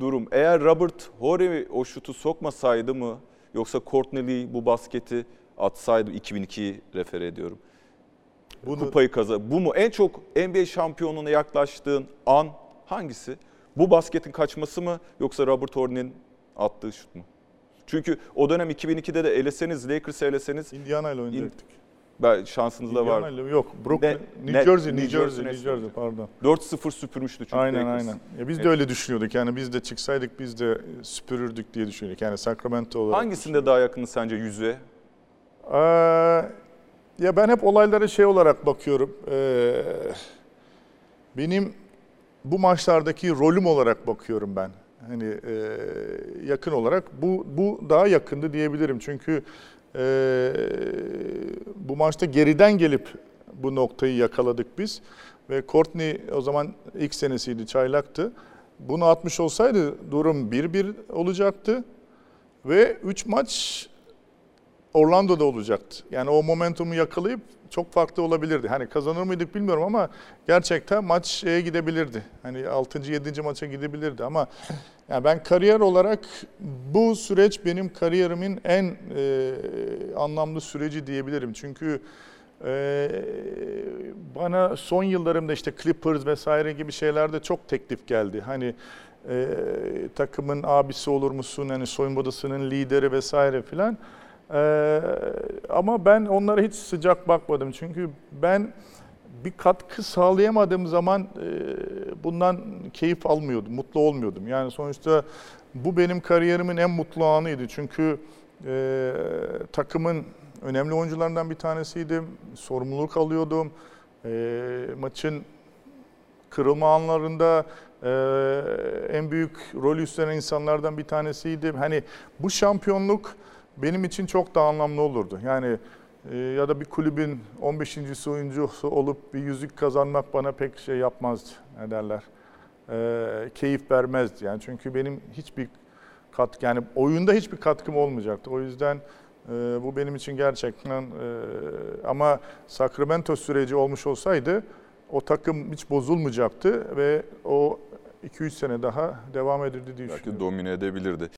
durum. 0.00 0.26
Eğer 0.32 0.60
Robert 0.60 1.10
Horry 1.18 1.68
o 1.72 1.84
şutu 1.84 2.14
sokmasaydı 2.14 2.94
mı 2.94 3.18
yoksa 3.54 3.80
Courtney 3.90 4.26
Lee 4.26 4.54
bu 4.54 4.66
basketi 4.66 5.26
atsaydı 5.58 6.10
2002'yi 6.10 6.80
refer 6.94 7.20
ediyorum. 7.20 7.58
Bunu- 8.66 8.78
kupayı 8.78 9.10
kazan. 9.10 9.50
Bu 9.50 9.60
mu 9.60 9.72
en 9.76 9.90
çok 9.90 10.36
NBA 10.36 10.64
şampiyonluğuna 10.66 11.30
yaklaştığın 11.30 12.06
an 12.26 12.48
hangisi? 12.86 13.36
Bu 13.76 13.90
basketin 13.90 14.32
kaçması 14.32 14.82
mı 14.82 15.00
yoksa 15.20 15.46
Robert 15.46 15.76
Horry'nin 15.76 16.14
attığı 16.56 16.92
şut 16.92 17.14
mu? 17.14 17.22
Çünkü 17.86 18.16
o 18.34 18.50
dönem 18.50 18.70
2002'de 18.70 19.24
de 19.24 19.36
eleseniz, 19.36 19.88
Lakers'ı 19.88 20.24
eleseniz 20.24 20.72
Indiana 20.72 21.10
ile 21.12 21.20
oynayacaktık. 21.22 21.66
ben 22.20 22.44
şansınız 22.44 22.94
da 22.94 23.00
Indiana 23.00 23.22
var. 23.22 23.30
ile 23.30 23.42
yok. 23.42 23.66
Brooklyn, 23.84 24.08
Ne- 24.08 24.12
New 24.46 24.52
ne- 24.60 24.64
Jersey, 24.64 24.92
New 24.92 25.02
New 25.04 25.08
Jersey, 25.18 25.44
Jersey 25.44 25.44
New 25.44 25.70
Jersey 25.70 25.90
pardon. 25.94 26.28
4-0 26.44 26.90
süpürmüştü 26.90 27.44
çünkü 27.44 27.56
Aynen 27.56 27.86
Lakers. 27.86 28.02
aynen. 28.08 28.20
Ya 28.38 28.48
biz 28.48 28.58
de 28.58 28.62
Evet. 28.62 28.70
öyle 28.70 28.88
düşünüyorduk. 28.88 29.34
Yani 29.34 29.56
biz 29.56 29.72
de 29.72 29.80
çıksaydık 29.80 30.40
biz 30.40 30.60
de 30.60 30.78
süpürürdük 31.02 31.74
diye 31.74 31.86
düşünüyorduk. 31.86 32.22
Yani 32.22 32.38
Sacramento 32.38 32.98
olarak. 32.98 33.18
Hangisinde 33.20 33.66
daha 33.66 33.78
yakını 33.78 34.06
sence 34.06 34.36
yüzüğe? 34.36 34.76
Ee, 35.72 35.76
ya 37.18 37.36
ben 37.36 37.48
hep 37.48 37.64
olaylara 37.64 38.08
şey 38.08 38.24
olarak 38.26 38.66
bakıyorum. 38.66 39.16
Ee, 39.30 39.82
benim 41.36 41.74
bu 42.44 42.58
maçlardaki 42.58 43.30
rolüm 43.30 43.66
olarak 43.66 44.06
bakıyorum 44.06 44.56
ben. 44.56 44.70
Hani 45.08 45.24
e, 45.24 45.76
yakın 46.44 46.72
olarak 46.72 47.22
bu 47.22 47.46
bu 47.48 47.80
daha 47.90 48.06
yakındı 48.06 48.52
diyebilirim. 48.52 48.98
Çünkü 48.98 49.42
e, 49.96 50.52
bu 51.76 51.96
maçta 51.96 52.26
geriden 52.26 52.78
gelip 52.78 53.08
bu 53.54 53.74
noktayı 53.74 54.16
yakaladık 54.16 54.78
biz 54.78 55.02
ve 55.50 55.62
Courtney 55.68 56.20
o 56.32 56.40
zaman 56.40 56.74
ilk 56.98 57.14
senesiydi, 57.14 57.66
çaylaktı. 57.66 58.32
Bunu 58.78 59.04
atmış 59.04 59.40
olsaydı 59.40 60.10
durum 60.10 60.52
1-1 60.52 60.92
olacaktı 61.12 61.84
ve 62.64 62.96
3 63.04 63.26
maç 63.26 63.86
Orlando'da 64.94 65.44
olacaktı. 65.44 66.04
Yani 66.10 66.30
o 66.30 66.42
momentumu 66.42 66.94
yakalayıp 66.94 67.40
çok 67.70 67.92
farklı 67.92 68.22
olabilirdi. 68.22 68.68
Hani 68.68 68.88
kazanır 68.88 69.22
mıydık 69.22 69.54
bilmiyorum 69.54 69.82
ama 69.82 70.08
gerçekten 70.46 71.04
maç 71.04 71.26
şeye 71.26 71.60
gidebilirdi. 71.60 72.22
Hani 72.42 72.68
6. 72.68 73.12
7. 73.12 73.42
maça 73.42 73.66
gidebilirdi 73.66 74.24
ama 74.24 74.46
yani 75.08 75.24
ben 75.24 75.42
kariyer 75.42 75.80
olarak 75.80 76.20
bu 76.94 77.16
süreç 77.16 77.64
benim 77.64 77.92
kariyerimin 77.92 78.60
en 78.64 78.96
e, 79.16 79.52
anlamlı 80.16 80.60
süreci 80.60 81.06
diyebilirim. 81.06 81.52
Çünkü 81.52 82.00
e, 82.64 83.08
bana 84.34 84.76
son 84.76 85.02
yıllarımda 85.02 85.52
işte 85.52 85.72
Clippers 85.82 86.26
vesaire 86.26 86.72
gibi 86.72 86.92
şeylerde 86.92 87.40
çok 87.40 87.68
teklif 87.68 88.06
geldi. 88.06 88.40
Hani 88.40 88.74
e, 89.28 89.46
takımın 90.14 90.62
abisi 90.66 91.10
olur 91.10 91.30
musun? 91.30 91.68
Hani 91.68 91.86
soyunma 91.86 92.20
odasının 92.20 92.70
lideri 92.70 93.12
vesaire 93.12 93.62
filan. 93.62 93.98
Ee, 94.54 95.00
ama 95.68 96.04
ben 96.04 96.26
onlara 96.26 96.60
hiç 96.60 96.74
sıcak 96.74 97.28
bakmadım. 97.28 97.72
Çünkü 97.72 98.10
ben 98.32 98.72
bir 99.44 99.50
katkı 99.50 100.02
sağlayamadığım 100.02 100.86
zaman 100.86 101.22
e, 101.22 102.24
bundan 102.24 102.60
keyif 102.92 103.26
almıyordum, 103.26 103.74
mutlu 103.74 104.00
olmuyordum. 104.00 104.48
Yani 104.48 104.70
sonuçta 104.70 105.22
bu 105.74 105.96
benim 105.96 106.20
kariyerimin 106.20 106.76
en 106.76 106.90
mutlu 106.90 107.24
anıydı. 107.24 107.68
Çünkü 107.68 108.20
e, 108.66 109.12
takımın 109.72 110.24
önemli 110.62 110.94
oyuncularından 110.94 111.50
bir 111.50 111.54
tanesiydim. 111.54 112.26
Sorumluluk 112.54 113.16
alıyordum. 113.16 113.72
E, 114.24 114.86
maçın 114.98 115.44
kırılma 116.50 116.94
anlarında 116.94 117.64
e, 118.02 118.10
en 119.18 119.30
büyük 119.30 119.56
rol 119.74 119.98
üstlenen 119.98 120.36
insanlardan 120.36 120.98
bir 120.98 121.04
tanesiydim. 121.04 121.76
Hani 121.76 122.02
bu 122.40 122.50
şampiyonluk 122.50 123.36
benim 123.76 124.04
için 124.04 124.26
çok 124.26 124.54
daha 124.54 124.68
anlamlı 124.68 125.02
olurdu. 125.02 125.40
Yani 125.44 125.78
ya 126.34 126.68
da 126.68 126.80
bir 126.80 126.84
kulübün 126.84 127.40
15. 127.60 128.28
oyuncusu 128.28 128.88
olup 128.88 129.34
bir 129.34 129.40
yüzük 129.40 129.76
kazanmak 129.76 130.34
bana 130.34 130.52
pek 130.52 130.78
şey 130.78 130.96
yapmazdı. 130.96 131.50
Ne 131.80 131.90
derler? 131.90 132.22
E, 132.90 133.50
keyif 133.54 133.90
vermezdi. 133.90 134.44
Yani 134.44 134.60
çünkü 134.60 134.94
benim 134.94 135.20
hiçbir 135.32 135.68
kat 136.32 136.62
yani 136.62 136.80
oyunda 136.94 137.32
hiçbir 137.32 137.56
katkım 137.56 137.96
olmayacaktı. 137.96 138.50
O 138.50 138.60
yüzden 138.60 138.96
e, 139.48 139.52
bu 139.82 139.96
benim 139.96 140.14
için 140.16 140.36
gerçekten 140.36 141.02
e, 141.02 141.06
ama 142.04 142.40
Sacramento 142.66 143.36
süreci 143.36 143.76
olmuş 143.76 144.06
olsaydı 144.06 144.62
o 145.10 145.20
takım 145.20 145.72
hiç 145.72 145.90
bozulmayacaktı 145.90 146.96
ve 146.96 147.22
o 147.44 147.80
2-3 148.24 148.50
sene 148.50 148.82
daha 148.82 149.20
devam 149.34 149.64
edildi 149.64 149.86
diye 149.86 149.96
düşünüyorum. 149.96 150.24
Belki 150.26 150.40
domine 150.40 150.72
edebilirdi. 150.72 151.30